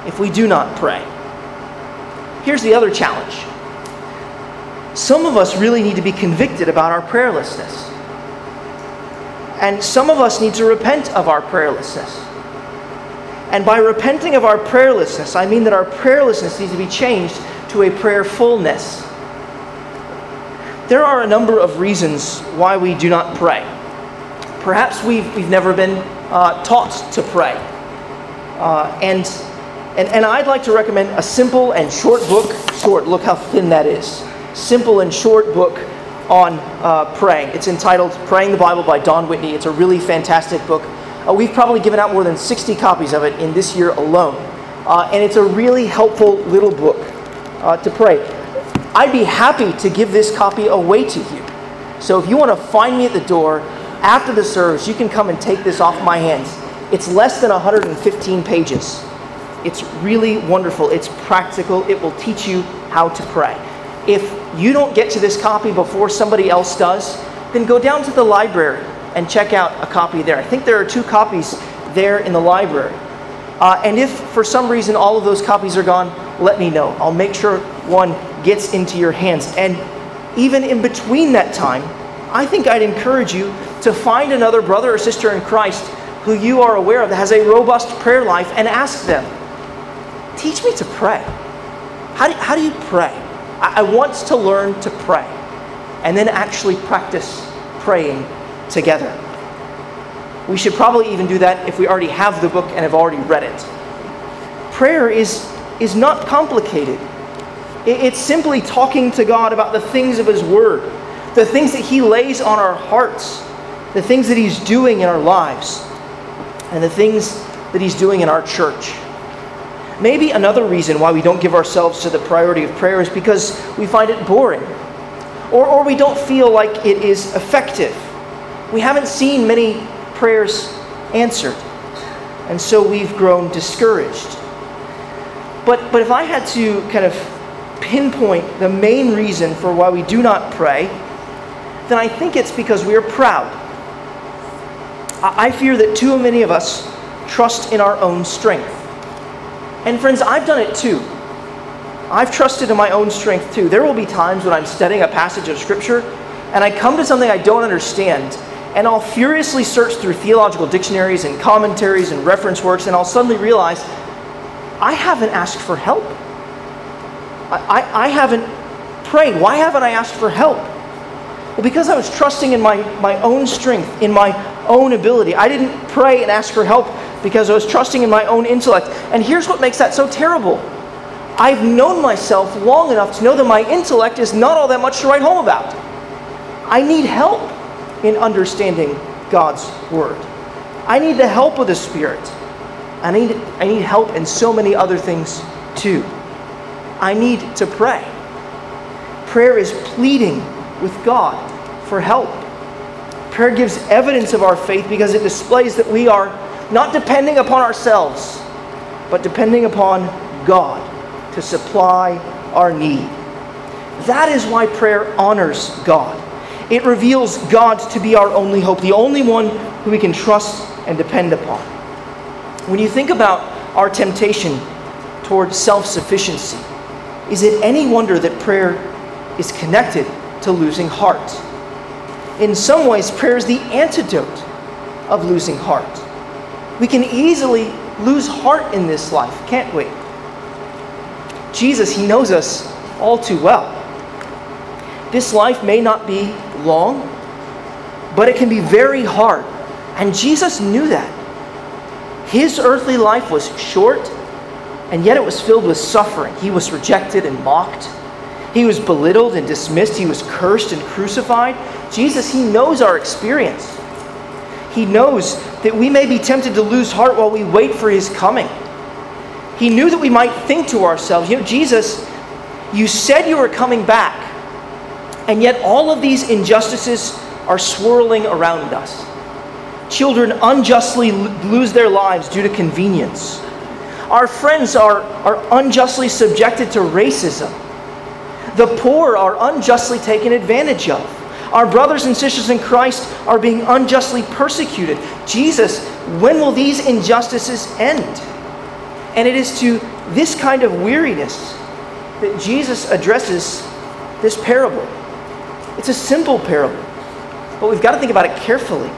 if 0.06 0.18
we 0.18 0.30
do 0.30 0.46
not 0.46 0.76
pray. 0.76 1.02
Here's 2.44 2.62
the 2.62 2.74
other 2.74 2.90
challenge 2.90 3.34
some 4.94 5.24
of 5.24 5.38
us 5.38 5.56
really 5.56 5.82
need 5.82 5.96
to 5.96 6.02
be 6.02 6.12
convicted 6.12 6.68
about 6.68 6.92
our 6.92 7.00
prayerlessness. 7.02 7.88
And 9.60 9.82
some 9.82 10.10
of 10.10 10.18
us 10.18 10.40
need 10.40 10.54
to 10.54 10.64
repent 10.64 11.10
of 11.14 11.28
our 11.28 11.40
prayerlessness. 11.40 12.18
And 13.52 13.64
by 13.64 13.78
repenting 13.78 14.34
of 14.34 14.44
our 14.44 14.58
prayerlessness, 14.58 15.36
I 15.36 15.46
mean 15.46 15.64
that 15.64 15.72
our 15.72 15.84
prayerlessness 15.84 16.58
needs 16.58 16.72
to 16.72 16.78
be 16.78 16.88
changed 16.88 17.36
to 17.70 17.82
a 17.82 17.90
prayerfulness. 17.90 19.02
There 20.88 21.04
are 21.04 21.22
a 21.22 21.26
number 21.26 21.58
of 21.58 21.78
reasons 21.78 22.40
why 22.56 22.76
we 22.76 22.94
do 22.94 23.08
not 23.08 23.36
pray. 23.36 23.62
Perhaps 24.60 25.02
we've, 25.04 25.34
we've 25.34 25.48
never 25.48 25.72
been 25.72 25.98
uh, 26.30 26.62
taught 26.64 27.12
to 27.12 27.22
pray. 27.22 27.54
Uh, 28.58 28.98
and, 29.02 29.24
and, 29.96 30.08
and 30.08 30.24
I'd 30.24 30.46
like 30.46 30.62
to 30.64 30.72
recommend 30.72 31.10
a 31.18 31.22
simple 31.22 31.72
and 31.72 31.92
short 31.92 32.20
book. 32.28 32.50
Short, 32.74 33.06
look 33.06 33.22
how 33.22 33.34
thin 33.34 33.68
that 33.70 33.86
is 33.86 34.24
simple 34.54 35.00
and 35.00 35.12
short 35.12 35.46
book 35.54 35.78
on 36.28 36.58
uh, 36.82 37.12
praying. 37.16 37.48
It's 37.50 37.68
entitled 37.68 38.12
Praying 38.26 38.52
the 38.52 38.58
Bible 38.58 38.82
by 38.82 38.98
Don 38.98 39.28
Whitney. 39.28 39.52
It's 39.52 39.66
a 39.66 39.70
really 39.70 39.98
fantastic 39.98 40.64
book. 40.66 40.82
Uh, 41.26 41.32
we've 41.32 41.52
probably 41.52 41.80
given 41.80 41.98
out 41.98 42.12
more 42.12 42.24
than 42.24 42.36
60 42.36 42.74
copies 42.76 43.12
of 43.12 43.24
it 43.24 43.38
in 43.40 43.52
this 43.52 43.76
year 43.76 43.90
alone. 43.90 44.36
Uh, 44.86 45.08
and 45.12 45.22
it's 45.22 45.36
a 45.36 45.42
really 45.42 45.86
helpful 45.86 46.36
little 46.44 46.70
book 46.70 46.98
uh, 47.62 47.76
to 47.78 47.90
pray. 47.90 48.20
I'd 48.94 49.12
be 49.12 49.24
happy 49.24 49.72
to 49.78 49.88
give 49.88 50.12
this 50.12 50.36
copy 50.36 50.66
away 50.66 51.08
to 51.08 51.18
you. 51.18 51.44
So 52.00 52.20
if 52.20 52.28
you 52.28 52.36
want 52.36 52.50
to 52.50 52.66
find 52.66 52.98
me 52.98 53.06
at 53.06 53.12
the 53.12 53.20
door 53.20 53.60
after 54.02 54.32
the 54.32 54.44
service, 54.44 54.88
you 54.88 54.94
can 54.94 55.08
come 55.08 55.28
and 55.28 55.40
take 55.40 55.62
this 55.64 55.80
off 55.80 56.02
my 56.04 56.18
hands. 56.18 56.48
It's 56.92 57.08
less 57.08 57.40
than 57.40 57.50
115 57.50 58.42
pages. 58.42 59.02
It's 59.64 59.82
really 60.02 60.38
wonderful. 60.38 60.90
It's 60.90 61.08
practical. 61.26 61.84
It 61.88 62.00
will 62.00 62.12
teach 62.12 62.46
you 62.46 62.62
how 62.90 63.08
to 63.08 63.22
pray. 63.26 63.56
If 64.06 64.22
you 64.58 64.72
don't 64.72 64.94
get 64.94 65.10
to 65.12 65.20
this 65.20 65.40
copy 65.40 65.72
before 65.72 66.08
somebody 66.08 66.50
else 66.50 66.76
does, 66.76 67.16
then 67.52 67.66
go 67.66 67.78
down 67.78 68.02
to 68.04 68.10
the 68.10 68.24
library 68.24 68.84
and 69.14 69.28
check 69.28 69.52
out 69.52 69.72
a 69.82 69.86
copy 69.86 70.22
there. 70.22 70.36
I 70.36 70.42
think 70.42 70.64
there 70.64 70.76
are 70.76 70.84
two 70.84 71.02
copies 71.02 71.58
there 71.94 72.18
in 72.18 72.32
the 72.32 72.40
library. 72.40 72.94
Uh, 73.60 73.80
and 73.84 73.98
if 73.98 74.10
for 74.10 74.42
some 74.42 74.68
reason 74.68 74.96
all 74.96 75.16
of 75.16 75.24
those 75.24 75.40
copies 75.40 75.76
are 75.76 75.82
gone, 75.82 76.08
let 76.42 76.58
me 76.58 76.70
know. 76.70 76.88
I'll 76.98 77.12
make 77.12 77.34
sure 77.34 77.58
one 77.86 78.10
gets 78.42 78.74
into 78.74 78.98
your 78.98 79.12
hands. 79.12 79.54
And 79.56 79.78
even 80.36 80.64
in 80.64 80.82
between 80.82 81.32
that 81.32 81.54
time, 81.54 81.82
I 82.34 82.46
think 82.46 82.66
I'd 82.66 82.82
encourage 82.82 83.34
you 83.34 83.54
to 83.82 83.92
find 83.92 84.32
another 84.32 84.62
brother 84.62 84.92
or 84.92 84.98
sister 84.98 85.30
in 85.30 85.42
Christ 85.42 85.86
who 86.24 86.32
you 86.32 86.62
are 86.62 86.76
aware 86.76 87.02
of 87.02 87.10
that 87.10 87.16
has 87.16 87.32
a 87.32 87.46
robust 87.46 87.88
prayer 88.00 88.24
life 88.24 88.48
and 88.56 88.66
ask 88.66 89.06
them, 89.06 89.24
Teach 90.36 90.64
me 90.64 90.74
to 90.76 90.84
pray. 90.84 91.22
How 92.14 92.28
do, 92.28 92.34
how 92.34 92.54
do 92.54 92.62
you 92.62 92.72
pray? 92.86 93.12
I, 93.60 93.74
I 93.78 93.82
want 93.82 94.14
to 94.26 94.36
learn 94.36 94.78
to 94.80 94.90
pray 94.90 95.24
and 96.02 96.16
then 96.16 96.28
actually 96.28 96.76
practice 96.76 97.48
praying 97.80 98.26
together. 98.70 99.10
We 100.48 100.56
should 100.56 100.74
probably 100.74 101.12
even 101.12 101.26
do 101.26 101.38
that 101.38 101.68
if 101.68 101.78
we 101.78 101.86
already 101.86 102.08
have 102.08 102.40
the 102.42 102.48
book 102.48 102.66
and 102.70 102.80
have 102.80 102.94
already 102.94 103.22
read 103.28 103.44
it. 103.44 103.58
Prayer 104.72 105.08
is, 105.08 105.48
is 105.80 105.94
not 105.94 106.26
complicated. 106.26 106.98
It's 107.86 108.18
simply 108.18 108.60
talking 108.60 109.10
to 109.12 109.24
God 109.24 109.52
about 109.52 109.72
the 109.72 109.80
things 109.80 110.18
of 110.18 110.26
His 110.26 110.42
Word, 110.42 110.82
the 111.34 111.46
things 111.46 111.72
that 111.72 111.82
He 111.82 112.00
lays 112.00 112.40
on 112.40 112.58
our 112.58 112.74
hearts, 112.74 113.42
the 113.94 114.02
things 114.02 114.28
that 114.28 114.36
He's 114.36 114.58
doing 114.60 115.00
in 115.00 115.08
our 115.08 115.18
lives, 115.18 115.84
and 116.70 116.82
the 116.82 116.90
things 116.90 117.34
that 117.72 117.80
He's 117.80 117.94
doing 117.94 118.20
in 118.20 118.28
our 118.28 118.42
church. 118.42 118.92
Maybe 120.02 120.32
another 120.32 120.64
reason 120.64 120.98
why 120.98 121.12
we 121.12 121.22
don't 121.22 121.40
give 121.40 121.54
ourselves 121.54 122.02
to 122.02 122.10
the 122.10 122.18
priority 122.18 122.64
of 122.64 122.72
prayer 122.72 123.00
is 123.00 123.08
because 123.08 123.52
we 123.78 123.86
find 123.86 124.10
it 124.10 124.26
boring 124.26 124.62
or, 125.52 125.64
or 125.64 125.84
we 125.84 125.94
don't 125.94 126.18
feel 126.18 126.50
like 126.50 126.84
it 126.84 127.04
is 127.04 127.32
effective. 127.36 127.94
We 128.72 128.80
haven't 128.80 129.06
seen 129.06 129.46
many 129.46 129.86
prayers 130.14 130.66
answered, 131.14 131.54
and 132.48 132.60
so 132.60 132.86
we've 132.86 133.14
grown 133.16 133.52
discouraged. 133.52 134.38
But, 135.64 135.92
but 135.92 136.02
if 136.02 136.10
I 136.10 136.24
had 136.24 136.48
to 136.48 136.80
kind 136.90 137.04
of 137.04 137.78
pinpoint 137.80 138.58
the 138.58 138.68
main 138.68 139.14
reason 139.14 139.54
for 139.54 139.72
why 139.72 139.90
we 139.90 140.02
do 140.02 140.20
not 140.20 140.52
pray, 140.54 140.86
then 141.88 141.98
I 141.98 142.08
think 142.08 142.34
it's 142.34 142.50
because 142.50 142.84
we 142.84 142.96
are 142.96 143.02
proud. 143.02 143.46
I 145.22 145.52
fear 145.52 145.76
that 145.76 145.94
too 145.94 146.18
many 146.18 146.42
of 146.42 146.50
us 146.50 146.90
trust 147.28 147.72
in 147.72 147.80
our 147.80 147.96
own 147.98 148.24
strength. 148.24 148.81
And 149.84 150.00
friends, 150.00 150.20
I've 150.22 150.46
done 150.46 150.60
it 150.60 150.74
too. 150.74 151.00
I've 152.10 152.32
trusted 152.32 152.70
in 152.70 152.76
my 152.76 152.90
own 152.90 153.10
strength 153.10 153.54
too. 153.54 153.68
There 153.68 153.82
will 153.82 153.94
be 153.94 154.06
times 154.06 154.44
when 154.44 154.52
I'm 154.52 154.66
studying 154.66 155.02
a 155.02 155.08
passage 155.08 155.48
of 155.48 155.58
Scripture 155.58 156.00
and 156.52 156.62
I 156.62 156.70
come 156.70 156.96
to 156.98 157.04
something 157.04 157.30
I 157.30 157.38
don't 157.38 157.62
understand, 157.62 158.34
and 158.76 158.86
I'll 158.86 159.00
furiously 159.00 159.64
search 159.64 159.94
through 159.94 160.12
theological 160.12 160.66
dictionaries 160.66 161.24
and 161.24 161.40
commentaries 161.40 162.12
and 162.12 162.24
reference 162.26 162.62
works, 162.62 162.86
and 162.86 162.94
I'll 162.94 163.06
suddenly 163.06 163.38
realize 163.38 163.80
I 164.78 164.92
haven't 164.92 165.30
asked 165.30 165.58
for 165.58 165.76
help. 165.76 166.04
I, 167.50 167.64
I, 167.68 168.04
I 168.04 168.08
haven't 168.08 168.44
prayed. 169.06 169.40
Why 169.40 169.56
haven't 169.56 169.82
I 169.82 169.90
asked 169.90 170.14
for 170.14 170.28
help? 170.28 170.58
Well, 170.58 171.62
because 171.62 171.88
I 171.88 171.96
was 171.96 172.14
trusting 172.16 172.52
in 172.52 172.60
my, 172.60 172.76
my 173.00 173.20
own 173.22 173.46
strength, 173.46 174.02
in 174.02 174.12
my 174.12 174.32
own 174.66 174.92
ability. 174.92 175.34
I 175.34 175.48
didn't 175.48 175.88
pray 175.88 176.22
and 176.22 176.30
ask 176.30 176.52
for 176.52 176.64
help 176.64 176.86
because 177.22 177.50
I 177.50 177.54
was 177.54 177.66
trusting 177.66 178.02
in 178.02 178.10
my 178.10 178.24
own 178.24 178.46
intellect. 178.46 178.86
And 179.12 179.22
here's 179.22 179.48
what 179.48 179.60
makes 179.60 179.78
that 179.78 179.94
so 179.94 180.08
terrible 180.10 180.58
I've 181.38 181.64
known 181.64 182.02
myself 182.02 182.54
long 182.62 182.92
enough 182.92 183.18
to 183.18 183.24
know 183.24 183.36
that 183.36 183.44
my 183.44 183.68
intellect 183.70 184.18
is 184.18 184.32
not 184.32 184.56
all 184.56 184.68
that 184.68 184.80
much 184.80 185.00
to 185.00 185.06
write 185.06 185.22
home 185.22 185.42
about. 185.42 185.74
I 186.66 186.82
need 186.82 187.04
help 187.04 187.40
in 188.04 188.16
understanding 188.16 188.94
God's 189.30 189.66
Word. 189.90 190.18
I 190.86 190.98
need 190.98 191.14
the 191.14 191.26
help 191.26 191.58
of 191.58 191.66
the 191.66 191.74
Spirit. 191.74 192.20
I 193.02 193.10
need, 193.10 193.32
I 193.58 193.66
need 193.66 193.82
help 193.82 194.10
in 194.14 194.26
so 194.26 194.52
many 194.52 194.74
other 194.74 194.98
things 194.98 195.42
too. 195.74 196.04
I 197.00 197.14
need 197.14 197.56
to 197.56 197.66
pray. 197.66 198.06
Prayer 199.26 199.58
is 199.58 199.72
pleading 199.94 200.38
with 200.82 200.92
God 201.04 201.50
for 201.88 202.00
help. 202.00 202.28
Prayer 203.32 203.54
gives 203.54 203.78
evidence 203.88 204.34
of 204.34 204.42
our 204.42 204.56
faith 204.56 204.88
because 204.88 205.14
it 205.14 205.22
displays 205.22 205.74
that 205.76 205.86
we 205.86 206.06
are 206.06 206.28
not 206.72 206.92
depending 206.92 207.38
upon 207.38 207.60
ourselves, 207.60 208.40
but 209.10 209.22
depending 209.22 209.66
upon 209.66 210.06
God 210.46 210.80
to 211.34 211.42
supply 211.42 212.16
our 212.54 212.72
need. 212.72 213.06
That 214.06 214.30
is 214.30 214.46
why 214.46 214.66
prayer 214.66 215.14
honors 215.20 215.70
God. 215.84 216.18
It 216.72 216.84
reveals 216.84 217.36
God 217.50 217.76
to 217.90 218.00
be 218.00 218.14
our 218.16 218.28
only 218.28 218.60
hope, 218.60 218.80
the 218.80 218.92
only 218.92 219.22
one 219.22 219.50
who 219.84 219.90
we 219.90 219.98
can 219.98 220.12
trust 220.12 220.66
and 220.86 220.96
depend 220.96 221.32
upon. 221.34 221.60
When 222.68 222.78
you 222.78 222.88
think 222.88 223.10
about 223.10 223.40
our 223.76 223.90
temptation 223.90 224.58
toward 225.24 225.54
self 225.54 225.84
sufficiency, 225.84 226.58
is 227.30 227.42
it 227.42 227.62
any 227.62 227.86
wonder 227.86 228.18
that 228.18 228.40
prayer 228.40 228.72
is 229.38 229.52
connected 229.52 230.06
to 230.42 230.52
losing 230.52 230.88
heart? 230.88 231.30
In 232.40 232.54
some 232.54 232.86
ways, 232.86 233.10
prayer 233.10 233.36
is 233.36 233.44
the 233.44 233.58
antidote 233.58 234.42
of 235.08 235.26
losing 235.26 235.56
heart. 235.58 236.11
We 236.82 236.88
can 236.88 237.04
easily 237.04 237.66
lose 238.00 238.26
heart 238.26 238.74
in 238.74 238.88
this 238.88 239.12
life, 239.12 239.46
can't 239.46 239.72
we? 239.72 239.86
Jesus, 241.56 241.94
He 241.94 242.08
knows 242.08 242.32
us 242.32 242.66
all 242.98 243.16
too 243.16 243.40
well. 243.40 243.70
This 245.12 245.32
life 245.32 245.62
may 245.62 245.80
not 245.80 246.08
be 246.08 246.34
long, 246.64 247.02
but 248.16 248.28
it 248.28 248.34
can 248.34 248.48
be 248.48 248.58
very 248.58 249.04
hard. 249.04 249.44
And 249.94 250.12
Jesus 250.12 250.60
knew 250.60 250.88
that. 250.88 251.08
His 252.28 252.58
earthly 252.58 252.96
life 252.96 253.30
was 253.30 253.56
short, 253.56 254.00
and 254.90 255.04
yet 255.04 255.16
it 255.16 255.22
was 255.22 255.40
filled 255.40 255.62
with 255.62 255.76
suffering. 255.76 256.34
He 256.38 256.50
was 256.50 256.72
rejected 256.72 257.24
and 257.24 257.44
mocked. 257.44 257.88
He 258.54 258.64
was 258.64 258.80
belittled 258.80 259.34
and 259.34 259.46
dismissed. 259.46 259.96
He 259.96 260.06
was 260.06 260.22
cursed 260.22 260.72
and 260.72 260.82
crucified. 260.82 261.54
Jesus, 261.92 262.32
He 262.32 262.42
knows 262.42 262.82
our 262.82 262.98
experience. 262.98 263.78
He 264.74 264.86
knows 264.86 265.36
that 265.62 265.74
we 265.74 265.90
may 265.90 266.06
be 266.06 266.18
tempted 266.18 266.54
to 266.54 266.62
lose 266.62 266.90
heart 266.92 267.16
while 267.16 267.30
we 267.30 267.44
wait 267.44 267.74
for 267.74 267.90
His 267.90 268.08
coming. 268.08 268.48
He 269.58 269.68
knew 269.68 269.90
that 269.90 269.98
we 269.98 270.10
might 270.10 270.32
think 270.46 270.68
to 270.68 270.84
ourselves, 270.84 271.30
you 271.30 271.36
know, 271.36 271.44
Jesus, 271.44 272.08
you 272.72 272.88
said 272.88 273.28
you 273.28 273.36
were 273.36 273.48
coming 273.48 273.84
back, 273.84 274.16
and 275.28 275.42
yet 275.42 275.60
all 275.62 275.90
of 275.90 276.00
these 276.00 276.28
injustices 276.30 277.16
are 277.46 277.58
swirling 277.58 278.24
around 278.26 278.72
us. 278.72 279.06
Children 279.94 280.32
unjustly 280.42 281.12
lose 281.12 281.72
their 281.72 281.88
lives 281.88 282.28
due 282.28 282.42
to 282.42 282.48
convenience. 282.48 283.40
Our 284.10 284.26
friends 284.26 284.74
are, 284.74 285.02
are 285.02 285.58
unjustly 285.58 286.08
subjected 286.08 286.72
to 286.72 286.78
racism. 286.80 287.50
The 288.56 288.66
poor 288.80 289.16
are 289.16 289.54
unjustly 289.54 289.98
taken 289.98 290.32
advantage 290.32 290.88
of. 290.88 291.21
Our 291.52 291.70
brothers 291.70 292.06
and 292.06 292.16
sisters 292.16 292.48
in 292.48 292.58
Christ 292.58 293.12
are 293.26 293.38
being 293.38 293.60
unjustly 293.60 294.22
persecuted. 294.22 294.98
Jesus, 295.26 295.86
when 296.20 296.36
will 296.40 296.52
these 296.52 296.86
injustices 296.86 297.70
end? 297.78 298.18
And 299.14 299.28
it 299.28 299.36
is 299.36 299.60
to 299.60 299.78
this 300.10 300.34
kind 300.34 300.62
of 300.62 300.80
weariness 300.80 301.52
that 302.22 302.40
Jesus 302.40 302.90
addresses 302.90 303.62
this 304.22 304.42
parable. 304.42 304.86
It's 305.76 305.90
a 305.90 305.94
simple 305.94 306.38
parable, 306.38 306.82
but 307.60 307.68
we've 307.68 307.82
got 307.82 307.92
to 307.92 307.98
think 307.98 308.10
about 308.10 308.24
it 308.24 308.36
carefully. 308.38 308.88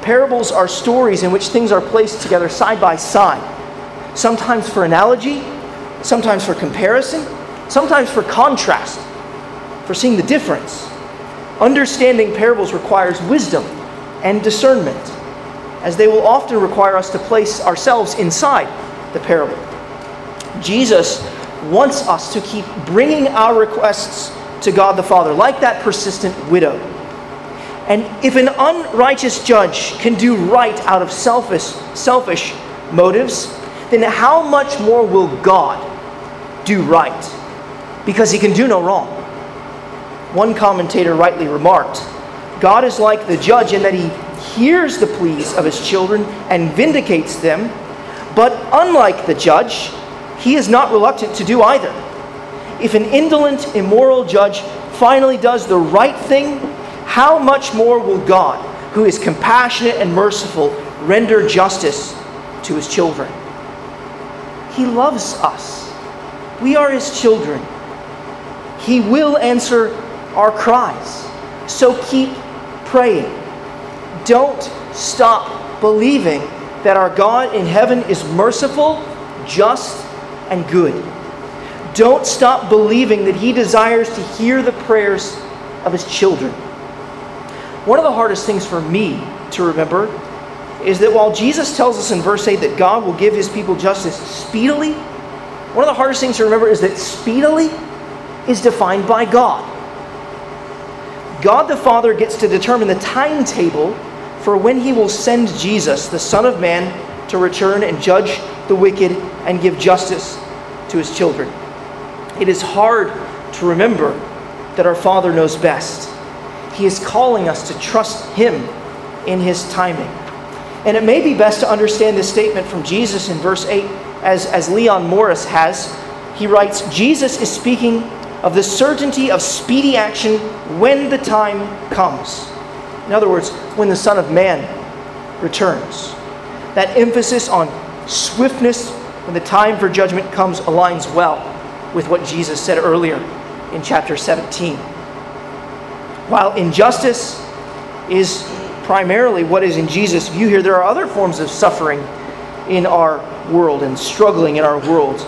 Parables 0.00 0.52
are 0.52 0.68
stories 0.68 1.22
in 1.22 1.32
which 1.32 1.48
things 1.48 1.70
are 1.70 1.80
placed 1.82 2.22
together 2.22 2.48
side 2.48 2.80
by 2.80 2.96
side, 2.96 3.42
sometimes 4.16 4.68
for 4.68 4.84
analogy, 4.84 5.42
sometimes 6.02 6.44
for 6.46 6.54
comparison, 6.54 7.26
sometimes 7.68 8.08
for 8.08 8.22
contrast, 8.22 8.98
for 9.86 9.92
seeing 9.92 10.16
the 10.16 10.22
difference. 10.22 10.93
Understanding 11.60 12.34
parables 12.34 12.72
requires 12.72 13.20
wisdom 13.22 13.64
and 14.22 14.42
discernment, 14.42 15.10
as 15.82 15.96
they 15.96 16.06
will 16.06 16.26
often 16.26 16.60
require 16.60 16.96
us 16.96 17.10
to 17.10 17.18
place 17.18 17.60
ourselves 17.60 18.14
inside 18.14 18.66
the 19.12 19.20
parable. 19.20 19.58
Jesus 20.60 21.22
wants 21.70 22.06
us 22.08 22.32
to 22.32 22.40
keep 22.40 22.64
bringing 22.86 23.28
our 23.28 23.58
requests 23.58 24.36
to 24.62 24.72
God 24.72 24.96
the 24.96 25.02
Father, 25.02 25.32
like 25.32 25.60
that 25.60 25.82
persistent 25.82 26.34
widow. 26.50 26.76
And 27.86 28.02
if 28.24 28.36
an 28.36 28.48
unrighteous 28.48 29.44
judge 29.44 29.92
can 29.98 30.14
do 30.14 30.36
right 30.36 30.78
out 30.86 31.02
of 31.02 31.12
selfish, 31.12 31.62
selfish 31.94 32.54
motives, 32.92 33.46
then 33.90 34.02
how 34.02 34.42
much 34.42 34.80
more 34.80 35.06
will 35.06 35.28
God 35.42 35.78
do 36.64 36.82
right? 36.82 38.04
Because 38.06 38.30
he 38.30 38.38
can 38.38 38.54
do 38.54 38.66
no 38.66 38.82
wrong. 38.82 39.23
One 40.34 40.54
commentator 40.54 41.14
rightly 41.14 41.46
remarked 41.46 42.02
God 42.60 42.84
is 42.84 42.98
like 42.98 43.26
the 43.26 43.36
judge 43.36 43.72
in 43.72 43.82
that 43.82 43.94
he 43.94 44.08
hears 44.54 44.98
the 44.98 45.06
pleas 45.06 45.54
of 45.54 45.64
his 45.64 45.86
children 45.86 46.22
and 46.48 46.72
vindicates 46.72 47.36
them, 47.36 47.68
but 48.34 48.52
unlike 48.72 49.26
the 49.26 49.34
judge, 49.34 49.90
he 50.38 50.54
is 50.54 50.68
not 50.68 50.92
reluctant 50.92 51.34
to 51.36 51.44
do 51.44 51.62
either. 51.62 51.92
If 52.80 52.94
an 52.94 53.04
indolent, 53.04 53.74
immoral 53.74 54.24
judge 54.24 54.60
finally 54.96 55.36
does 55.36 55.66
the 55.66 55.76
right 55.76 56.16
thing, 56.16 56.58
how 57.04 57.38
much 57.38 57.74
more 57.74 57.98
will 57.98 58.24
God, 58.26 58.64
who 58.94 59.04
is 59.04 59.18
compassionate 59.18 59.96
and 59.96 60.14
merciful, 60.14 60.70
render 61.02 61.46
justice 61.46 62.12
to 62.62 62.76
his 62.76 62.88
children? 62.88 63.30
He 64.72 64.86
loves 64.86 65.34
us. 65.34 65.92
We 66.60 66.76
are 66.76 66.90
his 66.90 67.20
children. 67.20 67.62
He 68.80 69.00
will 69.00 69.36
answer 69.38 69.88
our 70.34 70.50
cries. 70.50 71.26
So 71.70 72.00
keep 72.04 72.30
praying. 72.84 73.32
Don't 74.24 74.62
stop 74.92 75.80
believing 75.80 76.40
that 76.82 76.96
our 76.96 77.14
God 77.14 77.54
in 77.54 77.66
heaven 77.66 78.00
is 78.04 78.24
merciful, 78.24 79.04
just, 79.46 80.04
and 80.50 80.66
good. 80.68 80.94
Don't 81.94 82.26
stop 82.26 82.68
believing 82.68 83.24
that 83.24 83.36
He 83.36 83.52
desires 83.52 84.08
to 84.14 84.22
hear 84.34 84.62
the 84.62 84.72
prayers 84.72 85.36
of 85.84 85.92
His 85.92 86.04
children. 86.06 86.52
One 87.86 87.98
of 87.98 88.04
the 88.04 88.12
hardest 88.12 88.46
things 88.46 88.66
for 88.66 88.80
me 88.80 89.22
to 89.52 89.64
remember 89.64 90.06
is 90.84 90.98
that 90.98 91.12
while 91.12 91.34
Jesus 91.34 91.76
tells 91.76 91.98
us 91.98 92.10
in 92.10 92.20
verse 92.20 92.46
8 92.46 92.56
that 92.56 92.78
God 92.78 93.04
will 93.04 93.14
give 93.14 93.34
His 93.34 93.48
people 93.48 93.76
justice 93.76 94.16
speedily, 94.16 94.92
one 94.92 95.84
of 95.84 95.88
the 95.88 95.94
hardest 95.94 96.20
things 96.20 96.36
to 96.36 96.44
remember 96.44 96.68
is 96.68 96.80
that 96.80 96.96
speedily 96.96 97.70
is 98.48 98.60
defined 98.60 99.08
by 99.08 99.24
God. 99.24 99.73
God 101.44 101.68
the 101.68 101.76
Father 101.76 102.14
gets 102.14 102.38
to 102.38 102.48
determine 102.48 102.88
the 102.88 102.94
timetable 102.94 103.94
for 104.40 104.56
when 104.56 104.80
he 104.80 104.94
will 104.94 105.10
send 105.10 105.48
Jesus, 105.58 106.08
the 106.08 106.18
Son 106.18 106.46
of 106.46 106.58
Man, 106.58 106.90
to 107.28 107.36
return 107.36 107.82
and 107.82 108.00
judge 108.02 108.40
the 108.66 108.74
wicked 108.74 109.12
and 109.46 109.60
give 109.60 109.78
justice 109.78 110.36
to 110.88 110.96
his 110.96 111.14
children. 111.14 111.50
It 112.40 112.48
is 112.48 112.62
hard 112.62 113.08
to 113.56 113.66
remember 113.66 114.18
that 114.76 114.86
our 114.86 114.94
Father 114.94 115.34
knows 115.34 115.54
best. 115.54 116.08
He 116.72 116.86
is 116.86 116.98
calling 116.98 117.46
us 117.46 117.68
to 117.68 117.78
trust 117.78 118.26
him 118.32 118.54
in 119.26 119.38
his 119.38 119.70
timing. 119.70 120.08
And 120.86 120.96
it 120.96 121.04
may 121.04 121.22
be 121.22 121.34
best 121.34 121.60
to 121.60 121.70
understand 121.70 122.16
this 122.16 122.30
statement 122.30 122.66
from 122.66 122.82
Jesus 122.84 123.28
in 123.28 123.36
verse 123.36 123.66
8 123.66 123.84
as, 124.22 124.46
as 124.46 124.70
Leon 124.70 125.06
Morris 125.06 125.44
has. 125.44 125.94
He 126.36 126.46
writes 126.46 126.80
Jesus 126.88 127.38
is 127.42 127.50
speaking 127.52 128.02
of 128.44 128.54
the 128.54 128.62
certainty 128.62 129.30
of 129.30 129.40
speedy 129.40 129.96
action 129.96 130.38
when 130.78 131.08
the 131.08 131.16
time 131.16 131.58
comes. 131.88 132.46
In 133.06 133.12
other 133.12 133.28
words, 133.28 133.50
when 133.74 133.88
the 133.88 133.96
Son 133.96 134.18
of 134.18 134.30
Man 134.30 134.62
returns. 135.42 136.12
That 136.74 136.94
emphasis 136.94 137.48
on 137.48 137.68
swiftness 138.06 138.90
when 139.24 139.32
the 139.32 139.40
time 139.40 139.78
for 139.78 139.88
judgment 139.88 140.30
comes 140.30 140.60
aligns 140.60 141.12
well 141.14 141.40
with 141.94 142.08
what 142.08 142.22
Jesus 142.26 142.60
said 142.60 142.76
earlier 142.76 143.16
in 143.72 143.82
chapter 143.82 144.14
17. 144.14 144.76
While 146.28 146.54
injustice 146.54 147.42
is 148.10 148.42
primarily 148.82 149.42
what 149.42 149.62
is 149.62 149.78
in 149.78 149.88
Jesus' 149.88 150.28
view 150.28 150.48
here, 150.48 150.60
there 150.60 150.76
are 150.76 150.84
other 150.84 151.06
forms 151.06 151.40
of 151.40 151.48
suffering 151.48 152.00
in 152.68 152.84
our 152.84 153.18
world 153.50 153.82
and 153.82 153.98
struggling 153.98 154.56
in 154.56 154.64
our 154.64 154.78
world 154.80 155.18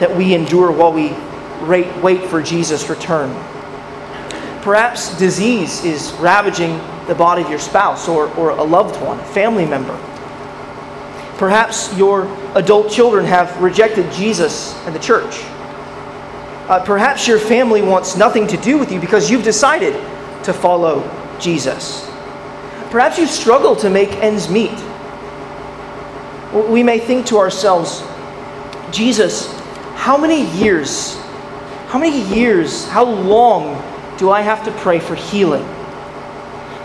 that 0.00 0.16
we 0.16 0.34
endure 0.34 0.72
while 0.72 0.92
we 0.92 1.14
wait 1.62 2.24
for 2.24 2.42
Jesus' 2.42 2.88
return. 2.88 3.30
Perhaps 4.62 5.18
disease 5.18 5.84
is 5.84 6.12
ravaging 6.14 6.78
the 7.06 7.14
body 7.14 7.42
of 7.42 7.50
your 7.50 7.58
spouse 7.58 8.08
or, 8.08 8.28
or 8.36 8.50
a 8.50 8.62
loved 8.62 9.00
one, 9.02 9.20
a 9.20 9.24
family 9.24 9.66
member. 9.66 9.94
Perhaps 11.36 11.94
your 11.96 12.24
adult 12.54 12.90
children 12.90 13.26
have 13.26 13.60
rejected 13.60 14.10
Jesus 14.12 14.74
and 14.86 14.94
the 14.94 15.00
church. 15.00 15.42
Uh, 16.66 16.82
perhaps 16.82 17.28
your 17.28 17.38
family 17.38 17.82
wants 17.82 18.16
nothing 18.16 18.46
to 18.46 18.56
do 18.56 18.78
with 18.78 18.90
you 18.90 18.98
because 18.98 19.30
you've 19.30 19.44
decided 19.44 19.92
to 20.44 20.52
follow 20.52 21.02
Jesus. 21.38 22.08
Perhaps 22.90 23.18
you 23.18 23.26
struggle 23.26 23.76
to 23.76 23.90
make 23.90 24.10
ends 24.22 24.48
meet. 24.48 24.72
We 26.54 26.82
may 26.82 27.00
think 27.00 27.26
to 27.26 27.38
ourselves, 27.38 28.02
Jesus, 28.92 29.52
how 29.94 30.16
many 30.16 30.46
years, 30.56 31.16
how 31.94 32.00
many 32.00 32.22
years, 32.34 32.88
how 32.88 33.04
long 33.04 33.80
do 34.18 34.28
I 34.28 34.40
have 34.40 34.64
to 34.64 34.72
pray 34.80 34.98
for 34.98 35.14
healing? 35.14 35.64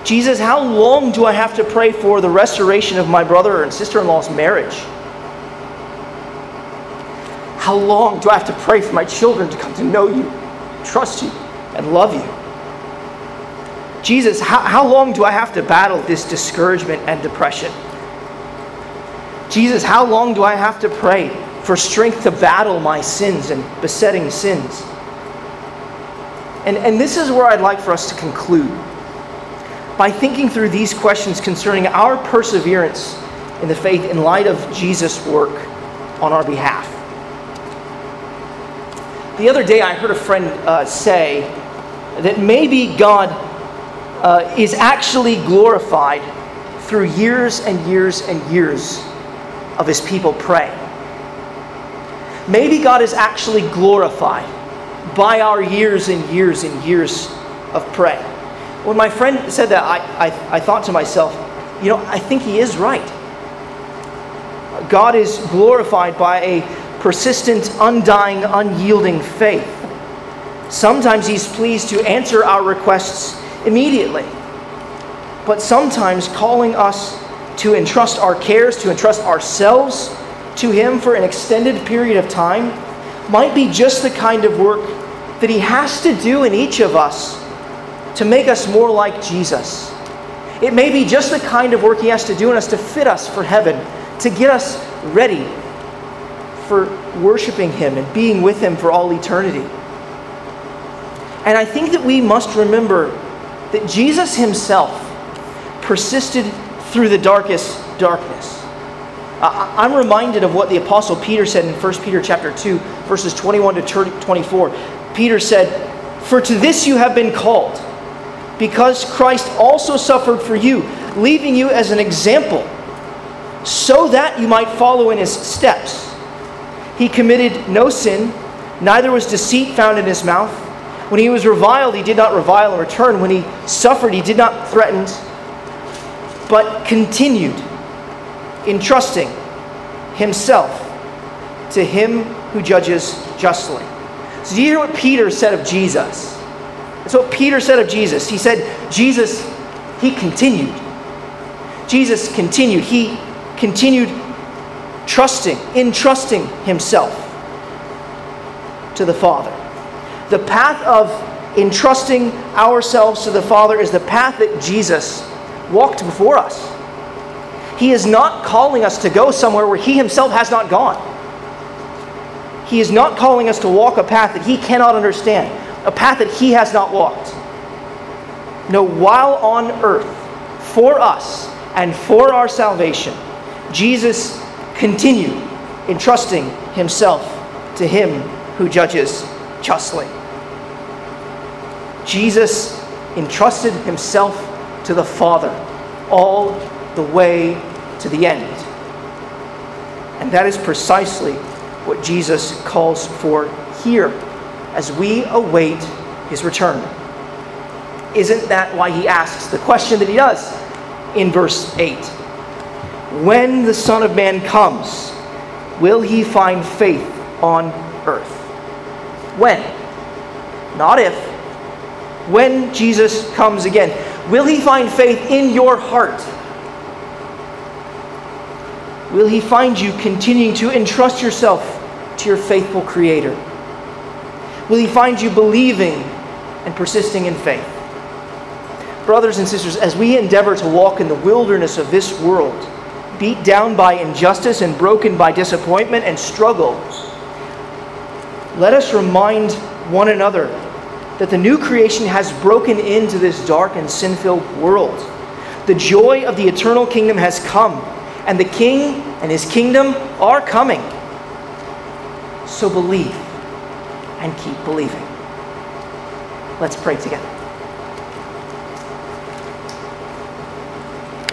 Jesus, 0.05 0.38
how 0.38 0.62
long 0.62 1.12
do 1.12 1.26
I 1.26 1.32
have 1.32 1.55
to 1.55 1.64
pray 1.64 1.91
for 1.91 2.22
the 2.22 2.30
restoration 2.30 2.99
of 2.99 3.10
my 3.10 3.24
brother 3.24 3.64
and 3.64 3.74
sister 3.74 3.99
in 3.99 4.05
law's 4.05 4.30
marriage? 4.30 4.76
How 7.57 7.76
long 7.76 8.20
do 8.20 8.30
I 8.30 8.38
have 8.38 8.45
to 8.45 8.53
pray 8.62 8.82
for 8.82 8.93
my 8.93 9.03
children 9.03 9.49
to 9.49 9.57
come 9.57 9.74
to 9.78 9.84
know 9.84 10.07
you, 10.07 10.32
trust 10.86 11.24
you, 11.24 11.30
and 11.74 11.91
love 11.91 12.14
you? 12.14 14.03
Jesus, 14.03 14.39
how, 14.39 14.60
how 14.60 14.88
long 14.88 15.12
do 15.12 15.24
I 15.24 15.32
have 15.32 15.51
to 15.55 15.64
battle 15.64 16.03
this 16.03 16.24
discouragement 16.24 17.01
and 17.10 17.20
depression? 17.24 17.72
Jesus, 19.49 19.82
how 19.82 20.05
long 20.05 20.36
do 20.36 20.43
I 20.43 20.53
have 20.53 20.80
to 20.82 20.88
pray 20.88 21.30
for 21.64 21.76
strength 21.76 22.22
to 22.22 22.32
battle 22.32 22.80
my 22.80 23.01
sins 23.01 23.49
and 23.49 23.64
besetting 23.82 24.30
sins? 24.30 24.84
And, 26.70 26.78
and 26.78 27.01
this 27.01 27.17
is 27.17 27.32
where 27.32 27.47
I'd 27.47 27.61
like 27.61 27.80
for 27.80 27.91
us 27.91 28.09
to 28.09 28.15
conclude 28.20 28.70
by 29.97 30.11
thinking 30.11 30.47
through 30.47 30.70
these 30.70 30.93
questions 30.93 31.41
concerning 31.41 31.88
our 31.88 32.15
perseverance 32.26 33.17
in 33.63 33.67
the 33.67 33.76
faith 33.76 34.05
in 34.05 34.20
light 34.20 34.45
of 34.45 34.72
Jesus' 34.72 35.26
work 35.26 35.49
on 36.22 36.32
our 36.32 36.43
behalf. 36.43 36.86
The 39.39 39.49
other 39.49 39.63
day, 39.63 39.82
I 39.82 39.95
heard 39.95 40.11
a 40.11 40.15
friend 40.15 40.45
uh, 40.45 40.86
say 40.86 41.41
that 42.22 42.39
maybe 42.39 42.95
God 42.95 43.30
uh, 44.24 44.53
is 44.55 44.76
actually 44.76 45.38
glorified 45.38 46.22
through 46.84 47.05
years 47.13 47.61
and 47.61 47.84
years 47.89 48.22
and 48.22 48.39
years 48.51 49.03
of 49.80 49.88
his 49.88 50.01
people 50.01 50.34
praying. 50.34 50.78
Maybe 52.47 52.78
God 52.78 53.01
is 53.01 53.15
actually 53.15 53.61
glorified 53.70 54.59
by 55.16 55.41
our 55.41 55.62
years 55.62 56.10
and 56.10 56.28
years 56.30 56.64
and 56.64 56.84
years 56.84 57.28
of 57.74 57.86
prayer. 57.93 58.22
When 58.84 58.97
my 58.97 59.10
friend 59.10 59.51
said 59.51 59.68
that, 59.70 59.84
I, 59.84 60.28
I, 60.28 60.55
I 60.55 60.60
thought 60.60 60.84
to 60.86 60.91
myself, 60.91 61.34
you 61.84 61.89
know, 61.89 61.97
I 62.07 62.20
think 62.20 62.41
he 62.41 62.60
is 62.60 62.78
right. 62.78 63.07
God 64.89 65.16
is 65.16 65.38
glorified 65.51 66.18
by 66.18 66.41
a 66.41 66.99
persistent, 66.99 67.72
undying, 67.80 68.43
unyielding 68.43 69.22
faith. 69.22 69.68
Sometimes 70.70 71.28
he's 71.28 71.47
pleased 71.47 71.89
to 71.89 72.01
answer 72.07 72.43
our 72.43 72.64
requests 72.64 73.41
immediately, 73.66 74.26
but 75.45 75.62
sometimes 75.62 76.28
calling 76.30 76.76
us 76.76 77.18
to 77.57 77.76
entrust 77.76 78.20
our 78.20 78.36
cares, 78.36 78.78
to 78.78 78.89
entrust 78.89 79.22
ourselves 79.24 80.16
to 80.55 80.72
Him 80.72 80.99
for 80.99 81.16
an 81.16 81.24
extended 81.24 81.86
period 81.86 82.18
of 82.18 82.30
time 82.30 82.72
might 83.30 83.53
be 83.53 83.71
just 83.71 84.03
the 84.03 84.09
kind 84.09 84.45
of 84.45 84.59
work 84.59 84.82
that 85.41 85.49
He 85.49 85.59
has 85.59 86.01
to 86.01 86.15
do 86.21 86.43
in 86.43 86.53
each 86.53 86.80
of 86.80 86.95
us 86.95 87.39
to 88.17 88.25
make 88.25 88.47
us 88.47 88.67
more 88.67 88.89
like 88.89 89.23
Jesus. 89.23 89.93
It 90.61 90.73
may 90.73 90.91
be 90.91 91.05
just 91.05 91.32
the 91.32 91.39
kind 91.39 91.73
of 91.73 91.82
work 91.82 91.99
He 91.99 92.07
has 92.07 92.25
to 92.25 92.36
do 92.36 92.51
in 92.51 92.57
us 92.57 92.67
to 92.67 92.77
fit 92.77 93.07
us 93.07 93.34
for 93.34 93.43
heaven, 93.43 93.75
to 94.19 94.30
get 94.30 94.49
us 94.49 94.77
ready 95.13 95.43
for 96.67 96.86
worshiping 97.19 97.71
Him 97.71 97.97
and 97.97 98.13
being 98.13 98.41
with 98.41 98.61
Him 98.61 98.75
for 98.75 98.91
all 98.91 99.11
eternity. 99.11 99.67
And 101.45 101.57
I 101.57 101.65
think 101.65 101.91
that 101.93 102.03
we 102.03 102.19
must 102.19 102.55
remember 102.57 103.09
that 103.71 103.89
Jesus 103.89 104.36
Himself 104.36 104.91
persisted 105.82 106.45
through 106.91 107.09
the 107.09 107.17
darkest 107.17 107.80
darkness. 107.97 108.59
I'm 109.41 109.93
reminded 109.93 110.43
of 110.43 110.53
what 110.53 110.69
the 110.69 110.77
apostle 110.77 111.15
Peter 111.15 111.45
said 111.45 111.65
in 111.65 111.73
1 111.73 111.93
Peter 112.03 112.21
chapter 112.21 112.51
2 112.51 112.77
verses 113.07 113.33
21 113.33 113.75
to 113.75 113.81
24. 113.81 114.71
Peter 115.13 115.39
said, 115.39 115.67
"For 116.23 116.41
to 116.41 116.55
this 116.55 116.85
you 116.85 116.97
have 116.97 117.15
been 117.15 117.31
called, 117.31 117.79
because 118.57 119.05
Christ 119.05 119.49
also 119.57 119.95
suffered 119.95 120.41
for 120.41 120.55
you, 120.55 120.83
leaving 121.15 121.55
you 121.55 121.69
as 121.69 121.91
an 121.91 121.99
example, 121.99 122.63
so 123.63 124.09
that 124.09 124.39
you 124.39 124.47
might 124.47 124.69
follow 124.69 125.09
in 125.09 125.17
his 125.17 125.31
steps. 125.31 126.05
He 126.97 127.07
committed 127.07 127.69
no 127.69 127.89
sin, 127.89 128.33
neither 128.81 129.09
was 129.09 129.25
deceit 129.25 129.75
found 129.75 129.97
in 129.97 130.05
his 130.05 130.23
mouth. 130.23 130.51
When 131.09 131.19
he 131.19 131.29
was 131.29 131.45
reviled, 131.45 131.95
he 131.95 132.03
did 132.03 132.17
not 132.17 132.35
revile 132.35 132.73
in 132.73 132.79
return. 132.79 133.21
When 133.21 133.31
he 133.31 133.45
suffered, 133.65 134.13
he 134.13 134.21
did 134.21 134.37
not 134.37 134.69
threaten, 134.69 135.05
but 136.49 136.85
continued 136.85 137.55
entrusting 138.70 139.30
himself 140.15 140.86
to 141.72 141.84
him 141.84 142.24
who 142.51 142.61
judges 142.61 143.13
justly. 143.38 143.84
So, 144.43 144.55
do 144.55 144.61
you 144.61 144.70
hear 144.70 144.80
what 144.80 144.95
Peter 144.95 145.30
said 145.30 145.53
of 145.53 145.65
Jesus? 145.65 146.36
That's 146.99 147.13
what 147.13 147.32
Peter 147.32 147.59
said 147.59 147.80
of 147.80 147.88
Jesus. 147.88 148.30
He 148.30 148.38
said, 148.38 148.91
Jesus, 148.91 149.47
he 150.01 150.13
continued. 150.15 150.74
Jesus 151.88 152.34
continued. 152.34 152.84
He 152.84 153.17
continued 153.57 154.09
trusting, 155.07 155.57
entrusting 155.76 156.47
himself 156.65 157.13
to 158.95 159.05
the 159.05 159.13
Father. 159.13 159.51
The 160.30 160.39
path 160.39 160.86
of 160.86 161.09
entrusting 161.57 162.32
ourselves 162.53 163.24
to 163.24 163.32
the 163.32 163.41
Father 163.41 163.80
is 163.80 163.91
the 163.91 163.99
path 164.01 164.38
that 164.39 164.61
Jesus 164.61 165.28
walked 165.72 166.05
before 166.05 166.38
us. 166.38 166.78
He 167.80 167.93
is 167.93 168.05
not 168.05 168.43
calling 168.43 168.84
us 168.84 169.01
to 169.03 169.09
go 169.09 169.32
somewhere 169.32 169.65
where 169.65 169.77
He 169.77 169.95
Himself 169.95 170.34
has 170.34 170.51
not 170.51 170.69
gone. 170.69 170.97
He 172.67 172.82
is 172.82 172.91
not 172.91 173.17
calling 173.17 173.47
us 173.47 173.57
to 173.59 173.69
walk 173.69 173.97
a 173.97 174.03
path 174.03 174.34
that 174.34 174.45
He 174.45 174.57
cannot 174.57 174.95
understand, 174.95 175.47
a 175.88 175.91
path 175.91 176.19
that 176.19 176.30
He 176.30 176.51
has 176.51 176.73
not 176.73 176.91
walked. 176.91 177.34
No, 178.69 178.84
while 178.84 179.36
on 179.36 179.71
earth, 179.82 180.05
for 180.73 180.99
us 180.99 181.47
and 181.73 181.95
for 181.95 182.34
our 182.34 182.49
salvation, 182.49 183.13
Jesus 183.71 184.43
continued 184.75 185.41
entrusting 185.88 186.49
Himself 186.73 187.23
to 187.77 187.88
Him 187.88 188.19
who 188.57 188.67
judges 188.67 189.25
justly. 189.61 190.05
Jesus 192.05 192.77
entrusted 193.15 193.71
Himself 193.86 194.36
to 194.84 194.93
the 194.93 195.05
Father 195.05 195.49
all 196.11 196.51
the 196.95 197.03
way 197.03 197.53
to 198.00 198.10
the 198.10 198.26
end. 198.26 198.43
And 200.22 200.32
that 200.32 200.45
is 200.45 200.58
precisely 200.58 201.34
what 201.86 202.04
Jesus 202.04 202.62
calls 202.64 203.08
for 203.08 203.47
here 203.84 204.10
as 204.74 204.91
we 204.91 205.24
await 205.26 205.82
his 206.30 206.43
return. 206.43 206.78
Isn't 208.16 208.50
that 208.50 208.76
why 208.76 208.91
he 208.91 209.08
asks 209.08 209.47
the 209.47 209.60
question 209.60 210.00
that 210.00 210.08
he 210.08 210.16
does 210.16 210.52
in 211.16 211.32
verse 211.32 211.76
8? 211.78 211.95
When 213.24 213.64
the 213.64 213.74
Son 213.74 214.04
of 214.04 214.16
Man 214.16 214.41
comes, 214.45 215.12
will 215.80 216.02
he 216.02 216.24
find 216.24 216.66
faith 216.66 217.08
on 217.41 217.66
earth? 218.08 218.36
When? 219.38 219.60
Not 220.78 221.00
if. 221.00 221.16
When 222.30 222.74
Jesus 222.74 223.34
comes 223.34 223.66
again, 223.66 223.89
will 224.30 224.45
he 224.45 224.60
find 224.60 224.89
faith 224.89 225.32
in 225.32 225.54
your 225.54 225.78
heart? 225.78 226.20
Will 229.12 229.28
He 229.28 229.41
find 229.41 229.80
you 229.80 229.91
continuing 229.93 230.53
to 230.55 230.72
entrust 230.72 231.22
yourself 231.22 231.62
to 232.18 232.30
your 232.30 232.38
faithful 232.38 232.82
Creator? 232.82 233.32
Will 234.70 234.78
He 234.78 234.88
find 234.88 235.20
you 235.20 235.30
believing 235.30 235.95
and 236.66 236.76
persisting 236.76 237.26
in 237.26 237.34
faith? 237.34 237.68
Brothers 239.05 239.39
and 239.39 239.47
sisters, 239.47 239.76
as 239.76 239.95
we 239.95 240.18
endeavor 240.18 240.55
to 240.55 240.68
walk 240.68 240.99
in 240.99 241.07
the 241.07 241.16
wilderness 241.16 241.78
of 241.78 241.89
this 241.89 242.20
world, 242.22 242.68
beat 243.18 243.43
down 243.43 243.76
by 243.76 243.93
injustice 243.93 244.62
and 244.62 244.78
broken 244.78 245.18
by 245.18 245.32
disappointment 245.32 246.05
and 246.05 246.18
struggle, 246.18 246.74
let 248.57 248.74
us 248.74 248.93
remind 248.93 249.51
one 249.91 250.10
another 250.10 250.47
that 251.18 251.30
the 251.30 251.38
new 251.38 251.57
creation 251.57 252.05
has 252.05 252.32
broken 252.41 252.80
into 252.80 253.18
this 253.18 253.45
dark 253.45 253.76
and 253.76 253.89
sin 253.89 254.16
filled 254.16 254.45
world. 254.57 254.97
The 255.66 255.76
joy 255.76 256.26
of 256.26 256.38
the 256.38 256.47
eternal 256.47 256.86
kingdom 256.86 257.18
has 257.18 257.39
come, 257.39 257.74
and 258.28 258.39
the 258.39 258.45
king 258.45 259.01
and 259.22 259.32
his 259.32 259.45
kingdom 259.45 259.95
are 260.22 260.41
coming. 260.41 260.82
So 262.47 262.70
believe 262.70 263.15
and 264.20 264.38
keep 264.39 264.63
believing. 264.65 265.05
Let's 266.59 266.76
pray 266.76 266.97
together. 266.97 267.38